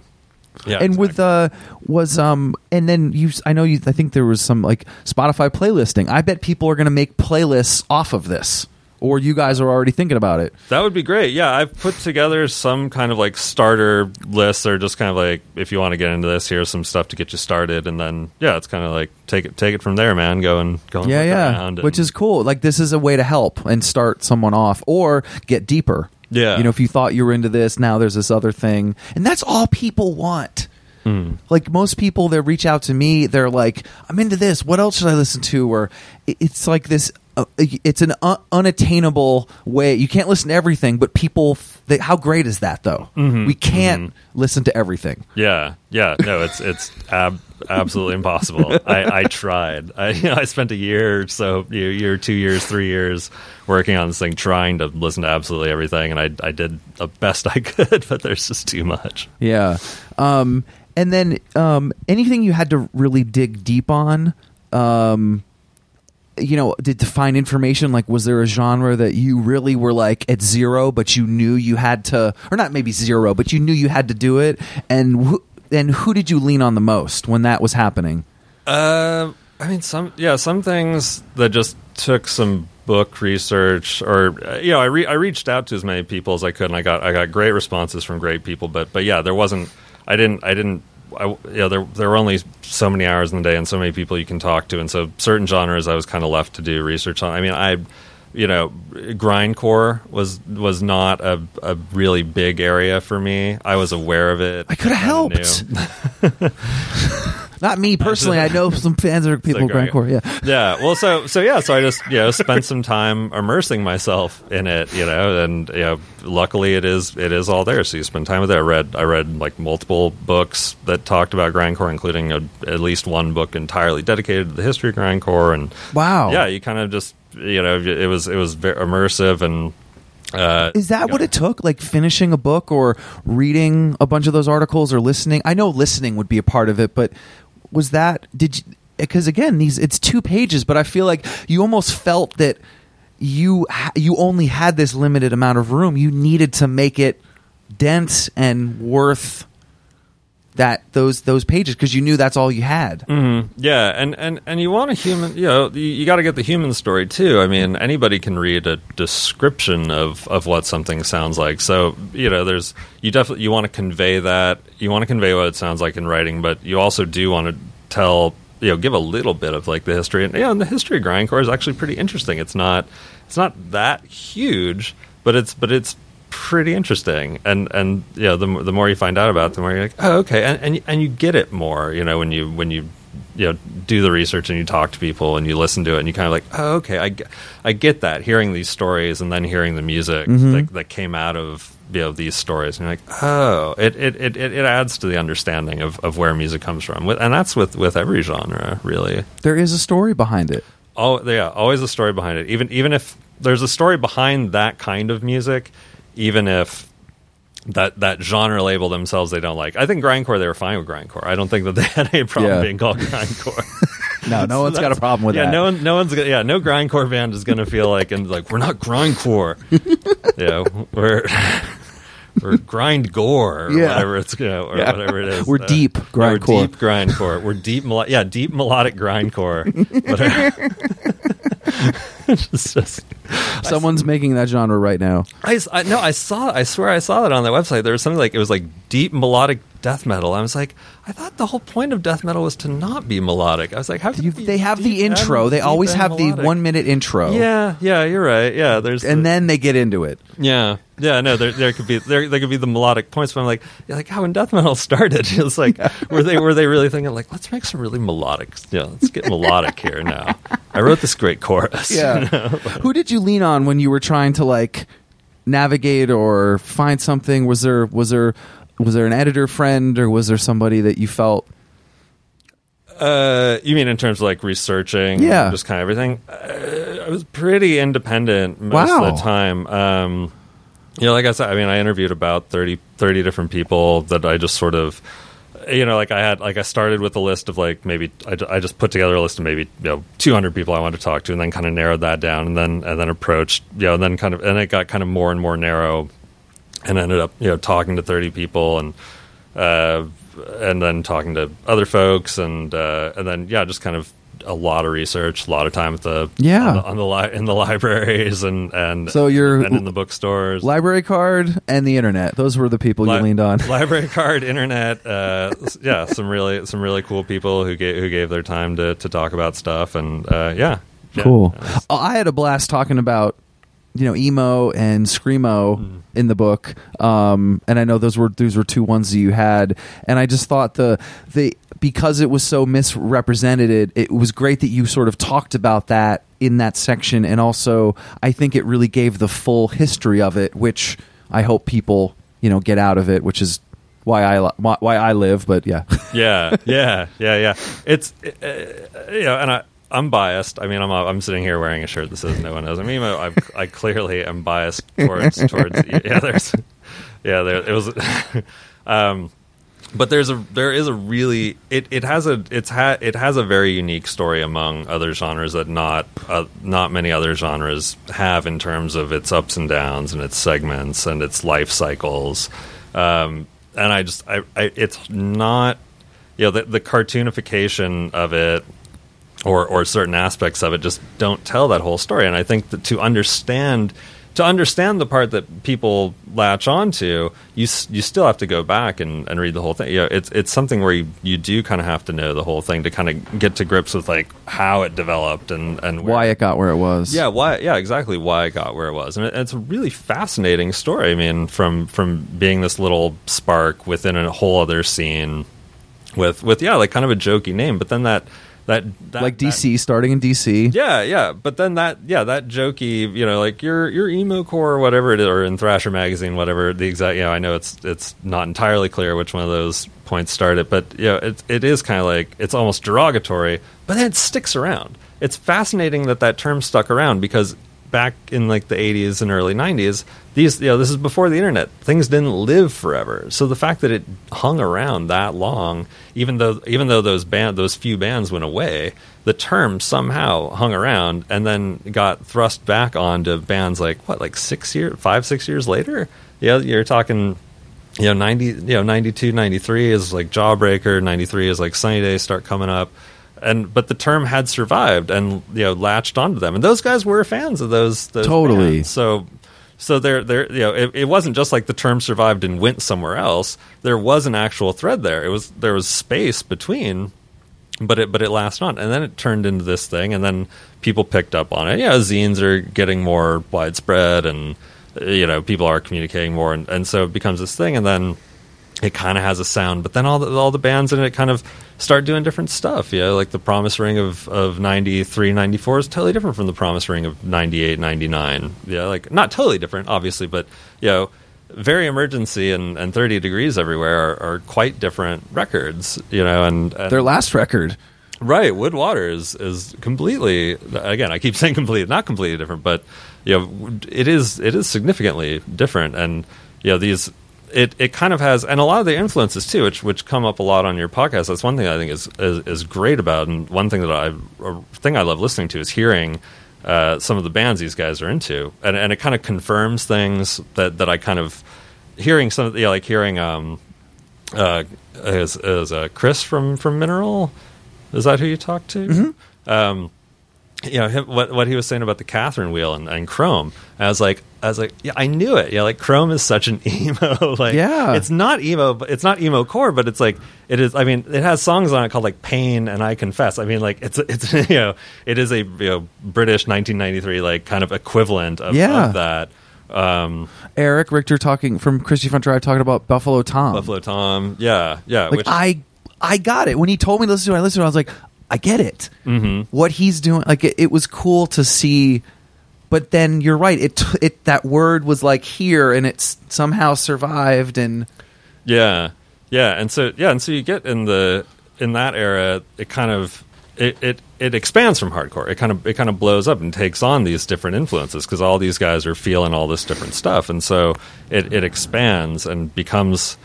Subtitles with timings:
[0.65, 0.97] Yeah, and exactly.
[0.97, 1.49] with uh
[1.85, 5.49] was um and then you I know you I think there was some like Spotify
[5.49, 6.07] playlisting.
[6.09, 8.65] I bet people are going to make playlists off of this
[8.99, 10.53] or you guys are already thinking about it.
[10.69, 11.33] That would be great.
[11.33, 15.41] Yeah, I've put together some kind of like starter lists, or just kind of like
[15.55, 17.99] if you want to get into this, here's some stuff to get you started, and
[17.99, 20.41] then yeah, it's kind of like take it take it from there, man.
[20.41, 21.01] Go and go.
[21.01, 22.43] And yeah, yeah, and, which is cool.
[22.43, 26.09] Like this is a way to help and start someone off, or get deeper.
[26.29, 28.95] Yeah, you know, if you thought you were into this, now there's this other thing,
[29.15, 30.67] and that's all people want.
[31.05, 31.37] Mm.
[31.49, 34.65] Like most people that reach out to me, they're like, "I'm into this.
[34.65, 35.91] What else should I listen to?" Or
[36.25, 39.95] it's like this uh, it's an un- unattainable way.
[39.95, 41.57] You can't listen to everything, but people.
[41.87, 43.09] They, how great is that, though?
[43.15, 43.45] Mm-hmm.
[43.45, 44.39] We can't mm-hmm.
[44.39, 45.25] listen to everything.
[45.35, 46.15] Yeah, yeah.
[46.19, 48.79] No, it's it's ab- absolutely impossible.
[48.85, 49.91] I, I tried.
[49.97, 53.29] I you know, I spent a year, or so year, two years, three years
[53.67, 57.07] working on this thing, trying to listen to absolutely everything, and I I did the
[57.07, 59.29] best I could, but there's just too much.
[59.39, 59.77] Yeah.
[60.17, 60.63] Um,
[60.95, 64.33] and then um, anything you had to really dig deep on.
[64.71, 65.43] Um,
[66.37, 67.91] you know, did to find information?
[67.91, 71.53] Like, was there a genre that you really were like at zero, but you knew
[71.53, 74.59] you had to, or not maybe zero, but you knew you had to do it?
[74.89, 78.25] And wh- and who did you lean on the most when that was happening?
[78.67, 84.71] Uh, I mean, some yeah, some things that just took some book research or you
[84.71, 86.83] know I re- I reached out to as many people as I could and I
[86.83, 89.69] got I got great responses from great people but but yeah there wasn't
[90.07, 90.83] I didn't I didn't
[91.19, 93.77] I, you know there there were only so many hours in the day and so
[93.77, 94.79] many people you can talk to.
[94.79, 97.31] And so certain genres I was kind of left to do research on.
[97.31, 97.77] I mean I
[98.35, 103.91] you know grindcore was was not a, a really big area for me I was
[103.91, 105.63] aware of it I could have helped.
[107.61, 108.37] Not me personally.
[108.37, 110.11] I know some fans are people of Like, grindcore.
[110.11, 110.39] Yeah.
[110.43, 114.43] yeah well so so yeah so i just you know spent some time immersing myself
[114.51, 117.95] in it you know and you know luckily it is it is all there so
[117.97, 121.53] you spend time with it i read i read like multiple books that talked about
[121.53, 125.73] grindcore including a, at least one book entirely dedicated to the history of grindcore and
[125.93, 126.31] Wow.
[126.31, 129.73] yeah you kind of just you know it was it was very immersive and
[130.33, 131.63] uh, Is that what it took?
[131.63, 135.41] Like finishing a book or reading a bunch of those articles or listening?
[135.45, 137.13] I know listening would be a part of it, but
[137.71, 138.63] was that did you
[138.97, 142.57] because again these it's two pages but I feel like you almost felt that
[143.19, 145.95] you you only had this limited amount of room.
[145.95, 147.21] You needed to make it
[147.77, 149.45] dense and worth
[150.55, 153.01] that those those pages because you knew that's all you had.
[153.07, 153.53] Mm-hmm.
[153.57, 156.35] Yeah, and, and, and you want a human, you know, you, you got to get
[156.35, 157.39] the human story too.
[157.39, 161.61] I mean, anybody can read a description of, of what something sounds like.
[161.61, 164.59] So, you know, there's, you definitely, you want to convey that.
[164.79, 167.47] You want to convey what it sounds like in writing, but you also do want
[167.47, 170.23] to tell, you know, give a little bit of like the history.
[170.23, 172.39] And, yeah, and the history of grindcore is actually pretty interesting.
[172.39, 172.87] It's not,
[173.27, 175.97] it's not that huge, but it's, but it's,
[176.35, 177.39] pretty interesting.
[177.45, 179.83] And and you know the, the more you find out about it the more you're
[179.83, 180.43] like oh okay.
[180.43, 182.89] And, and and you get it more you know when you when you
[183.37, 183.57] you know
[183.87, 186.13] do the research and you talk to people and you listen to it and you
[186.13, 187.27] kind of like oh okay I, get-
[187.63, 190.51] I get that hearing these stories and then hearing the music mm-hmm.
[190.51, 192.79] that, that came out of you know these stories.
[192.79, 196.17] And you're like oh it it, it, it it adds to the understanding of, of
[196.17, 197.07] where music comes from.
[197.07, 199.23] And that's with with every genre really.
[199.41, 200.65] There is a story behind it.
[200.97, 202.49] Oh yeah, always a story behind it.
[202.49, 205.71] Even even if there's a story behind that kind of music,
[206.15, 206.89] even if
[207.67, 209.75] that that genre label themselves they don't like.
[209.75, 211.25] I think grindcore they were fine with grindcore.
[211.25, 212.61] I don't think that they had any problem Yeah.
[212.61, 213.63] being called grindcore.
[214.27, 215.51] No, no one's got a problem with yeah, that.
[215.51, 218.27] no one no one's gonna, yeah, no grindcore band is going to feel like and
[218.27, 219.55] like we're not grindcore.
[220.35, 220.63] yeah,
[220.95, 221.21] we're
[222.41, 223.89] we're grind gore or Yeah.
[223.89, 224.91] whatever it's you know, or Yeah.
[224.91, 225.45] whatever it is.
[225.47, 226.61] We're Uh, deep yeah, we're grindcore.
[226.67, 227.41] deep grindcore.
[227.41, 229.65] We're deep melo- yeah, deep melodic grindcore.
[230.09, 230.69] Whatever.
[232.27, 233.01] it's just
[233.63, 235.23] Someone's making that genre right now.
[235.43, 236.51] I, I no, I saw.
[236.53, 237.83] I swear, I saw that on their website.
[237.83, 240.33] There was something like it was like deep melodic death metal.
[240.33, 240.75] I was like,
[241.07, 243.73] I thought the whole point of death metal was to not be melodic.
[243.73, 245.49] I was like, how could You, they have the intro.
[245.49, 247.31] They always and have the one minute intro.
[247.31, 248.53] Yeah, yeah, you're right.
[248.53, 250.19] Yeah, there's and the- then they get into it.
[250.37, 251.21] yeah, yeah.
[251.21, 253.33] No, there there could be there there could be the melodic points.
[253.33, 255.77] But I'm like, yeah, like how when death metal started, it was like
[256.09, 258.53] were they were they really thinking like let's make some really melodic?
[258.71, 260.35] Yeah, let's get melodic here now.
[260.73, 261.91] I wrote this great chorus.
[261.91, 262.25] Yeah.
[262.79, 264.85] Who did you lean on when you were trying to like
[265.45, 267.45] navigate or find something?
[267.45, 268.33] Was there was there
[268.79, 271.47] was there an editor friend or was there somebody that you felt
[272.99, 275.51] Uh, you mean in terms of like researching, Yeah.
[275.51, 276.21] just kind of everything?
[276.29, 279.03] Uh, I was pretty independent most Wow.
[279.05, 279.67] of the time.
[279.67, 280.31] Um,
[280.99, 284.25] you know, like I said, I mean, I interviewed about 30, 30 different people that
[284.25, 285.01] I just sort of,
[285.67, 288.37] you know, like I had, like I started with a list of like maybe I,
[288.49, 290.97] I just put together a list of maybe you know two hundred people I wanted
[290.97, 293.63] to talk to, and then kind of narrowed that down, and then and then approached,
[293.75, 296.09] you know, and then kind of and it got kind of more and more narrow,
[296.83, 298.93] and ended up you know talking to thirty people and.
[299.55, 300.07] Uh,
[300.59, 304.11] and then talking to other folks, and uh, and then yeah, just kind of
[304.45, 306.67] a lot of research, a lot of time at the Yeah.
[306.69, 309.91] on the, on the li- in the libraries and and So you're- and in the
[309.91, 312.35] bookstores, library card and the internet?
[312.35, 313.59] Those were the people Li- you leaned on.
[313.67, 318.29] library card, internet, uh, yeah, some really some really cool people who gave who gave
[318.29, 320.79] their time to to talk about stuff, and uh, yeah,
[321.13, 321.23] yeah.
[321.23, 321.55] Cool.
[321.89, 323.35] Oh, I had a blast talking about
[323.93, 325.97] you know emo and screamo Mm-hmm.
[326.15, 329.31] In the book, um, and I know those were those were two ones that you
[329.31, 330.99] had, and I just thought the
[331.33, 335.87] the because it was so misrepresented, it was great that you sort of talked about
[335.87, 340.37] that in that section, and also I think it really gave the full history of
[340.37, 340.97] it, which
[341.29, 343.59] I hope people you know get out of it, which is.
[344.05, 347.53] Why I why I live, but yeah, yeah, yeah, yeah, yeah.
[347.87, 349.63] It's uh, you know, and I.
[349.91, 350.59] I'm biased.
[350.59, 352.83] I mean, I'm I'm sitting here wearing a shirt that says "No one knows." I
[352.83, 355.75] mean, I, I clearly am biased towards towards.
[355.87, 356.55] Yeah, there's,
[357.23, 357.93] yeah, there it was.
[358.87, 359.31] Um,
[359.95, 363.37] but there's a there is a really it, it has a it's ha, it has
[363.37, 368.45] a very unique story among other genres that not uh, not many other genres have
[368.45, 372.49] in terms of its ups and downs and its segments and its life cycles.
[372.93, 375.77] Um, and I just I, I it's not
[376.37, 378.65] you know the, the cartoonification of it
[379.43, 382.25] or or certain aspects of it just don't tell that whole story.
[382.27, 383.93] And I think that to understand
[384.35, 388.99] to understand the part that people latch onto, you you still have to go back
[388.99, 389.89] and, and read the whole thing.
[389.93, 392.43] You know, it's it's something where you, you do kind of have to know the
[392.43, 396.01] whole thing to kind of get to grips with like how it developed and and
[396.01, 397.13] where- Why it got where it was.
[397.15, 397.59] yeah, why?
[397.59, 398.17] Yeah, exactly.
[398.17, 401.11] Why it got where it was, and it, it's a really fascinating story.
[401.11, 405.45] I mean, from from being this little spark within a whole other scene,
[406.17, 408.25] with with yeah, like kind of a jokey name, but then that
[408.65, 410.73] that, that like that- DC starting in DC.
[410.73, 414.71] yeah, yeah, but then that, yeah, that jokey, you know, like your your emo core
[414.73, 417.55] or whatever it is, or in Thrasher magazine, whatever the exact, you know, I know
[417.55, 421.43] it's it's not entirely clear which one of those points started, but you know, it
[421.47, 424.97] it is kind of like it's almost derogatory, but then it sticks around.
[425.21, 427.55] It's fascinating that that term stuck around because
[427.91, 430.03] back in like the 80s and early 90s
[430.35, 431.69] these you know this is before the internet.
[431.81, 433.25] Things didn't live forever.
[433.29, 437.57] So the fact that it hung around that long even though even though those band
[437.57, 442.95] those few bands went away the term somehow hung around and then got thrust back
[442.95, 446.07] onto bands like what like 6 years 5 6 years later?
[446.39, 447.37] Yeah you're talking
[447.97, 452.21] you know 90 you know 92 93 is like jawbreaker 93 is like sunny days
[452.21, 452.91] start coming up.
[453.41, 456.55] And but the term had survived and you know latched onto them.
[456.55, 458.75] And those guys were fans of those, those Totally.
[458.77, 458.89] bands.
[458.89, 459.27] so
[459.77, 462.81] so there there you know it, it wasn't just like the term survived and went
[462.81, 463.57] somewhere else.
[463.81, 465.23] There was an actual thread there.
[465.23, 467.11] It was there was space between
[467.81, 468.77] but it but it lasted on.
[468.77, 470.47] And then it turned into this thing and then
[470.81, 471.79] people picked up on it.
[471.79, 474.55] Yeah zines are getting more widespread and
[475.01, 477.75] you know people are communicating more and, and so it becomes this thing.
[477.75, 478.15] And then
[478.83, 481.11] it kind of has a sound but then all the all the bands in it
[481.11, 481.43] kind of
[481.77, 485.87] start doing different stuff you know like the promise ring of of 93 94 is
[485.87, 490.27] totally different from the promise ring of 98 99 yeah like not totally different obviously
[490.27, 490.45] but
[490.81, 491.09] you know
[491.49, 496.73] very emergency and, and 30 degrees everywhere are, are quite different records you know and,
[496.73, 497.77] and Their last record.
[498.21, 501.11] Right, Wood Water is is completely again.
[501.11, 502.83] I keep saying completely, not completely different, but
[503.25, 506.25] you know, it is it is significantly different, and
[506.63, 507.11] you know these.
[507.53, 510.25] It, it kind of has, and a lot of the influences too, which which come
[510.25, 511.27] up a lot on your podcast.
[511.27, 514.13] That's one thing I think is is, is great about, and one thing that I
[514.73, 516.19] thing I love listening to is hearing
[516.65, 519.85] uh, some of the bands these guys are into, and and it kind of confirms
[519.85, 521.43] things that that I kind of
[521.97, 523.59] hearing some, of the- yeah, like hearing um,
[524.33, 524.63] uh,
[524.95, 527.31] is is uh, Chris from from Mineral.
[527.93, 528.87] Is that who you talked to?
[528.87, 529.49] Mm-hmm.
[529.49, 529.91] Um,
[530.65, 533.51] you know him, what what he was saying about the Catherine wheel and, and Chrome.
[533.79, 535.51] I was like, I was like, yeah, I knew it.
[535.53, 537.35] Yeah, like Chrome is such an emo.
[537.37, 537.93] like, Yeah.
[537.95, 540.75] it's not emo, but it's not emo core, but it's like it is.
[540.75, 543.39] I mean, it has songs on it called like Pain and I Confess.
[543.39, 547.45] I mean, like it's it's you know it is a you know British 1993 like
[547.45, 548.87] kind of equivalent of, Yeah.
[548.87, 549.29] of that.
[549.69, 553.53] Um, Eric Richter talking from Christie Front Drive talking about Buffalo Tom.
[553.55, 555.05] Buffalo Tom, yeah, yeah.
[555.07, 555.59] like which, I
[555.99, 557.39] I got it when he told me to listen to it.
[557.39, 557.65] I listened to it.
[557.65, 557.89] I was like,
[558.29, 558.89] I get it.
[559.05, 559.55] Mm-hmm.
[559.55, 562.01] What he's doing, like it, it was cool to see.
[562.69, 563.59] But then you're right.
[563.59, 567.57] It it that word was like here, and it's somehow survived.
[567.57, 567.85] And
[568.43, 568.91] Yeah,
[569.29, 571.25] yeah, and so yeah, and so you get in the
[571.59, 573.23] in that era, it kind of
[573.57, 575.29] it it, it expands from hardcore.
[575.29, 578.21] It kind of it kind of blows up and takes on these different influences because
[578.21, 580.75] all these guys are feeling all this different stuff, and so
[581.09, 583.17] it it expands and becomes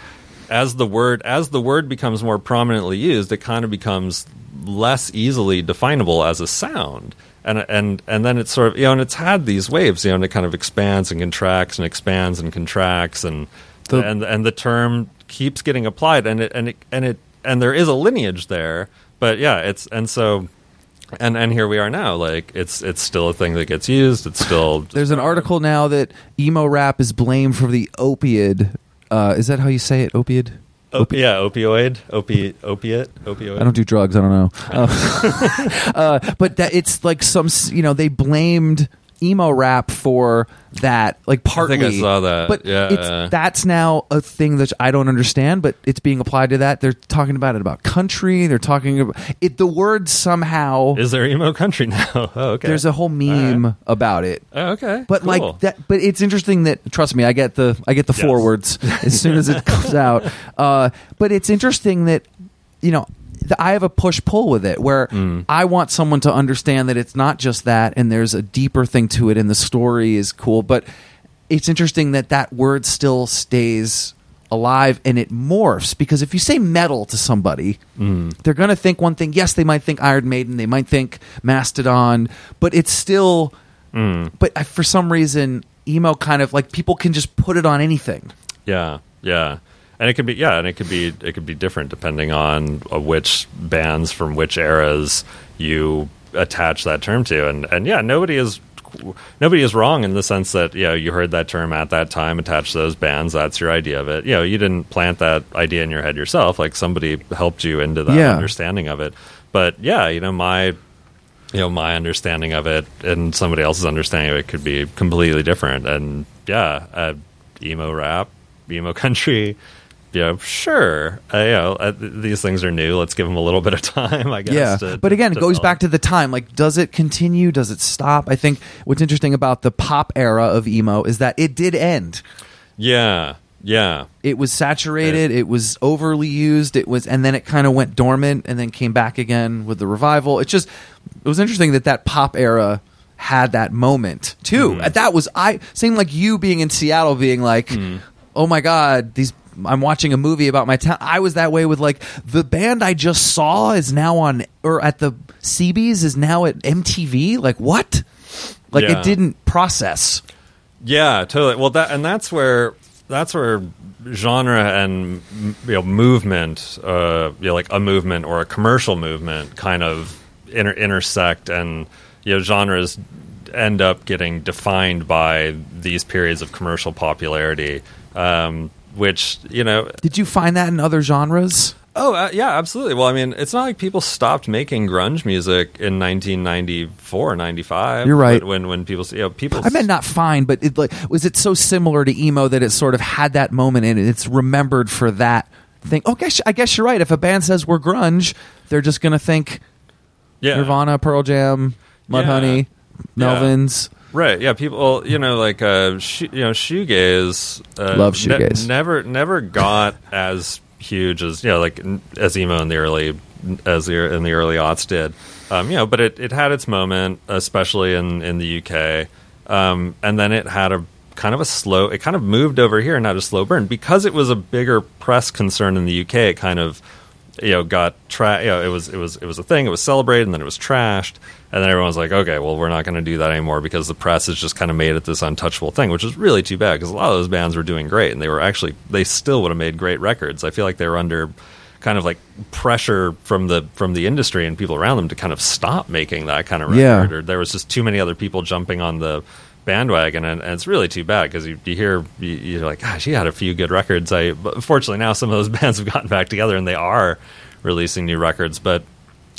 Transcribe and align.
as 0.49 0.77
the 0.77 0.87
word 0.87 1.23
as 1.23 1.51
the 1.51 1.61
word 1.61 1.89
becomes 1.89 2.23
more 2.23 2.39
prominently 2.39 2.99
used, 2.99 3.33
it 3.33 3.39
kind 3.39 3.65
of 3.65 3.71
becomes 3.71 4.27
less 4.65 5.11
easily 5.15 5.63
definable 5.63 6.25
as 6.25 6.41
a 6.41 6.47
sound. 6.47 7.15
And 7.45 7.65
and 7.69 8.03
and 8.07 8.25
then 8.25 8.37
it's 8.39 8.51
sort 8.51 8.69
of 8.73 8.77
you 8.77 8.85
know, 8.85 8.93
and 8.93 9.01
it's 9.01 9.15
had 9.15 9.47
these 9.47 9.71
waves, 9.71 10.05
you 10.05 10.11
know, 10.11 10.17
and 10.17 10.25
it 10.25 10.29
kind 10.29 10.45
of 10.45 10.53
expands 10.55 11.11
and 11.11 11.21
contracts 11.21 11.79
and 11.79 11.87
expands 11.87 12.39
and 12.41 12.53
contracts 12.53 13.25
and 13.25 13.47
The- 13.89 14.07
and 14.07 14.23
and 14.23 14.45
the 14.45 14.53
term 14.53 15.09
keeps 15.29 15.63
getting 15.63 15.87
applied 15.87 16.27
and 16.27 16.41
it 16.41 16.53
and 16.55 16.69
it 16.69 16.77
and 16.93 17.05
it 17.05 17.19
and 17.45 17.63
there 17.63 17.73
is 17.73 17.89
a 17.89 17.95
lineage 17.95 18.49
there 18.49 18.89
but 19.21 19.39
yeah 19.39 19.59
it's 19.59 19.87
and 19.87 20.11
so 20.11 20.49
and 21.19 21.37
and 21.37 21.53
here 21.53 21.67
we 21.69 21.79
are 21.79 21.89
now 21.89 22.15
like 22.17 22.51
it's 22.55 22.83
it's 22.83 23.01
still 23.01 23.29
a 23.29 23.33
thing 23.33 23.55
that 23.55 23.65
gets 23.67 23.89
used 23.89 24.27
it's 24.27 24.45
still 24.45 24.81
there's 24.93 25.11
an 25.13 25.19
article 25.21 25.61
now 25.61 25.89
that 25.89 26.13
emo 26.39 26.67
rap 26.67 27.01
is 27.01 27.13
blamed 27.13 27.57
for 27.57 27.69
the 27.69 27.89
opiate. 27.99 28.63
Uh, 29.11 29.35
is 29.39 29.47
that 29.47 29.59
how 29.61 29.69
you 29.69 29.79
say 29.79 30.03
it? 30.03 30.15
Opiate. 30.15 30.51
Op- 30.93 31.13
yeah 31.13 31.37
opioid 31.37 31.99
opi 32.11 32.55
opiate 32.63 33.11
opioid 33.25 33.61
I 33.61 33.65
don't 33.65 33.75
do 33.77 33.85
drugs. 33.85 34.17
I 34.17 34.21
don't 34.21 34.31
know. 34.31 34.51
Uh, 34.71 34.89
uh, 35.95 36.35
but 36.39 36.57
that 36.57 36.75
it's 36.75 37.05
like 37.05 37.23
some, 37.23 37.49
you 37.71 37.83
know, 37.83 37.93
they 37.93 38.09
blamed 38.09 38.89
emo 39.23 39.51
rap 39.51 39.91
for 39.91 40.47
that, 40.81 41.19
like 41.27 41.43
partly. 41.43 41.77
I 41.77 41.81
think 41.81 41.95
I 41.95 42.01
saw 42.01 42.21
that, 42.21 42.49
But 42.49 42.65
yeah. 42.65 42.89
it's, 42.91 43.31
that's 43.31 43.65
now 43.65 44.07
a 44.11 44.21
thing 44.21 44.59
that 44.59 44.73
I 44.79 44.91
don't 44.93 45.09
understand. 45.09 45.63
But 45.63 45.75
it's 45.85 45.99
being 46.01 46.21
applied 46.21 46.51
to 46.51 46.59
that. 46.59 46.81
They're 46.81 46.93
talking 46.93 47.35
about 47.37 47.57
it 47.57 47.61
about 47.61 47.83
country. 47.83 48.47
They're 48.47 48.59
talking 48.59 49.01
about 49.01 49.17
it. 49.41 49.57
The 49.59 49.67
word 49.67 50.09
somehow. 50.09 50.95
is 50.97 51.11
there 51.11 51.27
emo 51.27 51.53
country 51.53 51.87
now 51.89 52.09
oh 52.15 52.51
okay 52.53 52.69
There's 52.69 52.85
a 52.85 52.93
whole 52.93 53.09
meme 53.09 53.65
right. 53.67 53.75
about 53.87 54.25
it. 54.25 54.43
oh, 54.53 54.73
okay 54.73 55.05
But 55.09 55.23
cool. 55.23 55.29
like 55.29 55.59
that, 55.61 55.89
but 55.89 56.01
it's 56.01 56.21
interesting 56.21 56.65
that 56.65 56.79
trust 56.93 57.15
me, 57.17 57.25
I 57.25 57.33
get 57.33 57.57
the 57.57 57.81
I 57.87 57.95
get 57.95 58.07
the 58.07 58.13
Yes. 58.15 58.23
forwards 58.23 58.79
as 59.05 59.21
soon 59.21 59.37
as 59.37 59.49
it 59.49 59.65
comes 59.65 59.95
out. 59.95 60.25
Uh, 60.57 60.91
but 61.19 61.33
it's 61.33 61.51
interesting 61.51 62.05
that 62.07 62.23
you 62.81 62.91
know 62.93 63.07
I 63.59 63.73
have 63.73 63.83
a 63.83 63.89
push 63.89 64.21
pull 64.25 64.49
with 64.49 64.65
it 64.65 64.79
where 64.79 65.07
Mm. 65.09 65.45
I 65.49 65.65
want 65.65 65.91
someone 65.91 66.21
to 66.21 66.33
understand 66.33 66.89
that 66.89 66.97
it's 66.97 67.17
not 67.17 67.39
just 67.39 67.65
that, 67.65 67.95
and 67.97 68.11
there's 68.11 68.35
a 68.35 68.43
deeper 68.43 68.85
thing 68.87 69.09
to 69.09 69.31
it, 69.31 69.37
and 69.39 69.49
the 69.51 69.55
story 69.55 70.17
is 70.17 70.33
cool. 70.33 70.63
But 70.63 70.85
it's 71.49 71.69
interesting 71.69 72.13
that 72.13 72.29
that 72.29 72.53
word 72.53 72.87
still 72.87 73.27
stays 73.27 74.15
alive 74.53 75.01
and 75.05 75.17
it 75.17 75.31
morphs 75.31 75.97
because 75.97 76.23
if 76.23 76.35
you 76.35 76.41
say 76.41 76.59
metal 76.59 77.05
to 77.05 77.17
somebody 77.17 77.79
Mm. 77.99 78.37
they're 78.43 78.53
going 78.55 78.69
to 78.69 78.75
think 78.75 79.01
one 79.01 79.15
thing 79.15 79.33
yes 79.33 79.53
they 79.53 79.63
might 79.63 79.81
think 79.85 80.03
iron 80.03 80.29
maiden 80.29 80.57
they 80.57 80.67
might 80.67 80.89
think 80.89 81.21
mastodon 81.45 82.29
but 82.59 82.75
it's 82.75 82.91
still 82.91 83.53
Mm. 83.95 84.33
but 84.41 84.51
I, 84.57 84.65
for 84.65 84.83
some 84.83 85.13
reason 85.13 85.65
emo 85.87 86.15
kind 86.15 86.43
of 86.43 86.53
like 86.53 86.73
people 86.73 86.97
can 86.97 87.13
just 87.13 87.37
put 87.37 87.57
it 87.57 87.65
on 87.65 87.81
anything 87.81 88.33
Yeah, 88.67 88.99
yeah, 89.23 89.59
and 90.01 90.09
it 90.11 90.15
could 90.15 90.27
be 90.27 90.35
yeah, 90.35 90.59
and 90.59 90.67
it 90.67 90.73
could 90.73 90.89
be 90.89 91.15
it 91.21 91.35
could 91.35 91.47
be 91.47 91.55
different 91.55 91.91
depending 91.91 92.33
on 92.33 92.83
uh, 92.93 92.99
which 92.99 93.47
bands 93.55 94.11
from 94.11 94.35
which 94.35 94.59
eras 94.59 95.25
you 95.59 96.09
attach 96.33 96.83
that 96.85 97.03
term 97.03 97.23
to, 97.25 97.49
and 97.49 97.67
and 97.67 97.87
yeah, 97.87 98.01
nobody 98.01 98.35
is 98.37 98.59
nobody 99.41 99.63
is 99.63 99.73
wrong 99.73 100.03
in 100.03 100.15
the 100.15 100.23
sense 100.23 100.51
that 100.53 100.75
you 100.75 100.83
know 100.85 100.95
you 100.95 101.13
heard 101.13 101.31
that 101.31 101.47
term 101.47 101.73
at 101.73 101.91
that 101.91 102.11
time 102.11 102.39
attached 102.41 102.73
to 102.73 102.79
those 102.79 102.97
bands 102.97 103.33
that's 103.33 103.61
your 103.61 103.71
idea 103.71 104.01
of 104.01 104.09
it. 104.09 104.25
You 104.25 104.33
know 104.33 104.43
you 104.43 104.59
didn't 104.59 104.91
plant 104.91 105.19
that 105.21 105.45
idea 105.55 105.85
in 105.85 105.91
your 105.91 106.03
head 106.03 106.17
yourself 106.17 106.59
like 106.59 106.75
somebody 106.75 107.19
helped 107.31 107.63
you 107.63 107.79
into 107.81 108.03
that 108.03 108.17
Yeah. 108.17 108.35
understanding 108.35 108.89
of 108.89 108.99
it. 109.01 109.15
But 109.53 109.79
yeah 109.81 110.09
you 110.09 110.19
know 110.21 110.33
my 110.33 110.67
you 111.53 111.59
know 111.61 111.71
my 111.71 111.95
understanding 111.95 112.53
of 112.53 112.67
it 112.67 112.85
and 113.05 113.33
somebody 113.35 113.63
else's 113.63 113.85
understanding 113.87 114.31
of 114.33 114.39
it 114.39 114.49
could 114.49 114.65
be 114.65 114.87
completely 114.97 115.43
different. 115.45 115.87
And 115.87 116.25
yeah 116.49 116.87
uh, 116.93 117.15
emo 117.63 117.93
rap 117.93 118.29
emo 118.71 118.93
country 119.05 119.57
you 120.13 120.21
know 120.21 120.37
sure. 120.39 121.21
Uh, 121.33 121.39
you 121.39 121.45
know 121.53 121.73
uh, 121.75 121.93
these 121.97 122.43
things 122.43 122.65
are 122.65 122.71
new. 122.71 122.97
Let's 122.97 123.15
give 123.15 123.27
them 123.27 123.37
a 123.37 123.41
little 123.43 123.61
bit 123.61 123.75
of 123.75 123.83
time 124.01 124.33
i 124.33 124.43
guess 124.43 124.55
yeah 124.55 124.77
to- 124.77 124.99
but 124.99 125.13
again 125.13 125.33
it 125.33 125.35
to 125.37 125.41
goes 125.41 125.57
develop. 125.59 125.63
back 125.63 125.79
to 125.81 125.89
the 125.89 125.99
time. 125.99 126.31
Like 126.31 126.55
does 126.55 126.79
it 126.79 126.93
continue? 126.93 127.53
Does 127.53 127.71
it 127.71 127.81
stop? 127.81 128.29
I 128.29 128.37
think 128.37 128.61
what's 128.85 129.01
interesting 129.03 129.35
about 129.35 129.63
the 129.63 129.71
pop 129.71 130.13
era 130.17 130.47
of 130.47 130.67
emo 130.69 131.03
is 131.05 131.19
that 131.19 131.35
it 131.39 131.55
did 131.55 131.75
end. 131.75 132.23
Yeah 132.77 133.35
yeah. 133.63 134.07
It 134.23 134.39
was 134.39 134.53
saturated 134.53 135.31
it 135.31 135.47
was 135.47 135.77
overly 135.83 136.29
used 136.29 136.77
it 136.77 136.89
was 136.89 137.07
and 137.07 137.23
then 137.25 137.35
it 137.35 137.45
kind 137.45 137.67
of 137.67 137.75
went 137.75 137.95
dormant 137.95 138.47
and 138.49 138.59
then 138.59 138.71
came 138.71 138.93
back 138.95 139.19
again 139.19 139.67
with 139.67 139.79
the 139.79 139.87
revival. 139.87 140.41
It's 140.41 140.51
just 140.51 140.67
it 141.23 141.29
was 141.29 141.39
interesting 141.39 141.73
that 141.73 141.85
that 141.85 142.05
pop 142.07 142.37
era 142.37 142.81
had 143.17 143.53
that 143.53 143.71
moment 143.71 144.35
too. 144.43 144.71
Mm-hmm. 144.71 144.93
that 144.95 145.13
was 145.13 145.29
i 145.35 145.61
same 145.75 145.95
like 145.95 146.11
you 146.15 146.39
being 146.39 146.61
in 146.61 146.71
seattle 146.71 147.15
being 147.15 147.43
like 147.43 147.67
Mm-hmm. 147.69 147.99
oh 148.35 148.47
my 148.47 148.63
god 148.63 149.15
these 149.15 149.35
i'm 149.67 149.81
watching 149.81 150.13
a 150.13 150.17
movie 150.17 150.49
about 150.49 150.67
my 150.67 150.77
town. 150.77 150.97
I 151.01 151.21
was 151.21 151.35
that 151.35 151.53
way 151.53 151.67
with 151.67 151.79
like 151.81 152.03
the 152.25 152.45
band 152.45 152.83
i 152.85 152.95
just 152.95 153.35
saw 153.35 153.73
is 153.73 153.93
now 153.93 154.19
on 154.19 154.45
or 154.63 154.83
at 154.85 154.99
the 154.99 155.13
cbs 155.43 156.05
is 156.05 156.17
now 156.17 156.45
at 156.45 156.59
mtv 156.59 157.39
like 157.39 157.59
what? 157.59 158.03
Like 158.73 158.85
Yeah. 158.85 159.01
it 159.01 159.05
didn't 159.05 159.45
process. 159.45 160.23
Yeah, 160.85 161.25
totally. 161.29 161.57
Well, 161.57 161.71
that 161.71 161.91
and 161.91 162.05
that's 162.05 162.31
where 162.31 162.75
that's 163.09 163.35
where 163.35 163.63
genre 164.13 164.63
and 164.63 165.21
you 165.67 165.73
know 165.75 165.83
movement, 165.83 166.79
uh, 166.85 167.33
you 167.41 167.49
know, 167.49 167.55
like 167.55 167.67
a 167.71 167.81
movement 167.81 168.25
or 168.25 168.41
a 168.41 168.45
commercial 168.47 168.95
movement, 168.97 169.57
kind 169.57 169.83
of 169.83 170.23
inter- 170.49 170.73
intersect, 170.73 171.49
and 171.49 171.87
you 172.25 172.35
know, 172.35 172.41
genres 172.41 172.97
end 173.53 173.83
up 173.83 174.05
getting 174.05 174.41
defined 174.43 175.09
by 175.09 175.57
these 175.81 176.05
periods 176.05 176.41
of 176.41 176.53
commercial 176.53 176.93
popularity, 176.93 177.83
um, 178.15 178.71
which 178.95 179.39
you 179.49 179.65
know 179.65 179.91
did 180.03 180.19
you 180.19 180.25
find 180.25 180.57
that 180.57 180.69
in 180.69 180.81
other 180.81 181.03
genres 181.03 181.75
Oh 181.97 182.15
uh, 182.15 182.31
yeah, 182.33 182.51
absolutely. 182.51 182.95
Well, 182.95 183.09
I 183.09 183.13
mean, 183.13 183.35
it's 183.37 183.53
not 183.53 183.63
like 183.63 183.77
people 183.77 184.01
stopped 184.01 184.47
making 184.47 184.87
grunge 184.87 185.25
music 185.25 185.81
in 185.81 185.99
1994, 185.99 187.35
95. 187.35 188.07
You're 188.07 188.17
right. 188.17 188.43
When 188.45 188.69
when 188.69 188.85
people, 188.85 189.05
you 189.07 189.19
know, 189.19 189.31
people. 189.31 189.61
I 189.65 189.71
meant 189.71 189.89
not 189.89 190.05
fine, 190.05 190.45
but 190.45 190.63
it, 190.63 190.79
like, 190.79 190.93
was 191.11 191.25
it 191.25 191.37
so 191.37 191.53
similar 191.53 192.05
to 192.05 192.17
emo 192.17 192.47
that 192.47 192.63
it 192.63 192.71
sort 192.71 192.95
of 192.95 193.01
had 193.01 193.33
that 193.33 193.51
moment 193.51 193.87
in 193.87 193.99
it? 193.99 194.07
It's 194.07 194.29
remembered 194.29 194.89
for 194.89 195.11
that 195.11 195.49
thing. 195.81 196.03
Oh, 196.07 196.15
guess 196.15 196.41
I 196.47 196.53
guess 196.53 196.77
you're 196.77 196.87
right. 196.87 197.01
If 197.01 197.11
a 197.11 197.17
band 197.17 197.43
says 197.43 197.67
we're 197.67 197.81
grunge, 197.81 198.35
they're 198.69 198.81
just 198.81 199.01
gonna 199.01 199.19
think 199.19 199.59
yeah. 200.41 200.57
Nirvana, 200.57 200.97
Pearl 200.99 201.25
Jam, 201.25 201.75
Mudhoney, 202.09 202.67
Yeah. 203.17 203.35
Melvins. 203.35 203.89
Right. 204.13 204.41
Yeah. 204.41 204.53
People. 204.55 204.79
well, 204.79 205.07
You 205.07 205.19
know, 205.19 205.37
like 205.37 205.63
uh, 205.63 205.99
sh- 205.99 206.23
you 206.23 206.41
know, 206.45 206.51
shoegaze. 206.51 207.63
Uh, 207.79 207.97
Love 207.97 208.15
shoegaze. 208.15 208.67
never, 208.67 209.03
never 209.03 209.41
got 209.41 209.97
as 210.13 210.61
huge 210.79 211.23
as 211.23 211.45
you 211.45 211.51
know, 211.51 211.61
like 211.61 211.81
as 212.17 212.37
emo 212.37 212.61
in 212.63 212.69
the 212.69 212.77
early 212.77 213.19
as 213.65 213.87
the 213.87 214.15
in 214.15 214.23
the 214.23 214.33
early 214.33 214.57
aughts 214.57 214.87
did. 214.87 215.13
Um, 215.51 215.71
you 215.71 215.77
know, 215.77 215.87
but 215.87 216.01
it, 216.01 216.19
it 216.21 216.33
had 216.33 216.53
its 216.53 216.69
moment, 216.69 217.21
especially 217.29 217.95
in 217.95 218.23
in 218.23 218.39
the 218.39 218.63
UK, 218.63 219.09
um, 219.51 219.95
and 220.03 220.19
then 220.19 220.33
it 220.33 220.47
had 220.47 220.73
a 220.73 220.85
kind 221.17 221.35
of 221.35 221.41
a 221.41 221.45
slow. 221.45 221.89
It 221.89 221.99
kind 221.99 222.17
of 222.17 222.23
moved 222.23 222.59
over 222.59 222.81
here 222.81 222.97
and 222.97 223.05
had 223.05 223.17
a 223.17 223.21
slow 223.21 223.45
burn 223.45 223.67
because 223.67 224.05
it 224.05 224.15
was 224.15 224.31
a 224.31 224.37
bigger 224.37 224.81
press 224.81 225.31
concern 225.31 225.77
in 225.77 225.85
the 225.85 226.01
UK. 226.03 226.15
It 226.15 226.37
kind 226.37 226.59
of 226.59 226.81
you 227.43 227.51
know 227.51 227.63
got 227.65 227.95
tra- 228.09 228.41
you 228.41 228.49
know 228.49 228.63
it 228.63 228.69
was 228.69 228.89
it 228.89 228.97
was 228.97 229.17
it 229.17 229.25
was 229.27 229.39
a 229.39 229.43
thing 229.43 229.67
it 229.67 229.71
was 229.71 229.81
celebrated 229.83 230.27
and 230.27 230.35
then 230.35 230.41
it 230.41 230.45
was 230.45 230.59
trashed 230.59 231.15
and 231.53 231.63
then 231.63 231.71
everyone's 231.71 231.97
like 231.97 232.13
okay 232.13 232.39
well 232.39 232.57
we're 232.57 232.69
not 232.69 232.85
going 232.85 232.95
to 232.95 233.01
do 233.01 233.19
that 233.19 233.31
anymore 233.31 233.61
because 233.61 233.89
the 233.89 233.95
press 233.95 234.27
has 234.27 234.37
just 234.37 234.57
kind 234.57 234.71
of 234.71 234.77
made 234.77 234.95
it 234.95 235.05
this 235.05 235.23
untouchable 235.23 235.71
thing 235.71 235.91
which 235.91 236.05
is 236.05 236.17
really 236.17 236.43
too 236.43 236.57
bad 236.57 236.75
because 236.75 236.91
a 236.91 236.95
lot 236.95 237.11
of 237.11 237.17
those 237.17 237.29
bands 237.29 237.57
were 237.57 237.63
doing 237.63 237.89
great 237.89 238.13
and 238.13 238.23
they 238.23 238.29
were 238.29 238.41
actually 238.41 238.75
they 238.89 239.05
still 239.05 239.43
would 239.43 239.51
have 239.51 239.59
made 239.59 239.77
great 239.77 240.01
records. 240.01 240.45
I 240.45 240.51
feel 240.51 240.65
like 240.65 240.77
they 240.77 240.87
were 240.89 240.99
under 240.99 241.31
kind 241.81 241.97
of 241.97 242.05
like 242.05 242.19
pressure 242.51 243.13
from 243.25 243.49
the 243.49 243.67
from 243.73 243.95
the 243.95 244.07
industry 244.07 244.47
and 244.47 244.57
people 244.57 244.77
around 244.77 244.99
them 244.99 245.09
to 245.09 245.15
kind 245.15 245.33
of 245.33 245.41
stop 245.41 245.89
making 245.89 246.27
that 246.27 246.47
kind 246.47 246.63
of 246.63 246.71
record. 246.71 246.81
Yeah. 246.81 247.17
or 247.19 247.23
there 247.23 247.39
was 247.39 247.53
just 247.53 247.69
too 247.71 247.83
many 247.83 247.99
other 248.01 248.15
people 248.15 248.43
jumping 248.43 248.81
on 248.81 248.99
the 248.99 249.23
bandwagon 249.65 250.25
and, 250.25 250.41
and 250.43 250.53
it's 250.53 250.67
really 250.67 250.89
too 250.89 251.05
bad 251.05 251.25
because 251.25 251.47
you, 251.47 251.59
you 251.65 251.75
hear 251.77 252.05
you, 252.19 252.29
you're 252.29 252.65
like 252.65 252.81
gosh 252.81 253.05
he 253.05 253.13
had 253.13 253.27
a 253.27 253.33
few 253.33 253.55
good 253.55 253.71
records. 253.71 254.13
I 254.13 254.33
but 254.33 254.63
fortunately 254.63 254.99
now 254.99 255.13
some 255.15 255.31
of 255.31 255.37
those 255.37 255.49
bands 255.61 255.79
have 255.79 255.91
gotten 255.91 256.09
back 256.09 256.29
together 256.29 256.57
and 256.57 256.67
they 256.67 256.75
are 256.75 257.19
releasing 257.63 258.07
new 258.07 258.19
records 258.19 258.59
but 258.59 258.83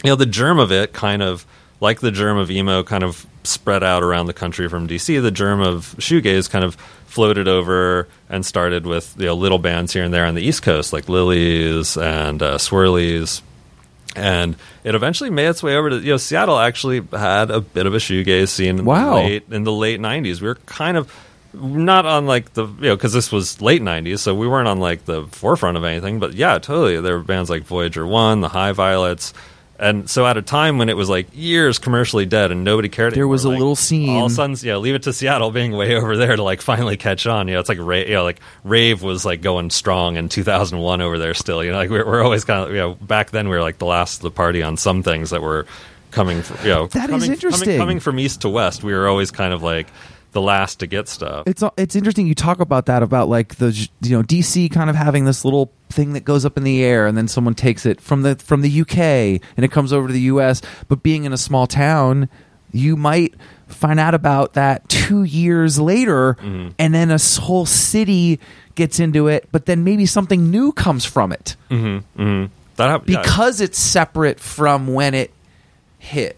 you 0.04 0.10
know 0.10 0.16
the 0.16 0.26
germ 0.26 0.60
of 0.60 0.72
it 0.72 0.94
kind 0.94 1.22
of 1.22 1.46
like 1.82 2.00
the 2.00 2.12
germ 2.12 2.38
of 2.38 2.50
emo 2.50 2.84
kind 2.84 3.04
of 3.04 3.26
spread 3.44 3.84
out 3.84 4.04
around 4.04 4.28
the 4.28 4.34
country 4.34 4.70
from 4.70 4.88
dc 4.88 5.22
the 5.22 5.32
germ 5.32 5.60
of 5.60 5.96
shoegaze 5.98 6.50
kind 6.50 6.64
of 6.64 6.76
floated 7.08 7.48
over 7.48 8.08
and 8.30 8.46
started 8.46 8.86
with 8.86 9.14
you 9.20 9.26
know 9.26 9.34
little 9.34 9.58
bands 9.60 9.92
here 9.92 10.04
and 10.04 10.14
there 10.14 10.26
on 10.26 10.36
the 10.36 10.42
east 10.42 10.62
coast 10.64 10.94
like 10.94 11.06
Lilys 11.08 12.02
and 12.02 12.42
uh, 12.42 12.58
swirlies 12.58 13.42
and 14.16 14.56
it 14.84 14.94
eventually 14.96 15.30
made 15.30 15.48
its 15.48 15.62
way 15.64 15.76
over 15.76 15.90
to 15.90 15.98
you 15.98 16.12
know 16.12 16.18
Seattle 16.18 16.58
actually 16.60 17.02
had 17.12 17.50
a 17.52 17.60
bit 17.62 17.86
of 17.86 17.94
a 17.94 17.98
shoegaze 17.98 18.50
scene 18.50 18.80
in 18.80 18.86
Wow. 18.86 19.16
the 19.16 19.24
late 19.24 19.44
in 19.52 19.64
the 19.64 19.72
late 19.74 20.00
90s 20.00 20.40
we 20.42 20.48
were 20.48 20.56
kind 20.68 20.96
of 20.98 21.12
not 21.54 22.06
on 22.06 22.28
like 22.28 22.54
the 22.54 22.66
you 22.66 22.82
know 22.90 22.96
because 22.96 23.12
this 23.12 23.30
was 23.32 23.62
late 23.62 23.82
90s 23.82 24.20
so 24.20 24.34
we 24.34 24.48
weren't 24.48 24.70
on 24.70 24.80
like 24.80 25.04
the 25.06 25.24
forefront 25.32 25.76
of 25.78 25.84
anything 25.84 26.20
but 26.20 26.34
yeah 26.34 26.58
totally 26.60 27.02
there 27.02 27.18
were 27.18 27.24
bands 27.24 27.50
like 27.50 27.64
Voyager 27.64 28.06
1 28.08 28.40
the 28.40 28.48
High 28.50 28.72
Violets 28.72 29.34
and 29.82 30.10
so 30.10 30.26
at 30.26 30.38
a 30.38 30.42
time 30.42 30.78
when 30.78 30.88
it 30.88 30.96
was 30.96 31.10
like 31.10 31.28
years 31.34 31.80
commercially 31.80 32.26
dead 32.26 32.52
and 32.52 32.64
nobody 32.64 32.88
cared 32.88 33.14
There 33.16 33.28
was 33.28 33.44
a 33.44 33.50
like, 33.50 33.58
little 33.58 33.76
scene- 33.76 34.10
all 34.10 34.28
of 34.28 34.32
a 34.32 34.36
sudden 34.36 34.56
yeah 34.62 34.78
leave 34.78 34.96
it 34.96 35.04
to 35.04 35.12
Seattle 35.14 35.52
being 35.52 35.72
way 35.74 35.96
over 35.96 36.16
there 36.16 36.36
to 36.36 36.44
like 36.44 36.62
finally 36.62 36.96
catch 36.98 37.26
on. 37.28 37.48
You 37.48 37.56
know 37.56 37.60
it's 37.60 37.68
like 37.70 37.80
ra- 37.80 37.96
you 37.98 38.14
know 38.14 38.24
like 38.24 38.40
rave 38.64 39.02
was 39.02 39.26
like 39.26 39.42
going 39.42 39.70
strong 39.72 40.16
in 40.16 40.30
2001 40.30 41.02
over 41.02 41.18
there 41.18 41.34
still. 41.34 41.64
You 41.64 41.72
know 41.72 41.78
like 41.78 41.90
we're, 41.90 42.06
we're 42.06 42.24
always 42.24 42.46
kind 42.46 42.64
of 42.64 42.70
you 42.70 42.78
know 42.78 42.94
back 42.96 43.32
then 43.32 43.50
we 43.50 43.56
were 43.56 43.62
like 43.64 43.80
the 43.80 43.86
last 43.86 44.18
of 44.18 44.22
the 44.24 44.32
party 44.32 44.62
on 44.64 44.78
some 44.78 45.04
things 45.04 45.32
that 45.32 45.42
were 45.42 45.66
coming 46.12 46.42
from, 46.42 46.58
you 46.66 46.72
know 46.74 46.88
That 46.88 47.10
is 47.10 47.16
coming, 47.16 47.32
interesting. 47.32 47.66
coming, 47.66 47.80
coming 47.80 48.00
from 48.00 48.20
east 48.20 48.42
to 48.42 48.50
west. 48.50 48.84
We 48.84 48.94
were 48.94 49.08
always 49.08 49.32
kind 49.32 49.54
of 49.54 49.64
like 49.64 49.88
the 50.32 50.42
last 50.42 50.80
to 50.80 50.88
get 50.88 51.08
stuff 51.08 51.44
It's 51.48 51.64
it's 51.78 51.96
interesting 51.96 52.26
you 52.28 52.36
talk 52.36 52.60
about 52.60 52.86
that 52.86 53.04
about 53.04 53.28
like 53.30 53.56
the 53.56 53.72
you 54.02 54.18
know 54.18 54.24
DC 54.24 54.72
kind 54.72 54.90
of 54.90 54.96
having 54.96 55.26
this 55.26 55.44
little 55.44 55.72
thing 55.90 56.14
that 56.14 56.24
goes 56.24 56.46
up 56.46 56.58
in 56.58 56.64
the 56.64 56.84
air 56.84 57.06
and 57.08 57.18
then 57.18 57.28
someone 57.28 57.54
takes 57.54 57.86
it 57.86 58.00
from 58.00 58.22
the 58.22 58.36
from 58.38 58.62
the 58.62 58.82
UK 58.82 58.98
and 58.98 59.66
it 59.66 59.72
comes 59.72 59.92
over 59.92 60.08
to 60.08 60.14
the 60.14 60.22
US 60.22 60.62
but 60.88 61.04
being 61.04 61.26
in 61.26 61.34
a 61.34 61.38
small 61.38 61.68
town 61.68 62.30
you 62.72 62.96
might 62.96 63.34
find 63.68 64.00
out 64.00 64.14
about 64.14 64.54
that 64.54 64.88
2 64.90 65.24
years 65.24 65.80
later 65.80 66.36
Mm-hmm. 66.42 66.70
and 66.80 66.94
then 66.94 67.12
a 67.12 67.18
whole 67.42 67.66
city 67.66 68.40
gets 68.76 69.00
into 69.02 69.28
it 69.28 69.50
but 69.52 69.66
then 69.66 69.84
maybe 69.84 70.06
something 70.06 70.50
new 70.50 70.72
comes 70.72 71.04
from 71.04 71.34
it 71.34 71.56
that 71.70 72.50
hap- 72.78 73.10
yeah. 73.10 73.22
because 73.22 73.60
it's 73.62 73.78
separate 73.78 74.40
from 74.40 74.88
when 74.94 75.14
it 75.14 75.32
hit 76.00 76.38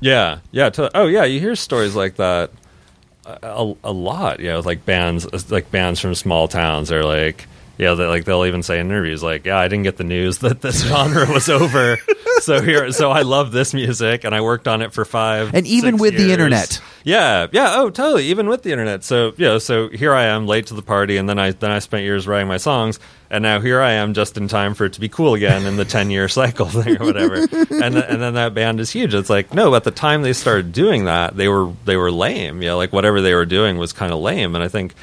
Yeah, 0.00 0.40
yeah. 0.50 0.68
To, 0.70 0.90
oh, 0.94 1.06
yeah. 1.06 1.24
You 1.24 1.40
hear 1.40 1.54
stories 1.56 1.94
like 1.94 2.16
that 2.16 2.50
a, 3.26 3.74
a, 3.84 3.92
lot. 3.92 4.40
You 4.40 4.50
know, 4.50 4.60
like 4.60 4.84
bands, 4.84 5.50
like 5.50 5.70
bands 5.70 6.00
from 6.00 6.14
small 6.14 6.48
towns. 6.48 6.88
They're 6.88 7.04
like, 7.04 7.46
yeah, 7.76 7.94
they 7.94 8.06
like 8.06 8.24
they'll 8.24 8.44
even 8.44 8.62
say 8.62 8.78
in 8.78 8.86
interviews, 8.86 9.22
like, 9.22 9.46
yeah, 9.46 9.58
I 9.58 9.66
didn't 9.66 9.82
get 9.82 9.96
the 9.96 10.04
news 10.04 10.38
that 10.38 10.60
this 10.60 10.84
genre 10.86 11.30
was 11.30 11.48
over. 11.48 11.98
so 12.40 12.62
here, 12.62 12.92
so 12.92 13.10
I 13.10 13.22
love 13.22 13.50
this 13.50 13.74
music, 13.74 14.24
and 14.24 14.34
I 14.34 14.42
worked 14.42 14.68
on 14.68 14.80
it 14.80 14.92
for 14.92 15.04
five, 15.04 15.54
And 15.54 15.66
even 15.66 15.96
with 15.96 16.16
the 16.16 16.32
internet. 16.32 16.80
Yeah, 17.02 17.48
yeah. 17.52 17.74
Oh, 17.76 17.90
totally. 17.90 18.26
Even 18.26 18.48
with 18.48 18.62
the 18.62 18.70
internet. 18.70 19.04
So 19.04 19.32
you 19.36 19.46
know, 19.46 19.58
so 19.58 19.88
here 19.88 20.14
I 20.14 20.26
am 20.26 20.46
late 20.46 20.66
to 20.66 20.74
the 20.74 20.82
party, 20.82 21.16
and 21.16 21.28
then 21.28 21.38
I 21.38 21.50
then 21.50 21.70
I 21.70 21.80
spent 21.80 22.04
years 22.04 22.26
writing 22.28 22.48
my 22.48 22.58
songs, 22.58 23.00
and 23.34 23.42
now 23.42 23.60
here 23.60 23.80
I 23.80 23.92
am 23.92 24.14
just 24.14 24.36
in 24.36 24.48
time 24.48 24.74
for 24.74 24.84
it 24.86 24.94
to 24.94 25.00
be 25.00 25.08
cool 25.08 25.34
again 25.34 25.66
in 25.66 25.76
the 25.76 25.84
ten 25.84 26.10
year 26.10 26.28
cycle 26.28 26.66
thing 26.66 27.00
or 27.00 27.04
whatever. 27.04 27.34
and 27.34 27.48
th- 27.48 28.04
and 28.08 28.22
then 28.22 28.34
that 28.34 28.54
band 28.54 28.80
is 28.80 28.90
huge. 28.90 29.12
It's 29.14 29.30
like 29.30 29.52
no, 29.52 29.74
at 29.74 29.84
the 29.84 29.90
time 29.90 30.22
they 30.22 30.32
started 30.32 30.72
doing 30.72 31.04
that, 31.06 31.36
they 31.36 31.48
were 31.48 31.72
they 31.84 31.96
were 31.96 32.10
lame. 32.10 32.60
Know, 32.60 32.76
like 32.76 32.92
whatever 32.92 33.20
they 33.20 33.34
were 33.34 33.46
doing 33.46 33.76
was 33.78 33.92
kind 33.92 34.12
of 34.12 34.20
lame. 34.20 34.54
And 34.54 34.62
I 34.64 34.68
think. 34.68 34.94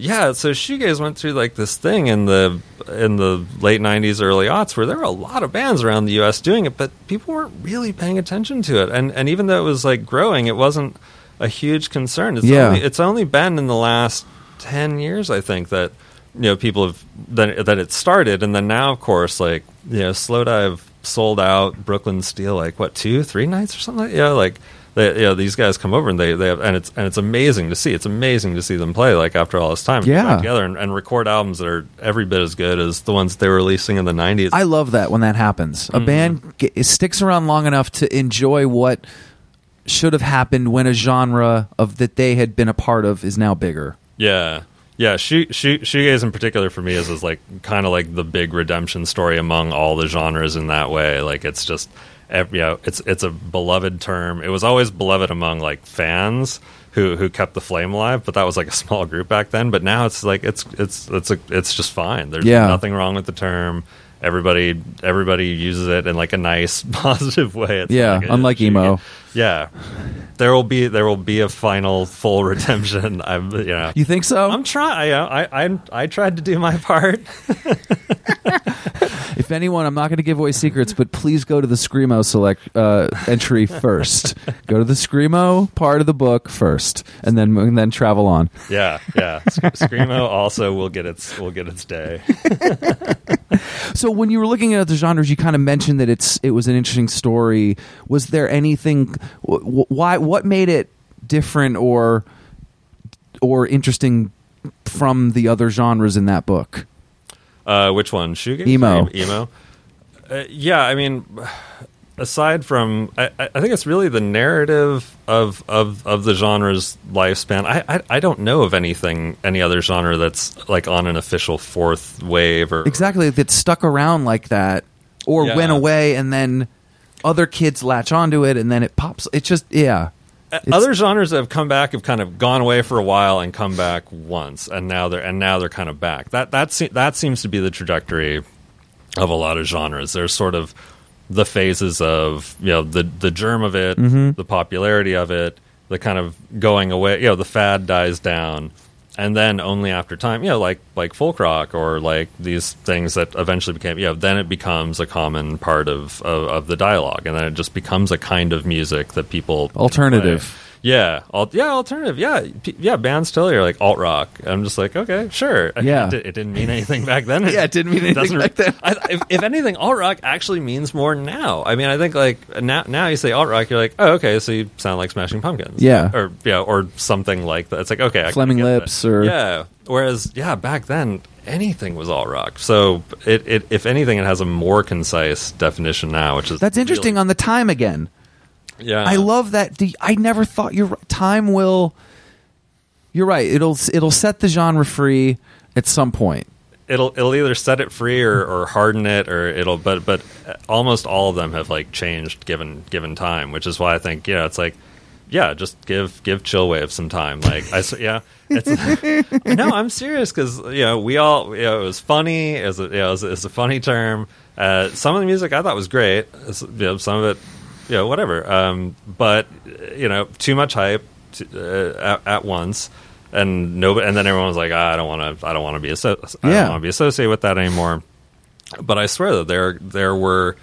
Yeah, 0.00 0.30
so 0.30 0.52
shoegaze 0.52 1.00
went 1.00 1.18
through 1.18 1.32
like 1.32 1.56
this 1.56 1.76
thing 1.76 2.06
in 2.06 2.26
the 2.26 2.60
in 2.88 3.16
the 3.16 3.44
late 3.60 3.80
'90s, 3.80 4.22
early 4.22 4.46
aughts, 4.46 4.76
where 4.76 4.86
there 4.86 4.96
were 4.96 5.02
a 5.02 5.10
lot 5.10 5.42
of 5.42 5.50
bands 5.50 5.82
around 5.82 6.04
the 6.04 6.12
U.S. 6.22 6.40
doing 6.40 6.66
it, 6.66 6.76
but 6.76 6.92
people 7.08 7.34
weren't 7.34 7.52
really 7.62 7.92
paying 7.92 8.16
attention 8.16 8.62
to 8.62 8.80
it. 8.80 8.90
And 8.90 9.10
and 9.10 9.28
even 9.28 9.48
though 9.48 9.60
it 9.60 9.64
was 9.64 9.84
like 9.84 10.06
growing, 10.06 10.46
it 10.46 10.54
wasn't 10.54 10.94
a 11.40 11.48
huge 11.48 11.90
concern. 11.90 12.36
It's 12.36 12.46
Yeah. 12.46 12.68
only, 12.68 12.80
it's 12.82 13.00
only 13.00 13.24
been 13.24 13.58
in 13.58 13.66
the 13.66 13.74
last 13.74 14.24
ten 14.60 15.00
years, 15.00 15.30
I 15.30 15.40
think, 15.40 15.70
that 15.70 15.90
you 16.34 16.42
know 16.42 16.56
people 16.56 16.86
have 16.86 17.04
that 17.28 17.66
that 17.66 17.78
it 17.78 17.92
started, 17.92 18.42
and 18.42 18.54
then 18.54 18.66
now 18.66 18.92
of 18.92 19.00
course 19.00 19.40
like 19.40 19.64
you 19.88 20.00
know 20.00 20.10
Slowdive 20.10 20.80
sold 21.02 21.40
out 21.40 21.84
Brooklyn 21.84 22.22
Steel 22.22 22.56
like 22.56 22.78
what 22.78 22.94
two 22.94 23.22
three 23.22 23.46
nights 23.46 23.74
or 23.74 23.78
something 23.78 24.06
like 24.06 24.14
yeah 24.14 24.28
like 24.28 24.58
they, 24.98 25.14
you 25.14 25.22
know, 25.26 25.34
these 25.34 25.54
guys 25.54 25.78
come 25.78 25.94
over 25.94 26.10
and 26.10 26.18
they, 26.18 26.34
they 26.34 26.48
have, 26.48 26.60
and 26.60 26.74
it's 26.74 26.92
and 26.96 27.06
it's 27.06 27.16
amazing 27.16 27.70
to 27.70 27.76
see. 27.76 27.94
It's 27.94 28.04
amazing 28.04 28.56
to 28.56 28.62
see 28.62 28.74
them 28.74 28.92
play 28.92 29.14
like 29.14 29.36
after 29.36 29.56
all 29.56 29.70
this 29.70 29.84
time, 29.84 30.02
Yeah. 30.04 30.24
get 30.24 30.36
together 30.38 30.64
and, 30.64 30.76
and 30.76 30.92
record 30.92 31.28
albums 31.28 31.58
that 31.58 31.68
are 31.68 31.86
every 32.00 32.24
bit 32.24 32.40
as 32.40 32.56
good 32.56 32.80
as 32.80 33.02
the 33.02 33.12
ones 33.12 33.36
they 33.36 33.48
were 33.48 33.54
releasing 33.54 33.96
in 33.96 34.06
the 34.06 34.12
'90s. 34.12 34.50
I 34.52 34.64
love 34.64 34.90
that 34.90 35.12
when 35.12 35.20
that 35.20 35.36
happens. 35.36 35.88
A 35.88 35.92
mm-hmm. 35.92 36.04
band 36.04 36.54
ge- 36.58 36.84
sticks 36.84 37.22
around 37.22 37.46
long 37.46 37.66
enough 37.66 37.90
to 37.92 38.16
enjoy 38.16 38.66
what 38.66 39.06
should 39.86 40.12
have 40.14 40.22
happened 40.22 40.72
when 40.72 40.88
a 40.88 40.92
genre 40.92 41.68
of 41.78 41.98
that 41.98 42.16
they 42.16 42.34
had 42.34 42.56
been 42.56 42.68
a 42.68 42.74
part 42.74 43.04
of 43.04 43.24
is 43.24 43.38
now 43.38 43.54
bigger. 43.54 43.96
Yeah. 44.16 44.62
Yeah, 44.98 45.16
shoe, 45.16 45.46
shoegaze 45.46 46.22
in 46.24 46.32
particular 46.32 46.70
for 46.70 46.82
me 46.82 46.92
is, 46.94 47.08
is 47.08 47.22
like 47.22 47.38
kind 47.62 47.86
of 47.86 47.92
like 47.92 48.12
the 48.14 48.24
big 48.24 48.52
redemption 48.52 49.06
story 49.06 49.38
among 49.38 49.72
all 49.72 49.94
the 49.96 50.08
genres 50.08 50.56
in 50.56 50.66
that 50.66 50.90
way. 50.90 51.20
Like 51.22 51.44
it's 51.44 51.64
just, 51.64 51.88
ev- 52.28 52.52
you 52.52 52.58
know, 52.60 52.80
it's 52.84 53.00
it's 53.06 53.22
a 53.22 53.30
beloved 53.30 54.00
term. 54.00 54.42
It 54.42 54.48
was 54.48 54.64
always 54.64 54.90
beloved 54.90 55.30
among 55.30 55.60
like 55.60 55.86
fans 55.86 56.58
who 56.92 57.16
who 57.16 57.28
kept 57.30 57.54
the 57.54 57.60
flame 57.60 57.94
alive, 57.94 58.24
but 58.24 58.34
that 58.34 58.42
was 58.42 58.56
like 58.56 58.66
a 58.66 58.72
small 58.72 59.06
group 59.06 59.28
back 59.28 59.50
then. 59.50 59.70
But 59.70 59.84
now 59.84 60.04
it's 60.04 60.24
like 60.24 60.42
it's 60.42 60.66
it's 60.76 61.08
it's 61.08 61.30
a, 61.30 61.38
it's 61.48 61.74
just 61.74 61.92
fine. 61.92 62.30
There's 62.30 62.44
Yeah. 62.44 62.66
nothing 62.66 62.92
wrong 62.92 63.14
with 63.14 63.26
the 63.26 63.32
term. 63.32 63.84
Everybody 64.20 64.82
everybody 65.02 65.48
uses 65.48 65.86
it 65.88 66.06
in 66.06 66.16
like 66.16 66.32
a 66.32 66.36
nice 66.38 66.82
positive 66.92 67.54
way. 67.54 67.80
It's 67.80 67.92
Yeah, 67.92 68.16
like 68.18 68.28
a- 68.28 68.32
unlike 68.32 68.60
emo. 68.60 69.00
Yeah, 69.34 69.68
there 70.38 70.52
will 70.54 70.62
be 70.64 70.88
there 70.88 71.04
will 71.06 71.16
be 71.16 71.40
a 71.40 71.48
final 71.48 72.06
full 72.06 72.42
redemption. 72.52 73.22
I'm 73.24 73.50
you 73.52 73.64
know 73.66 73.92
You 73.94 74.04
think 74.04 74.24
so? 74.24 74.50
I'm 74.50 74.64
trying. 74.64 75.12
I, 75.12 75.44
I 75.44 75.64
I 75.64 75.78
I 75.92 76.06
tried 76.06 76.36
to 76.36 76.42
do 76.42 76.58
my 76.58 76.76
part. 76.78 77.20
if 79.36 79.50
anyone, 79.52 79.86
I'm 79.86 79.94
not 79.94 80.08
going 80.08 80.16
to 80.16 80.22
give 80.22 80.38
away 80.38 80.52
secrets, 80.52 80.92
but 80.92 81.12
please 81.12 81.44
go 81.44 81.60
to 81.60 81.66
the 81.66 81.74
Screamo 81.76 82.24
select 82.24 82.74
uh, 82.76 83.08
entry 83.26 83.66
first. 83.66 84.34
go 84.66 84.78
to 84.78 84.84
the 84.84 84.94
Screamo 84.94 85.72
part 85.74 86.00
of 86.00 86.06
the 86.06 86.14
book 86.14 86.48
first, 86.48 87.06
and 87.22 87.36
then 87.38 87.56
and 87.56 87.76
then 87.78 87.90
travel 87.90 88.26
on. 88.26 88.50
yeah, 88.70 88.98
yeah. 89.14 89.40
Sc- 89.48 89.62
Screamo 89.74 90.20
also 90.20 90.72
will 90.74 90.88
get 90.88 91.06
its 91.06 91.38
will 91.38 91.50
get 91.52 91.68
its 91.68 91.84
day. 91.84 92.20
So 93.94 94.10
when 94.10 94.30
you 94.30 94.38
were 94.38 94.46
looking 94.46 94.74
at 94.74 94.88
the 94.88 94.96
genres, 94.96 95.28
you 95.30 95.36
kind 95.36 95.54
of 95.56 95.60
mentioned 95.62 96.00
that 96.00 96.08
it's 96.08 96.38
it 96.42 96.50
was 96.52 96.68
an 96.68 96.74
interesting 96.74 97.08
story. 97.08 97.76
Was 98.08 98.28
there 98.28 98.48
anything? 98.48 99.14
wh- 99.48 99.62
wh- 99.62 99.90
Why? 99.90 100.18
What 100.18 100.44
made 100.44 100.68
it 100.68 100.90
different 101.26 101.76
or 101.76 102.24
or 103.40 103.66
interesting 103.66 104.32
from 104.84 105.32
the 105.32 105.48
other 105.48 105.70
genres 105.70 106.16
in 106.16 106.26
that 106.26 106.46
book? 106.46 106.86
Uh, 107.66 107.90
which 107.92 108.12
one? 108.12 108.34
Shoegaze? 108.34 108.66
Emo. 108.66 109.08
Emo. 109.14 109.48
Uh, 110.30 110.44
yeah, 110.48 110.80
I 110.82 110.94
mean, 110.94 111.24
aside 112.20 112.64
from, 112.64 113.12
I, 113.18 113.30
I 113.38 113.60
think 113.60 113.72
it's 113.72 113.86
really 113.86 114.08
the 114.08 114.20
narrative 114.20 115.16
of 115.26 115.62
of 115.68 116.06
of 116.06 116.24
the 116.24 116.34
genre's 116.34 116.96
lifespan. 117.12 117.64
I, 117.64 117.84
I 117.88 118.00
I 118.10 118.20
don't 118.20 118.40
know 118.40 118.62
of 118.62 118.74
anything 118.74 119.36
any 119.44 119.60
other 119.62 119.80
genre 119.82 120.16
that's 120.16 120.68
like 120.68 120.88
on 120.88 121.06
an 121.06 121.16
official 121.16 121.58
fourth 121.58 122.22
wave 122.22 122.72
or 122.72 122.82
Exactly, 122.84 123.30
that 123.30 123.50
stuck 123.50 123.84
around 123.84 124.24
like 124.24 124.48
that, 124.48 124.84
or 125.26 125.46
Yeah. 125.46 125.56
went 125.56 125.72
away, 125.72 126.16
and 126.16 126.32
then 126.32 126.68
other 127.24 127.46
kids 127.46 127.82
latch 127.82 128.12
onto 128.12 128.44
it, 128.44 128.56
and 128.56 128.70
then 128.70 128.82
it 128.82 128.94
pops. 128.96 129.26
It's 129.32 129.48
just 129.48 129.64
yeah. 129.70 130.10
Uh, 130.50 130.56
it's- 130.62 130.72
other 130.74 130.94
genres 130.94 131.28
that 131.30 131.36
have 131.36 131.48
come 131.50 131.68
back 131.68 131.92
have 131.92 132.02
kind 132.02 132.20
of 132.22 132.38
gone 132.38 132.60
away 132.62 132.80
for 132.82 132.98
a 132.98 133.02
while 133.02 133.40
and 133.40 133.52
come 133.52 133.76
back 133.76 134.04
once, 134.10 134.66
and 134.68 134.88
now 134.88 135.08
they're 135.08 135.20
and 135.20 135.38
now 135.38 135.58
they're 135.58 135.68
kind 135.68 135.88
of 135.90 136.00
back. 136.00 136.30
That 136.30 136.52
that 136.52 136.72
se- 136.72 136.90
that 136.92 137.16
seems 137.16 137.42
to 137.42 137.48
be 137.48 137.58
the 137.60 137.70
trajectory 137.70 138.42
of 139.16 139.30
a 139.30 139.34
lot 139.34 139.58
of 139.58 139.66
genres. 139.66 140.12
There's 140.12 140.32
sort 140.32 140.54
of 140.54 140.74
the 141.30 141.44
phases 141.44 142.00
of 142.00 142.56
you 142.60 142.68
know 142.68 142.82
the 142.82 143.02
the 143.02 143.30
germ 143.30 143.62
of 143.62 143.74
it, 143.74 143.98
mm-hmm. 143.98 144.32
the 144.32 144.44
popularity 144.44 145.14
of 145.14 145.30
it, 145.30 145.58
the 145.88 145.98
kind 145.98 146.18
of 146.18 146.36
going 146.58 146.92
away. 146.92 147.20
You 147.20 147.28
know, 147.28 147.34
the 147.34 147.44
fad 147.44 147.86
dies 147.86 148.18
down, 148.18 148.70
and 149.16 149.36
then 149.36 149.60
only 149.60 149.90
after 149.90 150.16
time, 150.16 150.42
you 150.42 150.50
know, 150.50 150.58
like 150.58 150.80
like 150.96 151.14
folk 151.14 151.40
rock 151.40 151.74
or 151.74 152.00
like 152.00 152.28
these 152.38 152.72
things 152.72 153.14
that 153.14 153.34
eventually 153.34 153.74
became, 153.74 153.98
you 153.98 154.06
know, 154.06 154.14
then 154.14 154.38
it 154.38 154.48
becomes 154.48 155.00
a 155.00 155.06
common 155.06 155.58
part 155.58 155.88
of 155.88 156.22
of, 156.22 156.48
of 156.48 156.66
the 156.66 156.76
dialogue, 156.76 157.26
and 157.26 157.36
then 157.36 157.44
it 157.44 157.54
just 157.54 157.74
becomes 157.74 158.10
a 158.10 158.18
kind 158.18 158.52
of 158.52 158.64
music 158.64 159.12
that 159.14 159.28
people 159.28 159.70
Alternative. 159.76 160.40
play. 160.40 160.64
Yeah, 160.82 161.22
al- 161.34 161.50
yeah, 161.52 161.70
alternative. 161.70 162.18
Yeah, 162.18 162.46
P- 162.62 162.76
yeah. 162.78 162.96
Bands 162.96 163.30
totally 163.30 163.56
are 163.56 163.62
like 163.62 163.80
alt 163.80 163.98
rock. 163.98 164.28
I'm 164.46 164.64
just 164.64 164.78
like, 164.78 164.94
okay, 164.96 165.28
sure. 165.30 165.72
Yeah. 165.82 166.08
it, 166.08 166.14
it 166.14 166.32
didn't 166.32 166.52
mean 166.52 166.70
anything 166.70 167.04
back 167.04 167.24
then. 167.24 167.42
Yeah, 167.48 167.64
it 167.64 167.72
didn't 167.72 167.92
mean 167.92 168.04
anything 168.16 168.38
back 168.38 168.54
then. 168.54 168.74
I, 168.82 168.94
if, 169.10 169.22
if 169.28 169.42
anything, 169.42 169.76
alt 169.76 169.96
rock 169.98 170.20
actually 170.22 170.60
means 170.60 170.92
more 170.94 171.14
now. 171.14 171.64
I 171.64 171.74
mean, 171.76 171.88
I 171.88 171.98
think 171.98 172.14
like 172.14 172.62
now, 172.62 172.84
now 172.86 173.08
you 173.08 173.16
say 173.16 173.32
alt 173.32 173.48
rock, 173.48 173.70
you're 173.70 173.78
like, 173.78 173.94
oh, 173.98 174.12
okay, 174.14 174.38
so 174.38 174.52
you 174.52 174.70
sound 174.76 174.98
like 174.98 175.10
Smashing 175.10 175.40
Pumpkins, 175.40 175.82
Yeah. 175.82 176.10
or 176.14 176.30
yeah, 176.44 176.60
or 176.60 176.88
something 176.96 177.44
like 177.44 177.68
that. 177.70 177.80
It's 177.80 177.90
like 177.90 178.00
okay, 178.00 178.24
I 178.24 178.32
Fleming 178.32 178.58
that. 178.58 178.64
Lips 178.64 179.04
or- 179.04 179.24
yeah. 179.24 179.64
Whereas 179.86 180.32
yeah, 180.34 180.54
back 180.54 180.84
then 180.86 181.22
anything 181.46 181.94
was 181.94 182.10
alt 182.10 182.28
rock. 182.28 182.58
So 182.58 183.02
it, 183.24 183.48
it 183.48 183.66
if 183.70 183.86
anything, 183.86 184.18
it 184.18 184.24
has 184.26 184.42
a 184.42 184.44
more 184.44 184.82
concise 184.82 185.52
definition 185.52 186.10
now, 186.10 186.36
which 186.36 186.50
is 186.50 186.60
That's 186.60 186.76
interesting 186.76 187.14
really- 187.14 187.20
on 187.20 187.26
the 187.28 187.34
time 187.34 187.70
again. 187.70 188.10
Yeah, 188.78 189.04
I 189.04 189.16
love 189.16 189.52
that. 189.52 189.78
The 189.78 189.96
I 190.00 190.14
never 190.14 190.44
thought 190.44 190.74
your 190.74 190.96
time 191.08 191.52
will. 191.52 191.94
You're 193.12 193.26
right. 193.26 193.46
It'll 193.46 193.76
it'll 193.92 194.10
set 194.10 194.40
the 194.40 194.48
genre 194.48 194.84
free 194.84 195.38
at 195.76 195.86
some 195.86 196.12
point. 196.12 196.46
it'll 196.88 197.12
it'll 197.16 197.34
either 197.34 197.54
set 197.54 197.80
it 197.80 197.92
free 197.92 198.22
or, 198.22 198.44
or 198.44 198.66
harden 198.66 199.06
it 199.06 199.28
or 199.28 199.48
it'll 199.48 199.78
but 199.78 200.04
but 200.04 200.22
almost 200.68 201.06
all 201.06 201.30
of 201.30 201.36
them 201.36 201.52
have 201.52 201.68
like 201.70 201.92
changed 201.92 202.44
given 202.46 202.82
given 202.90 203.14
time 203.14 203.52
which 203.52 203.66
is 203.66 203.78
why 203.78 203.94
I 203.94 203.98
think 203.98 204.26
yeah 204.26 204.46
it's 204.46 204.58
like 204.58 204.74
yeah 205.28 205.52
just 205.54 205.76
give 205.86 206.22
give 206.22 206.42
Chillwave 206.42 206.90
some 206.90 207.08
time 207.08 207.40
like 207.42 207.70
I 207.72 207.82
yeah 207.98 208.20
it's 208.48 209.44
no 209.44 209.70
I'm 209.70 209.90
serious 209.90 210.32
because 210.32 210.58
you 210.60 210.84
know 210.84 210.98
we 210.98 211.18
all 211.18 211.54
you 211.54 211.62
know 211.62 211.82
it 211.82 211.84
was 211.84 212.00
funny 212.00 212.54
it 212.56 212.66
was 212.66 212.80
a, 212.80 212.84
you 212.84 212.88
know, 212.90 213.08
it 213.08 213.10
was, 213.10 213.22
it 213.22 213.44
a 213.44 213.48
funny 213.50 213.80
term 213.80 214.26
uh, 214.56 214.88
some 214.88 215.14
of 215.14 215.20
the 215.20 215.26
music 215.26 215.52
I 215.52 215.62
thought 215.62 215.76
was 215.76 215.88
great 215.88 216.26
you 216.34 216.68
know, 216.68 216.96
some 216.96 217.22
of 217.22 217.36
it 217.36 217.42
you 217.88 217.96
know 217.96 218.06
whatever 218.06 218.50
um, 218.50 218.94
but 219.06 219.46
you 219.96 220.08
know 220.08 220.24
too 220.38 220.54
much 220.54 220.74
hype 220.74 221.04
t- 221.32 221.46
uh, 221.54 222.14
at, 222.14 222.26
at 222.26 222.44
once 222.44 222.90
and 223.30 223.76
nobody, 223.78 224.06
and 224.08 224.16
then 224.16 224.26
everyone 224.26 224.48
was 224.48 224.56
like, 224.56 224.72
ah, 224.72 224.92
I 224.92 224.96
don't 224.96 225.06
want 225.06 225.38
to, 225.40 225.46
I 225.46 225.52
don't 225.52 225.62
want 225.62 225.74
to 225.76 225.80
be, 225.80 225.90
asso- 225.90 226.16
I 226.42 226.48
Yeah. 226.48 226.60
don't 226.62 226.70
want 226.70 226.80
to 226.80 226.82
be 226.86 226.88
associated 226.88 227.28
with 227.28 227.42
that 227.42 227.58
anymore. 227.58 228.02
But 228.80 228.96
I 228.96 229.04
swear 229.04 229.36
that 229.36 229.48
there, 229.48 229.74
there 229.82 230.14
were, 230.16 230.56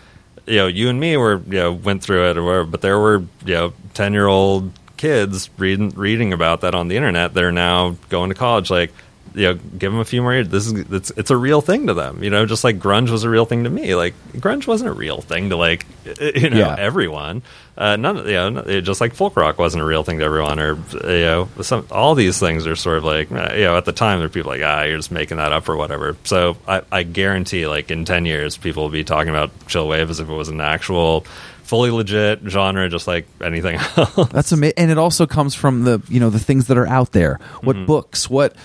you 0.47 0.55
know, 0.57 0.65
you 0.65 0.89
and 0.89 0.99
me 0.99 1.15
were, 1.15 1.35
you 1.45 1.59
know, 1.59 1.73
went 1.73 2.01
through 2.01 2.31
it 2.31 2.37
or 2.37 2.43
whatever, 2.43 2.65
but 2.65 2.81
there 2.81 2.97
were, 2.97 3.19
you 3.45 3.53
know, 3.53 3.73
ten 3.93 4.13
year 4.13 4.25
old 4.25 4.71
kids 4.97 5.47
reading, 5.59 5.91
reading 5.91 6.33
about 6.33 6.61
that 6.61 6.73
on 6.73 6.87
the 6.87 6.95
internet 6.95 7.35
that 7.35 7.43
are 7.43 7.51
now 7.51 7.97
going 8.09 8.29
to 8.29 8.35
college, 8.35 8.71
like. 8.71 8.91
You 9.35 9.53
know, 9.53 9.53
give 9.77 9.91
them 9.91 9.99
a 9.99 10.05
few 10.05 10.21
more 10.21 10.33
years. 10.33 10.47
This 10.49 10.65
is 10.65 10.73
it's 10.91 11.11
it's 11.17 11.29
a 11.29 11.37
real 11.37 11.61
thing 11.61 11.87
to 11.87 11.93
them. 11.93 12.23
You 12.23 12.29
know, 12.29 12.45
just 12.45 12.63
like 12.63 12.79
grunge 12.79 13.09
was 13.09 13.23
a 13.25 13.29
real 13.29 13.45
thing 13.45 13.65
to 13.65 13.69
me. 13.69 13.93
Like 13.93 14.13
grunge 14.37 14.65
wasn't 14.65 14.89
a 14.89 14.93
real 14.93 15.21
thing 15.21 15.49
to 15.49 15.57
like 15.57 15.85
you 16.21 16.49
know 16.49 16.57
Yeah. 16.57 16.75
everyone. 16.77 17.41
Uh, 17.77 17.97
none, 17.97 18.15
of- 18.15 18.25
you 18.27 18.33
know, 18.33 18.79
just 18.79 19.01
like 19.01 19.13
folk 19.13 19.35
rock 19.35 19.59
wasn't 19.59 19.83
a 19.83 19.85
real 19.85 20.03
thing 20.03 20.19
to 20.19 20.23
everyone, 20.25 20.59
or 20.59 20.75
you 21.03 21.25
know, 21.25 21.49
some 21.61 21.85
all 21.91 22.15
these 22.15 22.39
things 22.39 22.65
are 22.65 22.75
sort 22.77 22.97
of 22.97 23.03
like 23.03 23.29
uh, 23.31 23.51
you 23.53 23.65
know, 23.65 23.75
at 23.77 23.83
the 23.83 23.91
time 23.91 24.19
there 24.19 24.27
are 24.27 24.29
people 24.29 24.51
like 24.51 24.61
ah, 24.63 24.83
you're 24.83 24.95
just 24.95 25.11
making 25.11 25.35
that 25.37 25.51
up 25.51 25.67
or 25.67 25.75
whatever. 25.75 26.15
So 26.23 26.55
I, 26.67 26.81
I 26.91 27.03
guarantee, 27.03 27.67
like 27.67 27.91
in 27.91 28.05
ten 28.05 28.25
years, 28.25 28.55
people 28.55 28.83
will 28.83 28.89
be 28.89 29.03
talking 29.03 29.29
about 29.29 29.51
chill 29.67 29.87
wave 29.89 30.09
as 30.09 30.21
if 30.21 30.29
it 30.29 30.33
was 30.33 30.47
an 30.47 30.61
actual, 30.61 31.25
fully 31.63 31.91
legit 31.91 32.39
genre, 32.47 32.87
just 32.87 33.07
like 33.07 33.27
anything 33.41 33.75
else. 33.97 34.29
That's 34.29 34.53
amazing, 34.53 34.75
and 34.77 34.89
it 34.89 34.97
also 34.97 35.25
comes 35.25 35.53
from 35.53 35.83
the 35.83 36.01
you 36.07 36.21
know 36.21 36.29
the 36.29 36.39
things 36.39 36.67
that 36.67 36.77
are 36.77 36.87
out 36.87 37.11
there. 37.11 37.41
What 37.61 37.75
Mm-hmm. 37.75 37.85
books? 37.87 38.29
What 38.29 38.55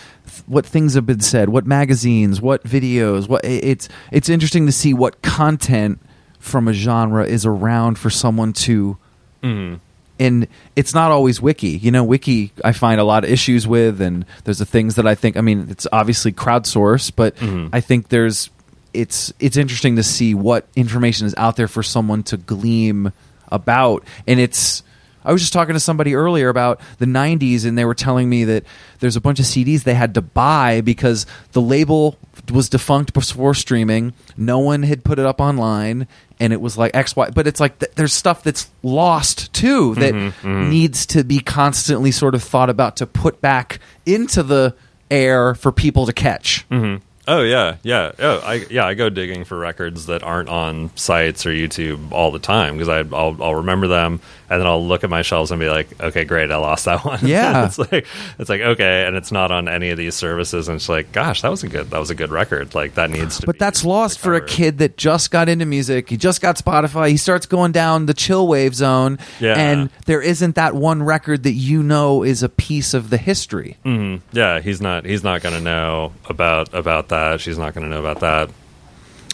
what 0.46 0.66
things 0.66 0.94
have 0.94 1.06
been 1.06 1.20
said? 1.20 1.48
What 1.48 1.66
magazines? 1.66 2.40
What 2.40 2.64
videos? 2.64 3.28
What 3.28 3.44
it's 3.44 3.88
it's 4.10 4.28
interesting 4.28 4.66
to 4.66 4.72
see 4.72 4.94
what 4.94 5.22
content 5.22 6.00
from 6.38 6.68
a 6.68 6.72
genre 6.72 7.24
is 7.24 7.46
around 7.46 7.98
for 7.98 8.10
someone 8.10 8.52
to. 8.54 8.96
Mm-hmm. 9.42 9.76
And 10.18 10.48
it's 10.76 10.92
not 10.92 11.10
always 11.10 11.40
wiki. 11.40 11.70
You 11.70 11.90
know, 11.90 12.04
wiki 12.04 12.52
I 12.62 12.72
find 12.72 13.00
a 13.00 13.04
lot 13.04 13.24
of 13.24 13.30
issues 13.30 13.66
with, 13.66 14.02
and 14.02 14.26
there's 14.44 14.58
the 14.58 14.66
things 14.66 14.96
that 14.96 15.06
I 15.06 15.14
think. 15.14 15.38
I 15.38 15.40
mean, 15.40 15.68
it's 15.70 15.86
obviously 15.92 16.32
crowdsourced, 16.32 17.12
but 17.16 17.36
Mm-hmm. 17.36 17.74
I 17.74 17.80
think 17.80 18.08
there's 18.08 18.50
it's 18.92 19.32
it's 19.38 19.56
interesting 19.56 19.96
to 19.96 20.02
see 20.02 20.34
what 20.34 20.66
information 20.76 21.26
is 21.26 21.34
out 21.36 21.56
there 21.56 21.68
for 21.68 21.82
someone 21.82 22.22
to 22.24 22.36
gleam 22.36 23.12
about 23.52 24.04
and 24.26 24.40
it's 24.40 24.82
I 25.30 25.32
was 25.32 25.42
just 25.42 25.52
talking 25.52 25.74
to 25.74 25.80
somebody 25.80 26.16
earlier 26.16 26.48
about 26.48 26.80
the 26.98 27.06
90s 27.06 27.64
and 27.64 27.78
they 27.78 27.84
were 27.84 27.94
telling 27.94 28.28
me 28.28 28.42
that 28.42 28.64
there's 28.98 29.14
a 29.14 29.20
bunch 29.20 29.38
of 29.38 29.44
CDs 29.44 29.84
they 29.84 29.94
had 29.94 30.14
to 30.14 30.20
buy 30.20 30.80
because 30.80 31.24
the 31.52 31.60
label 31.60 32.18
was 32.52 32.68
defunct 32.68 33.12
before 33.12 33.54
streaming. 33.54 34.12
No 34.36 34.58
one 34.58 34.82
had 34.82 35.04
put 35.04 35.20
it 35.20 35.26
up 35.26 35.40
online 35.40 36.08
and 36.40 36.52
it 36.52 36.60
was 36.60 36.76
like 36.76 36.92
XY 36.94 37.32
but 37.32 37.46
it's 37.46 37.60
like 37.60 37.78
th- 37.78 37.92
there's 37.94 38.12
stuff 38.12 38.42
that's 38.42 38.72
lost 38.82 39.52
too 39.52 39.92
mm-hmm, 39.92 40.00
that 40.00 40.14
mm-hmm. 40.14 40.68
needs 40.68 41.06
to 41.06 41.22
be 41.22 41.38
constantly 41.38 42.10
sort 42.10 42.34
of 42.34 42.42
thought 42.42 42.68
about 42.68 42.96
to 42.96 43.06
put 43.06 43.40
back 43.40 43.78
into 44.04 44.42
the 44.42 44.74
air 45.12 45.54
for 45.54 45.70
people 45.70 46.06
to 46.06 46.12
catch. 46.12 46.68
Mm-hmm. 46.70 47.04
Oh 47.30 47.42
yeah, 47.42 47.76
yeah. 47.84 48.10
Oh, 48.18 48.38
I 48.44 48.66
yeah. 48.70 48.84
I 48.84 48.94
go 48.94 49.08
digging 49.08 49.44
for 49.44 49.56
records 49.56 50.06
that 50.06 50.22
aren't 50.24 50.48
on 50.48 50.90
sites 50.96 51.46
or 51.46 51.50
YouTube 51.50 52.10
all 52.10 52.32
the 52.32 52.38
time 52.40 52.76
because 52.76 52.88
I'll 52.88 53.40
I'll 53.40 53.54
remember 53.54 53.86
them 53.86 54.20
and 54.48 54.60
then 54.60 54.66
I'll 54.66 54.84
look 54.84 55.04
at 55.04 55.10
my 55.10 55.22
shelves 55.22 55.52
and 55.52 55.60
be 55.60 55.68
like, 55.70 56.00
okay, 56.02 56.24
great, 56.24 56.50
I 56.50 56.56
lost 56.56 56.86
that 56.86 57.04
one. 57.04 57.20
Yeah. 57.24 57.66
it's 57.66 57.78
like 57.78 58.06
it's 58.38 58.50
like 58.50 58.60
okay, 58.62 59.06
and 59.06 59.14
it's 59.14 59.30
not 59.30 59.52
on 59.52 59.68
any 59.68 59.90
of 59.90 59.96
these 59.96 60.16
services, 60.16 60.66
and 60.68 60.74
it's 60.76 60.88
like, 60.88 61.12
gosh, 61.12 61.42
that 61.42 61.50
was 61.50 61.62
a 61.62 61.68
good 61.68 61.90
that 61.90 61.98
was 62.00 62.10
a 62.10 62.16
good 62.16 62.30
record. 62.30 62.74
Like 62.74 62.94
that 62.94 63.10
needs 63.10 63.38
to. 63.38 63.46
But 63.46 63.54
be 63.54 63.58
that's 63.60 63.84
lost 63.84 64.18
for 64.18 64.34
a 64.34 64.44
kid 64.44 64.78
that 64.78 64.96
just 64.96 65.30
got 65.30 65.48
into 65.48 65.66
music. 65.66 66.08
He 66.10 66.16
just 66.16 66.40
got 66.42 66.56
Spotify. 66.56 67.10
He 67.10 67.16
starts 67.16 67.46
going 67.46 67.70
down 67.70 68.06
the 68.06 68.14
chill 68.14 68.48
wave 68.48 68.74
zone, 68.74 69.18
Yeah. 69.38 69.54
and 69.54 69.90
there 70.06 70.20
isn't 70.20 70.56
that 70.56 70.74
one 70.74 71.02
record 71.04 71.44
that 71.44 71.52
you 71.52 71.84
know 71.84 72.24
is 72.24 72.42
a 72.42 72.48
piece 72.48 72.92
of 72.92 73.10
the 73.10 73.18
history. 73.18 73.76
Mm. 73.84 74.20
Yeah, 74.32 74.58
he's 74.58 74.80
not. 74.80 75.04
He's 75.04 75.22
not 75.22 75.42
going 75.42 75.54
to 75.54 75.60
know 75.60 76.12
about 76.28 76.74
about 76.74 77.10
that. 77.10 77.19
She's 77.38 77.58
not 77.58 77.74
going 77.74 77.84
to 77.84 77.90
know 77.90 78.04
about 78.04 78.20
that. 78.20 78.50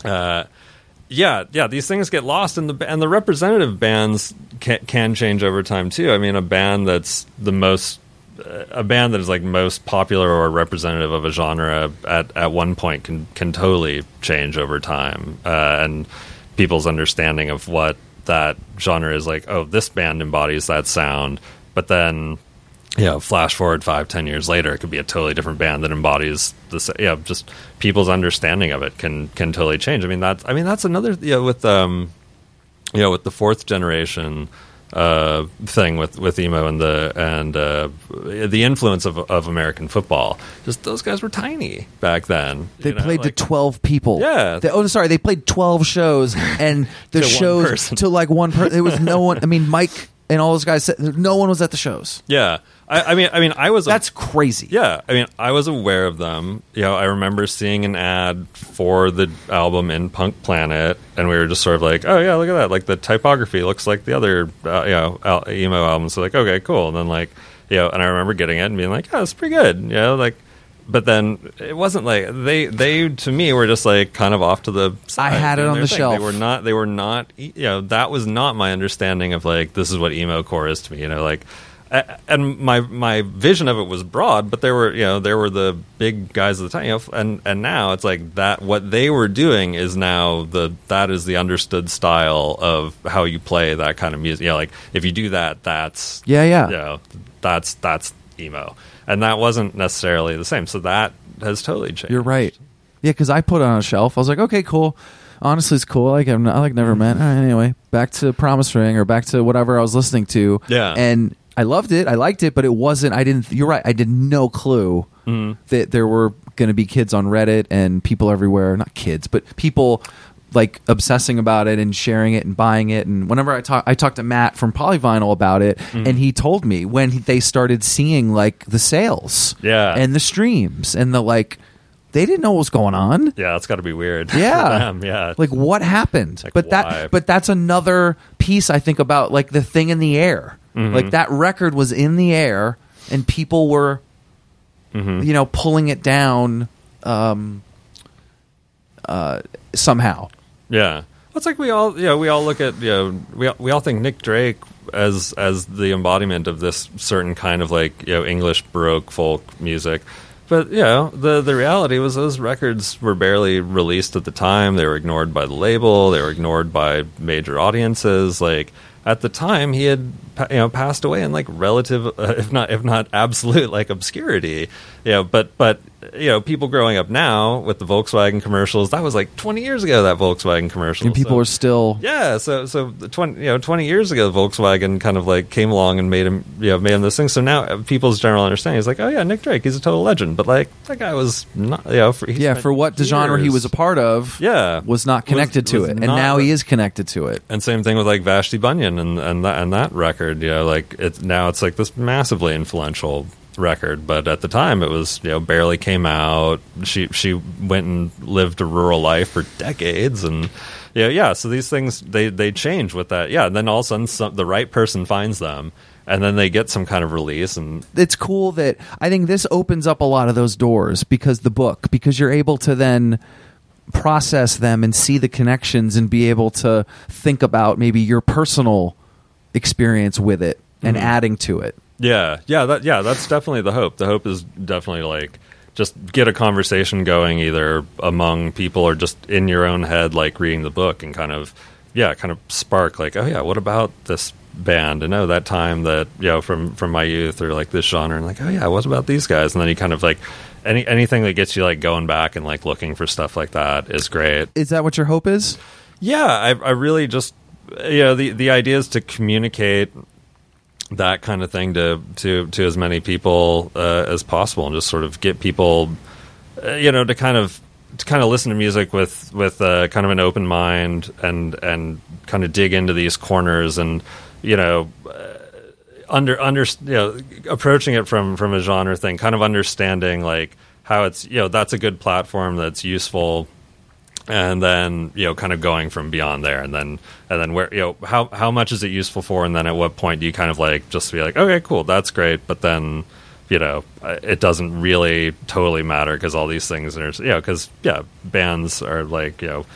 Uh, 0.05 0.45
yeah, 1.09 1.45
yeah. 1.53 1.67
These 1.67 1.87
things 1.87 2.11
get 2.11 2.25
lost, 2.25 2.59
and 2.59 2.69
the 2.69 2.89
and 2.89 3.01
the 3.01 3.09
representative 3.09 3.79
bands 3.79 4.35
can, 4.61 4.79
can 4.87 5.15
change 5.15 5.43
over 5.43 5.63
time 5.63 5.91
too. 5.91 6.11
I 6.11 6.19
mean, 6.19 6.35
a 6.37 6.43
band 6.43 6.89
that's 6.89 7.27
the 7.39 7.53
most 7.53 8.01
uh, 8.45 8.65
a 8.71 8.83
band 8.83 9.15
that 9.15 9.21
is 9.21 9.29
like 9.29 9.43
most 9.43 9.87
popular 9.87 10.29
or 10.29 10.51
representative 10.51 11.13
of 11.13 11.25
a 11.25 11.31
genre 11.31 11.93
at 12.05 12.37
at 12.37 12.53
one 12.53 12.75
point 12.75 13.05
can 13.05 13.27
can 13.35 13.53
totally 13.53 14.03
change 14.21 14.59
over 14.59 14.81
time, 14.81 15.39
uh, 15.45 15.79
and 15.81 16.07
people's 16.57 16.87
understanding 16.87 17.51
of 17.51 17.69
what 17.69 17.97
that 18.25 18.57
genre 18.79 19.15
is 19.15 19.27
like. 19.27 19.49
Oh, 19.49 19.65
this 19.65 19.89
band 19.89 20.23
embodies 20.23 20.67
that 20.67 20.89
sound, 20.89 21.41
but 21.75 21.87
then 21.87 22.39
you 22.97 23.05
know, 23.05 23.21
flash 23.21 23.55
forward 23.55 23.85
five, 23.85 24.09
ten 24.09 24.27
years 24.27 24.49
later, 24.49 24.73
it 24.75 24.79
could 24.79 24.91
be 24.91 24.99
a 24.99 25.03
totally 25.03 25.35
different 25.35 25.59
band 25.59 25.85
that 25.85 25.93
embodies 25.93 26.55
this. 26.71 26.91
Yeah, 26.99 27.17
just 27.25 27.51
people's 27.79 28.09
understanding 28.09 28.73
of 28.73 28.83
it 28.83 28.97
can 28.99 29.29
can 29.29 29.53
totally 29.53 29.79
change. 29.79 30.05
I 30.05 30.09
mean, 30.09 30.21
that's 30.21 30.45
I 30.47 30.53
mean 30.53 30.65
that's 30.65 30.85
another 30.85 31.13
you 31.13 31.33
know 31.33 31.43
with 31.43 31.65
um 31.65 32.11
you 32.95 33.01
know 33.01 33.11
with 33.11 33.25
the 33.25 33.31
fourth 33.31 33.67
generation 33.67 34.49
uh 34.93 35.45
thing 35.65 35.97
with 35.97 36.17
with 36.19 36.39
emo 36.39 36.69
and 36.69 36.81
the 36.81 37.13
and 37.17 37.57
uh 37.57 37.89
the 38.09 38.63
influence 38.63 39.05
of 39.05 39.19
of 39.19 39.49
American 39.49 39.89
football. 39.89 40.39
Just 40.65 40.85
those 40.85 41.03
guys 41.03 41.23
were 41.23 41.29
tiny 41.29 41.89
back 42.01 42.27
then. 42.27 42.69
They 42.79 42.91
you 42.91 42.95
know, 42.95 43.03
played 43.03 43.21
like- 43.25 43.35
to 43.37 43.45
twelve 43.45 43.83
people. 43.83 44.21
Yeah. 44.21 44.59
They, 44.61 44.71
oh, 44.71 44.87
sorry. 44.87 45.09
They 45.09 45.19
played 45.19 45.45
twelve 45.47 45.87
shows, 45.87 46.37
and 46.37 46.87
the 47.11 47.21
To 47.23 47.27
shows 47.27 47.89
to 47.91 48.09
like 48.09 48.31
one 48.31 48.53
person. 48.53 48.73
There 48.73 48.85
was 48.85 49.01
no 49.01 49.21
one. 49.21 49.41
I 49.43 49.47
mean, 49.47 49.69
Mike 49.69 50.09
and 50.29 50.41
all 50.41 50.53
those 50.53 50.65
guys 50.65 50.89
no 50.99 51.37
one 51.37 51.49
was 51.49 51.61
at 51.63 51.73
the 51.73 51.77
shows. 51.77 52.23
Yeah, 52.29 52.59
I, 52.89 53.03
I 53.03 53.15
mean, 53.17 53.29
I 53.33 53.41
mean, 53.41 53.53
I 53.57 53.71
was 53.71 53.87
a- 53.87 53.91
That's 53.91 54.11
crazy. 54.11 54.69
Yeah, 54.71 55.01
I 55.09 55.13
mean, 55.13 55.27
I 55.39 55.51
was 55.51 55.67
aware 55.67 56.07
of 56.07 56.19
them. 56.19 56.63
You 56.73 56.83
know, 56.83 56.95
I 56.95 57.05
remember 57.05 57.47
seeing 57.49 57.85
an 57.85 57.97
ad 57.97 58.47
for 58.53 59.11
the 59.11 59.29
album 59.49 59.91
in 59.91 60.09
Punk 60.09 60.41
Planet, 60.45 60.97
and 61.17 61.29
we 61.29 61.37
were 61.37 61.47
just 61.49 61.63
sort 61.63 61.75
of 61.77 61.83
like, 61.83 62.05
"Oh 62.05 62.21
yeah, 62.21 62.37
look 62.37 62.49
at 62.49 62.53
that! 62.55 62.71
Like 62.71 62.87
the 62.87 62.97
typography 62.97 63.63
looks 63.65 63.87
like 63.89 64.05
the 64.05 64.13
other, 64.17 64.49
uh, 64.65 64.85
you 64.85 64.91
know, 64.93 65.19
al- 65.25 65.45
emo 65.49 65.85
albums." 65.85 66.15
So 66.15 66.21
like, 66.21 66.35
okay, 66.37 66.61
cool. 66.61 66.89
And 66.89 66.97
then 66.97 67.09
like, 67.09 67.31
you 67.69 67.77
know, 67.79 67.89
and 67.89 68.01
I 68.01 68.07
remember 68.07 68.35
getting 68.35 68.59
it 68.59 68.63
and 68.63 68.77
being 68.77 68.91
like, 68.91 69.09
"Oh, 69.13 69.21
it's 69.23 69.35
pretty 69.35 69.55
good," 69.57 69.79
you 69.83 69.89
know, 69.89 70.15
like. 70.15 70.37
But 70.89 71.05
then 71.05 71.41
it 71.59 71.77
wasn't 71.77 72.05
like 72.05 72.29
they 72.31 72.67
they 72.67 73.09
to 73.09 73.33
me 73.33 73.53
were 73.53 73.67
just 73.67 73.85
like 73.85 74.13
kind 74.13 74.33
of 74.33 74.41
off 74.41 74.63
to 74.63 74.71
the 74.71 74.95
side. 75.09 75.33
I 75.33 75.37
had 75.37 75.59
it 75.59 75.67
on 75.67 75.81
the 75.81 75.89
thing. 75.89 75.97
shelf. 75.99 76.17
They 76.17 76.25
were 76.25 76.33
not. 76.33 76.63
They 76.63 76.73
were 76.73 76.87
not. 76.87 77.33
You 77.37 77.53
know, 77.57 77.81
that 77.81 78.13
was 78.13 78.25
not 78.29 78.55
my 78.55 78.71
understanding 78.73 79.33
of 79.33 79.45
like 79.45 79.73
this 79.73 79.91
is 79.91 79.99
what 79.99 80.13
emo 80.13 80.45
core 80.45 80.69
is 80.69 80.83
to 80.83 80.93
me. 80.93 81.01
You 81.01 81.09
know, 81.09 81.25
like 81.25 81.45
and 81.91 82.59
my 82.59 82.81
my 82.81 83.23
vision 83.23 83.69
of 83.69 83.79
it 83.79 83.85
was 83.85 84.03
broad, 84.03 84.51
but 84.51 84.61
there 84.61 84.75
were 84.75 84.93
you 84.93 85.03
know 85.03 85.21
there 85.21 85.39
were 85.39 85.51
the 85.51 85.77
big 85.99 86.33
guys 86.33 86.61
of 86.61 86.65
the 86.65 86.71
time, 86.71 86.85
you 86.85 86.91
know, 86.93 87.01
and 87.13 87.41
and 87.45 87.63
now 87.63 87.93
it's 87.93 88.05
like 88.05 88.35
that 88.35 88.61
what 88.63 88.91
they 88.91 89.09
were 89.11 89.29
doing 89.29 89.75
is 89.75 89.97
now 89.97 90.45
the 90.45 90.73
that 90.89 91.11
is 91.11 91.25
the 91.25 91.37
understood 91.37 91.89
style 91.91 92.57
of 92.61 92.97
how 93.07 93.25
you 93.25 93.39
play 93.39 93.75
that 93.75 93.97
kind 93.97 94.15
of 94.15 94.21
music. 94.21 94.43
You 94.45 94.51
know, 94.51 94.57
like 94.57 94.71
if 94.93 95.05
you 95.05 95.13
do 95.13 95.31
that, 95.31 95.63
that's 95.63 96.23
Yeah, 96.27 96.45
yeah. 96.45 96.67
you 96.69 96.77
know, 96.77 97.01
that's 97.41 97.75
that's 97.75 98.13
emo, 98.39 98.75
and 99.07 99.23
that 99.23 99.39
wasn't 99.39 99.75
necessarily 99.75 100.37
the 100.37 100.45
same. 100.45 100.67
So 100.67 100.81
that 100.81 101.13
has 101.41 101.63
totally 101.63 101.89
changed. 101.93 102.11
You're 102.11 102.23
right. 102.23 102.57
Yeah, 103.03 103.13
because 103.13 103.31
I 103.31 103.43
put 103.43 103.63
it 103.63 103.65
on 103.65 103.79
a 103.79 103.83
shelf. 103.83 104.19
I 104.19 104.21
was 104.21 104.29
like, 104.29 104.39
okay, 104.39 104.63
cool. 104.63 104.97
Honestly, 105.43 105.75
it's 105.77 105.85
cool. 105.85 106.11
Like, 106.11 106.29
I'm- 106.29 106.47
I 106.49 106.59
like 106.61 106.73
Nevermind. 106.73 107.17
All 107.21 107.27
right, 107.27 107.37
uh, 107.37 107.43
anyway, 107.43 107.75
back 107.91 108.11
to 108.13 108.33
Promise 108.33 108.75
Ring 108.75 108.97
or 108.97 109.05
back 109.05 109.27
to 109.27 109.45
whatever 109.45 109.79
I 109.79 109.83
was 109.83 109.95
listening 109.95 110.25
to. 110.27 110.61
Yeah. 110.67 110.95
and 110.97 111.37
I 111.57 111.63
loved 111.63 111.93
it. 111.93 112.07
I 112.07 112.15
liked 112.15 112.43
it, 112.43 112.55
but 112.55 112.65
it 112.65 112.75
wasn't. 112.75 113.15
I 113.15 113.25
didn't. 113.25 113.51
You're 113.51 113.69
right. 113.69 113.83
I 113.85 113.93
did 113.93 114.09
no 114.09 114.49
clue 114.49 115.07
mm-hmm. 115.27 115.61
that 115.69 115.91
there 115.91 116.07
were 116.07 116.35
going 116.57 116.69
to 116.69 116.75
be 116.75 116.85
kids 116.85 117.15
on 117.15 117.27
Reddit 117.27 117.67
and 117.71 118.03
people 118.05 118.31
everywhere. 118.31 118.77
Not 118.77 118.95
kids, 118.95 119.27
but 119.27 119.57
people 119.57 120.03
like 120.55 120.81
obsessing 120.89 121.39
about 121.39 121.67
it 121.67 121.79
and 121.79 121.95
sharing 121.95 122.35
it 122.35 122.45
and 122.45 122.57
buying 122.57 122.91
it. 122.91 123.07
And 123.07 123.29
whenever 123.29 123.53
I 123.53 123.61
talk, 123.61 123.85
I 123.87 123.95
talked 123.95 124.17
to 124.17 124.23
Matt 124.23 124.57
from 124.57 124.73
Polyvinyl 124.73 125.33
about 125.33 125.63
it, 125.63 125.79
mm-hmm. 125.79 126.07
and 126.07 126.19
he 126.19 126.33
told 126.33 126.65
me 126.65 126.85
when 126.85 127.11
he, 127.11 127.19
they 127.19 127.41
started 127.41 127.83
seeing 127.85 128.33
like 128.33 128.65
the 128.67 128.79
sales, 128.79 129.55
Yeah. 129.63 129.95
and 129.97 130.15
the 130.15 130.21
streams 130.21 130.95
and 130.95 131.15
the 131.15 131.23
like. 131.23 131.59
They 132.13 132.25
didn't 132.25 132.41
know 132.41 132.53
what 132.53 132.59
was 132.61 132.71
going 132.71 132.95
on. 132.95 133.27
Yeah, 133.37 133.53
that's 133.53 133.67
got 133.67 133.77
to 133.77 133.83
be 133.83 133.93
weird. 133.93 134.31
Yeah. 134.35 134.95
yeah. 135.03 135.35
Like 135.37 135.51
what 135.51 135.83
happened? 135.83 136.43
Like, 136.43 136.55
but 136.55 136.65
why? 136.67 136.71
that 136.71 137.11
but 137.11 137.27
that's 137.27 137.51
another 137.51 138.17
piece 138.39 138.71
I 138.71 138.79
think 138.79 139.01
about 139.01 139.33
like 139.33 139.51
the 139.51 139.63
thing 139.63 139.91
in 139.91 139.99
the 139.99 140.17
air. 140.17 140.59
Mm-hmm. 140.77 140.95
Like 140.95 141.11
that 141.11 141.31
record 141.31 141.75
was 141.75 141.91
in 141.91 142.17
the 142.17 142.33
air 142.35 142.77
and 143.11 143.27
people 143.27 143.69
were 143.69 144.01
Mm-hmm. 144.95 145.25
you 145.25 145.33
know 145.35 145.45
pulling 145.47 145.89
it 145.89 146.03
down 146.03 146.69
um 147.03 147.63
uh 149.09 149.43
somehow. 149.75 150.29
Yeah, 150.71 151.03
it's 151.35 151.47
like 151.47 151.59
we 151.59 151.71
all, 151.71 151.97
you 151.99 152.07
know, 152.07 152.19
we 152.19 152.29
all 152.29 152.45
look 152.45 152.61
at, 152.61 152.77
you 152.81 152.89
know, 152.91 153.21
we 153.35 153.47
all- 153.47 153.57
we 153.59 153.71
all 153.71 153.81
think 153.81 154.01
Nick 154.01 154.23
Drake 154.23 154.57
as 154.95 155.33
as 155.37 155.67
the 155.67 155.93
embodiment 155.93 156.47
of 156.47 156.61
this 156.61 156.89
certain 156.97 157.35
kind 157.35 157.61
of 157.63 157.71
like 157.71 158.07
you 158.07 158.15
know 158.15 158.25
English 158.25 158.63
baroque 158.73 159.11
folk 159.11 159.61
music. 159.61 160.03
But 160.49 160.71
you 160.71 160.79
know, 160.83 161.11
the 161.11 161.41
the 161.43 161.55
reality 161.57 161.99
was 161.99 162.15
those 162.15 162.39
records 162.41 163.01
were 163.03 163.15
barely 163.15 163.61
released 163.61 164.17
at 164.17 164.25
the 164.25 164.31
time. 164.31 164.77
They 164.77 164.87
were 164.87 164.97
ignored 164.97 165.35
by 165.35 165.47
the 165.47 165.55
label. 165.55 166.11
They 166.11 166.21
were 166.23 166.31
ignored 166.31 166.73
by 166.73 167.05
major 167.19 167.59
audiences. 167.59 168.41
Like 168.41 168.73
at 169.07 169.21
the 169.21 169.29
time, 169.29 169.73
he 169.73 169.85
had 169.85 170.13
you 170.51 170.57
know 170.57 170.69
passed 170.69 171.05
away 171.05 171.23
in 171.23 171.31
like 171.31 171.47
relative, 171.49 172.07
uh, 172.07 172.35
if 172.37 172.53
not 172.53 172.71
if 172.71 172.83
not 172.83 173.09
absolute, 173.13 173.71
like 173.71 173.89
obscurity. 173.89 174.69
You 175.07 175.13
know, 175.13 175.23
but 175.25 175.57
but 175.57 175.79
you 176.19 176.27
know, 176.29 176.41
people 176.41 176.67
growing 176.67 176.97
up 176.97 177.09
now 177.09 177.61
with 177.61 177.79
the 177.79 177.85
Volkswagen 177.85 178.43
commercials, 178.43 178.91
that 178.91 179.03
was 179.05 179.15
like 179.15 179.35
20 179.37 179.63
years 179.63 179.85
ago. 179.85 180.03
That 180.03 180.19
Volkswagen 180.19 180.69
commercial, 180.69 181.07
And 181.07 181.15
people 181.15 181.33
So- 181.37 181.41
are 181.41 181.45
still 181.45 181.99
yeah, 182.03 182.39
so 182.39 182.67
so 182.67 182.91
twenty 183.13 183.39
you 183.41 183.47
know 183.47 183.59
twenty 183.59 183.87
years 183.87 184.11
ago, 184.11 184.33
Volkswagen 184.33 185.01
kind 185.01 185.17
of 185.17 185.25
like 185.29 185.49
came 185.51 185.71
along 185.71 186.01
and 186.01 186.11
made 186.11 186.27
him 186.27 186.45
you 186.59 186.71
know 186.71 186.79
made 186.81 186.93
him 186.95 187.03
this 187.03 187.17
thing. 187.17 187.29
So 187.29 187.41
now 187.41 187.63
uh, 187.63 187.83
people's 187.85 188.19
general 188.19 188.43
understanding 188.43 188.81
is 188.81 188.89
like, 188.89 188.99
oh 188.99 189.07
yeah, 189.09 189.23
Nick 189.23 189.43
Drake, 189.43 189.63
he's 189.63 189.77
a 189.77 189.81
total 189.81 190.03
legend. 190.03 190.37
But 190.37 190.49
like 190.49 190.69
that 190.87 190.99
guy 190.99 191.15
was 191.15 191.47
not, 191.55 191.87
you 191.87 191.93
know, 191.93 192.13
for, 192.13 192.29
yeah, 192.29 192.55
for 192.55 192.73
what 192.73 192.97
the 192.97 193.05
genre 193.05 193.41
he 193.41 193.49
was 193.49 193.65
a 193.65 193.71
part 193.71 193.99
of 193.99 194.41
Yeah. 194.41 194.81
was 194.85 195.07
not 195.07 195.23
Was- 195.25 195.29
connected 195.29 195.67
to 195.69 195.83
was 195.83 195.91
it. 195.91 195.99
And 195.99 196.07
now 196.07 196.37
re- 196.37 196.47
he 196.47 196.51
is 196.51 196.65
connected 196.65 197.07
to 197.09 197.27
it. 197.29 197.45
And 197.49 197.63
same 197.63 197.85
thing 197.85 197.97
with 197.97 198.09
like 198.09 198.23
Vashti 198.23 198.59
Bunyan 198.59 198.99
and 198.99 199.21
and 199.21 199.45
that 199.45 199.63
and 199.63 199.73
that 199.73 199.93
record. 199.93 200.43
You 200.43 200.49
know, 200.49 200.65
like 200.65 200.97
it's 200.99 201.23
now 201.23 201.49
it's 201.49 201.63
like 201.63 201.77
this 201.77 201.97
massively 201.97 202.57
influential 202.57 203.27
record, 203.59 204.07
but 204.07 204.29
at 204.29 204.41
the 204.41 204.49
time 204.49 204.83
it 204.83 204.91
was 204.91 205.21
you 205.23 205.31
know 205.31 205.41
barely 205.41 205.79
came 205.79 206.07
out. 206.07 206.61
She 206.85 207.09
she 207.09 207.35
went 207.35 207.87
and 207.87 208.11
lived 208.21 208.61
a 208.61 208.65
rural 208.65 209.01
life 209.01 209.31
for 209.31 209.43
decades, 209.59 210.25
and 210.25 210.51
yeah, 210.95 211.09
yeah. 211.09 211.33
So 211.35 211.49
these 211.49 211.69
things 211.69 212.01
they 212.01 212.29
they 212.29 212.53
change 212.53 212.95
with 212.95 213.11
that. 213.11 213.31
Yeah, 213.31 213.47
and 213.47 213.57
then 213.57 213.69
all 213.69 213.81
of 213.81 213.85
a 213.85 213.89
sudden 213.89 214.07
some, 214.07 214.35
the 214.35 214.47
right 214.47 214.71
person 214.71 215.05
finds 215.05 215.39
them, 215.39 215.73
and 216.07 216.23
then 216.23 216.37
they 216.37 216.51
get 216.51 216.71
some 216.71 216.87
kind 216.87 217.05
of 217.05 217.13
release, 217.13 217.57
and 217.57 217.85
it's 217.95 218.17
cool 218.17 218.53
that 218.53 218.79
I 219.01 219.09
think 219.09 219.27
this 219.27 219.47
opens 219.51 219.87
up 219.87 220.01
a 220.01 220.05
lot 220.05 220.29
of 220.29 220.35
those 220.35 220.57
doors 220.57 221.05
because 221.05 221.41
the 221.41 221.51
book 221.51 221.91
because 221.91 222.19
you're 222.19 222.33
able 222.33 222.59
to 222.59 222.75
then 222.75 223.19
process 223.93 224.57
them 224.57 224.83
and 224.83 224.95
see 224.95 225.19
the 225.19 225.29
connections 225.29 225.97
and 225.97 226.11
be 226.11 226.29
able 226.31 226.51
to 226.51 226.85
think 227.09 227.43
about 227.43 227.79
maybe 227.79 228.01
your 228.01 228.21
personal 228.21 228.97
experience 229.55 230.19
with 230.19 230.43
it 230.43 230.61
and 230.83 230.97
mm-hmm. 230.97 231.07
adding 231.07 231.37
to 231.37 231.61
it. 231.61 231.77
Yeah, 231.99 232.41
yeah, 232.47 232.67
that 232.67 232.85
yeah, 232.85 233.03
that's 233.03 233.27
definitely 233.27 233.63
the 233.63 233.73
hope. 233.73 233.97
The 233.97 234.07
hope 234.07 234.27
is 234.27 234.43
definitely 234.43 235.03
like 235.03 235.39
just 235.75 235.95
get 236.13 236.29
a 236.29 236.33
conversation 236.33 237.05
going 237.05 237.39
either 237.39 237.85
among 238.03 238.53
people 238.53 238.83
or 238.83 238.95
just 238.95 239.19
in 239.29 239.49
your 239.49 239.65
own 239.65 239.83
head 239.83 240.15
like 240.15 240.41
reading 240.41 240.63
the 240.63 240.71
book 240.71 241.03
and 241.03 241.15
kind 241.15 241.33
of 241.33 241.55
yeah, 241.95 242.13
kind 242.15 242.31
of 242.31 242.39
spark 242.49 242.99
like, 242.99 243.17
oh 243.17 243.25
yeah, 243.25 243.41
what 243.41 243.57
about 243.57 243.91
this 244.05 244.33
band? 244.53 245.03
And 245.03 245.15
oh, 245.15 245.27
that 245.29 245.47
time 245.47 245.85
that, 245.85 246.09
you 246.19 246.29
know, 246.29 246.43
from 246.43 246.75
from 246.75 246.91
my 246.91 247.05
youth 247.05 247.41
or 247.41 247.55
like 247.55 247.71
this 247.71 247.87
genre 247.87 248.17
and 248.17 248.27
like, 248.27 248.41
oh 248.43 248.49
yeah, 248.49 248.67
what 248.67 248.85
about 248.85 249.07
these 249.07 249.27
guys? 249.27 249.55
And 249.55 249.63
then 249.63 249.69
you 249.69 249.77
kind 249.77 249.95
of 249.95 250.03
like 250.03 250.19
any 250.65 250.87
anything 250.87 251.23
that 251.23 251.35
gets 251.35 251.57
you 251.57 251.65
like 251.65 251.81
going 251.81 252.07
back 252.07 252.37
and 252.37 252.45
like 252.45 252.67
looking 252.67 252.95
for 252.95 253.07
stuff 253.07 253.37
like 253.37 253.53
that 253.53 253.91
is 253.91 254.09
great. 254.09 254.49
Is 254.55 254.69
that 254.69 254.85
what 254.85 254.99
your 254.99 255.07
hope 255.07 255.27
is? 255.27 255.57
Yeah, 256.01 256.27
I, 256.27 256.49
I 256.51 256.71
really 256.71 257.07
just 257.07 257.35
you 257.85 258.01
know 258.01 258.15
the 258.15 258.31
the 258.31 258.51
idea 258.51 258.77
is 258.77 258.89
to 258.89 259.01
communicate 259.01 259.93
that 260.93 261.23
kind 261.23 261.43
of 261.43 261.51
thing 261.51 261.75
to 261.75 262.01
to 262.17 262.47
to 262.49 262.67
as 262.67 262.77
many 262.77 263.01
people 263.01 263.73
uh, 263.75 264.05
as 264.09 264.23
possible, 264.23 264.67
and 264.67 264.75
just 264.75 264.89
sort 264.89 265.05
of 265.05 265.21
get 265.21 265.41
people, 265.41 265.91
uh, 266.63 266.73
you 266.73 266.93
know, 266.93 267.05
to 267.05 267.15
kind 267.15 267.37
of 267.37 267.61
to 267.99 268.05
kind 268.05 268.23
of 268.23 268.29
listen 268.29 268.51
to 268.51 268.57
music 268.57 268.93
with 268.93 269.33
with 269.33 269.61
uh, 269.61 269.89
kind 269.89 270.07
of 270.07 270.13
an 270.13 270.21
open 270.21 270.47
mind 270.47 271.13
and 271.23 271.55
and 271.63 272.01
kind 272.27 272.45
of 272.45 272.53
dig 272.53 272.73
into 272.73 272.93
these 272.93 273.17
corners 273.17 273.79
and 273.79 274.03
you 274.43 274.57
know 274.57 274.91
uh, 275.09 275.35
under 276.09 276.41
under 276.41 276.65
you 276.85 276.93
know 276.93 277.19
approaching 277.49 277.95
it 277.95 278.07
from 278.07 278.37
from 278.37 278.55
a 278.55 278.61
genre 278.61 278.97
thing, 278.97 279.17
kind 279.17 279.35
of 279.35 279.43
understanding 279.43 280.23
like 280.23 280.57
how 280.83 281.05
it's 281.05 281.25
you 281.25 281.37
know 281.37 281.49
that's 281.49 281.73
a 281.73 281.79
good 281.79 281.99
platform 281.99 282.57
that's 282.57 282.85
useful 282.85 283.49
and 284.29 284.63
then 284.63 285.13
you 285.15 285.25
know 285.25 285.35
kind 285.35 285.53
of 285.53 285.61
going 285.61 285.91
from 285.91 286.11
beyond 286.11 286.45
there 286.45 286.63
and 286.63 286.75
then 286.75 286.99
and 287.31 287.41
then 287.41 287.53
where 287.53 287.73
you 287.73 287.81
know 287.81 287.97
how 288.05 288.27
how 288.27 288.51
much 288.51 288.73
is 288.73 288.83
it 288.83 288.91
useful 288.91 289.23
for 289.23 289.45
and 289.45 289.55
then 289.55 289.67
at 289.67 289.77
what 289.77 289.97
point 289.97 290.21
do 290.21 290.27
you 290.27 290.33
kind 290.33 290.51
of 290.51 290.59
like 290.59 290.89
just 290.91 291.13
be 291.13 291.23
like 291.23 291.37
okay 291.37 291.61
cool 291.61 291.85
that's 291.85 292.11
great 292.11 292.45
but 292.47 292.61
then 292.61 293.05
you 293.49 293.59
know 293.59 293.85
it 294.03 294.41
doesn't 294.41 294.81
really 294.81 295.33
totally 295.47 295.83
matter 295.83 296.15
because 296.15 296.35
all 296.35 296.47
these 296.49 296.67
things 296.67 296.97
are 296.99 297.11
you 297.11 297.29
know 297.29 297.41
because 297.41 297.71
yeah 297.83 298.03
bands 298.25 298.83
are 298.83 299.05
like 299.05 299.43
you 299.43 299.49
know 299.49 299.67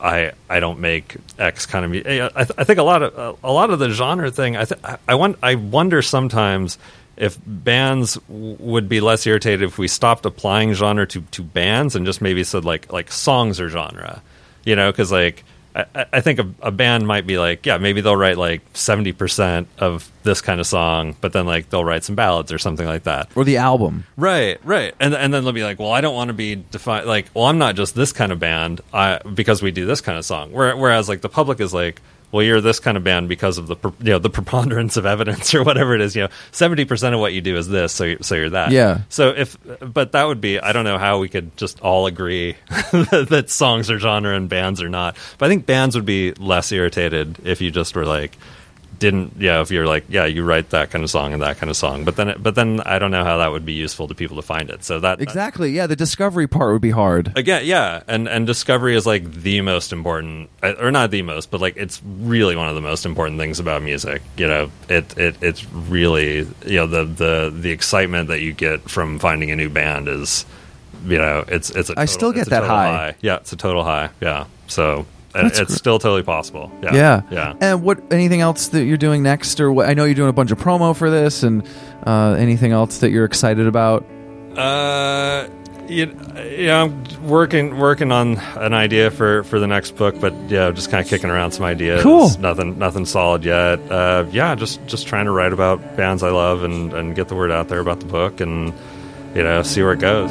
I 0.00 0.32
I 0.50 0.58
don't 0.60 0.80
make 0.80 1.16
X 1.38 1.66
kind 1.66 1.84
of 1.84 1.92
I, 1.92 2.44
th- 2.44 2.50
I 2.58 2.64
think 2.64 2.78
a 2.78 2.82
lot 2.82 3.02
of 3.02 3.38
a 3.42 3.52
lot 3.52 3.70
of 3.70 3.78
the 3.78 3.90
genre 3.90 4.30
thing 4.30 4.56
I 4.56 4.64
th- 4.64 4.80
I 5.06 5.14
want 5.14 5.38
I 5.42 5.54
wonder 5.54 6.02
sometimes 6.02 6.76
if 7.16 7.38
bands 7.46 8.18
would 8.28 8.88
be 8.88 9.00
less 9.00 9.26
irritated 9.26 9.62
if 9.62 9.78
we 9.78 9.88
stopped 9.88 10.24
applying 10.24 10.72
genre 10.72 11.06
to, 11.06 11.20
to 11.20 11.42
bands 11.42 11.94
and 11.94 12.06
just 12.06 12.22
maybe 12.22 12.44
said 12.44 12.64
like 12.64 12.92
like 12.92 13.10
songs 13.10 13.60
or 13.60 13.68
genre, 13.68 14.22
you 14.64 14.76
know, 14.76 14.90
because 14.90 15.12
like 15.12 15.44
I, 15.74 16.06
I 16.12 16.20
think 16.20 16.38
a, 16.38 16.48
a, 16.60 16.70
band 16.70 17.06
might 17.06 17.26
be 17.26 17.38
like, 17.38 17.64
yeah, 17.64 17.78
maybe 17.78 18.00
they'll 18.00 18.16
write 18.16 18.36
like 18.36 18.60
seventy 18.74 19.12
percent 19.12 19.68
of 19.78 20.10
this 20.22 20.40
kind 20.40 20.60
of 20.60 20.66
song, 20.66 21.16
but 21.20 21.32
then 21.32 21.46
like 21.46 21.70
they'll 21.70 21.84
write 21.84 22.04
some 22.04 22.14
ballads 22.14 22.52
or 22.52 22.58
something 22.58 22.86
like 22.86 23.04
that, 23.04 23.30
or 23.34 23.44
the 23.44 23.56
album, 23.56 24.04
right, 24.16 24.58
right, 24.64 24.94
and 25.00 25.14
and 25.14 25.32
then 25.32 25.44
they'll 25.44 25.52
be 25.52 25.64
like, 25.64 25.78
well, 25.78 25.92
I 25.92 26.00
don't 26.00 26.14
want 26.14 26.28
to 26.28 26.34
be 26.34 26.56
defined 26.56 27.06
like, 27.06 27.26
well, 27.34 27.46
I'm 27.46 27.58
not 27.58 27.74
just 27.74 27.94
this 27.94 28.12
kind 28.12 28.32
of 28.32 28.38
band, 28.38 28.80
I 28.92 29.18
because 29.18 29.62
we 29.62 29.70
do 29.70 29.86
this 29.86 30.00
kind 30.00 30.18
of 30.18 30.24
song, 30.24 30.52
whereas 30.52 31.08
like 31.08 31.22
the 31.22 31.30
public 31.30 31.60
is 31.60 31.72
like 31.72 32.00
well, 32.32 32.42
you're 32.42 32.62
this 32.62 32.80
kind 32.80 32.96
of 32.96 33.04
band 33.04 33.28
because 33.28 33.58
of 33.58 33.66
the 33.68 33.76
you 34.00 34.10
know 34.12 34.18
the 34.18 34.30
preponderance 34.38 34.96
of 34.96 35.06
evidence 35.06 35.54
or 35.54 35.62
whatever 35.62 35.94
it 35.94 36.00
is. 36.00 36.16
You 36.16 36.22
know, 36.22 36.28
seventy 36.50 36.84
percent 36.84 37.14
of 37.14 37.20
what 37.20 37.32
you 37.34 37.40
do 37.40 37.56
is 37.56 37.68
this, 37.68 37.92
so 37.92 38.04
you're, 38.04 38.18
so 38.22 38.34
you're 38.34 38.50
that. 38.50 38.72
Yeah. 38.72 39.02
So 39.10 39.28
if, 39.28 39.56
but 39.80 40.12
that 40.12 40.24
would 40.24 40.40
be 40.40 40.58
I 40.58 40.72
don't 40.72 40.84
know 40.84 40.98
how 40.98 41.18
we 41.18 41.28
could 41.28 41.56
just 41.56 41.80
all 41.80 42.06
agree 42.06 42.56
that 42.68 43.44
songs 43.48 43.90
are 43.90 43.98
genre 43.98 44.34
and 44.34 44.48
bands 44.48 44.82
are 44.82 44.88
not. 44.88 45.16
But 45.38 45.46
I 45.46 45.48
think 45.50 45.66
bands 45.66 45.94
would 45.94 46.06
be 46.06 46.32
less 46.32 46.72
irritated 46.72 47.38
if 47.44 47.60
you 47.60 47.70
just 47.70 47.94
were 47.94 48.06
like, 48.06 48.36
didn't 49.02 49.34
yeah 49.36 49.60
if 49.60 49.72
you're 49.72 49.86
like 49.86 50.04
yeah 50.08 50.24
you 50.24 50.44
write 50.44 50.70
that 50.70 50.90
kind 50.92 51.02
of 51.02 51.10
song 51.10 51.32
and 51.32 51.42
that 51.42 51.58
kind 51.58 51.68
of 51.68 51.76
song. 51.76 52.04
But 52.04 52.14
then 52.14 52.34
but 52.38 52.54
then 52.54 52.80
i 52.86 52.98
don't 53.00 53.10
know 53.10 53.24
how 53.24 53.36
that 53.38 53.50
would 53.50 53.66
be 53.66 53.72
useful 53.72 54.06
to 54.06 54.14
people 54.14 54.36
to 54.36 54.42
find 54.42 54.70
it. 54.70 54.84
So 54.84 55.00
that 55.00 55.20
exactly. 55.20 55.72
Yeah 55.72 55.88
the 55.88 55.96
discovery 55.96 56.46
part 56.46 56.72
would 56.72 56.82
be 56.82 56.90
hard. 56.90 57.36
Again 57.36 57.64
yeah. 57.64 58.02
And 58.06 58.28
and 58.28 58.46
discovery 58.46 58.94
is 58.94 59.04
like 59.04 59.24
the 59.32 59.60
most 59.60 59.92
important 59.92 60.50
uh, 60.62 60.74
or 60.78 60.92
not 60.92 61.10
the 61.10 61.22
most 61.22 61.50
but 61.50 61.60
like 61.60 61.76
it's 61.76 62.00
really 62.04 62.54
one 62.54 62.68
of 62.68 62.76
the 62.76 62.80
most 62.80 63.04
important 63.04 63.38
things 63.40 63.58
about 63.58 63.82
music. 63.82 64.22
You 64.36 64.46
know 64.46 64.70
it, 64.88 65.18
it 65.18 65.36
it's 65.42 65.66
really 65.72 66.46
you 66.64 66.78
know 66.78 66.86
the 66.86 67.04
the 67.04 67.52
the 67.54 67.70
excitement 67.70 68.28
that 68.28 68.40
you 68.40 68.52
get 68.52 68.88
from 68.88 69.18
finding 69.18 69.50
a 69.50 69.56
new 69.56 69.68
band 69.68 70.06
is 70.06 70.46
you 71.04 71.18
know 71.18 71.44
it's 71.48 71.70
it's 71.70 71.90
a 71.90 71.94
total, 71.94 72.02
I 72.02 72.04
still 72.04 72.32
get 72.32 72.46
that 72.50 72.62
high. 72.62 72.92
high. 72.92 73.14
yeah 73.20 73.36
it's 73.36 73.52
a 73.52 73.56
total 73.56 73.82
high. 73.82 74.10
Yeah. 74.20 74.46
So 74.68 75.06
it's 75.34 75.60
gr- 75.60 75.72
still 75.72 75.98
totally 75.98 76.22
possible. 76.22 76.70
Yeah. 76.82 76.94
yeah, 76.94 77.22
yeah. 77.30 77.54
And 77.60 77.82
what? 77.82 78.12
Anything 78.12 78.40
else 78.40 78.68
that 78.68 78.84
you're 78.84 78.96
doing 78.96 79.22
next, 79.22 79.60
or 79.60 79.72
what? 79.72 79.88
I 79.88 79.94
know 79.94 80.04
you're 80.04 80.14
doing 80.14 80.30
a 80.30 80.34
bunch 80.34 80.50
of 80.50 80.58
promo 80.58 80.94
for 80.96 81.10
this, 81.10 81.42
and 81.42 81.66
uh, 82.06 82.36
anything 82.38 82.72
else 82.72 82.98
that 82.98 83.10
you're 83.10 83.24
excited 83.24 83.66
about? 83.66 84.04
Uh, 84.56 85.48
you, 85.88 86.16
yeah, 86.56 86.82
I'm 86.82 87.28
working 87.28 87.78
working 87.78 88.12
on 88.12 88.38
an 88.56 88.74
idea 88.74 89.10
for, 89.10 89.42
for 89.44 89.58
the 89.58 89.66
next 89.66 89.96
book, 89.96 90.20
but 90.20 90.34
yeah, 90.48 90.70
just 90.70 90.90
kind 90.90 91.04
of 91.04 91.08
kicking 91.08 91.30
around 91.30 91.52
some 91.52 91.64
ideas. 91.64 92.02
Cool. 92.02 92.30
Nothing 92.38 92.78
nothing 92.78 93.06
solid 93.06 93.44
yet. 93.44 93.78
Uh, 93.90 94.26
yeah, 94.30 94.54
just 94.54 94.84
just 94.86 95.06
trying 95.06 95.26
to 95.26 95.32
write 95.32 95.52
about 95.52 95.96
bands 95.96 96.22
I 96.22 96.30
love 96.30 96.62
and 96.62 96.92
and 96.92 97.14
get 97.14 97.28
the 97.28 97.34
word 97.34 97.50
out 97.50 97.68
there 97.68 97.80
about 97.80 98.00
the 98.00 98.06
book, 98.06 98.40
and 98.40 98.72
you 99.34 99.42
know, 99.42 99.62
see 99.62 99.82
where 99.82 99.92
it 99.92 100.00
goes. 100.00 100.30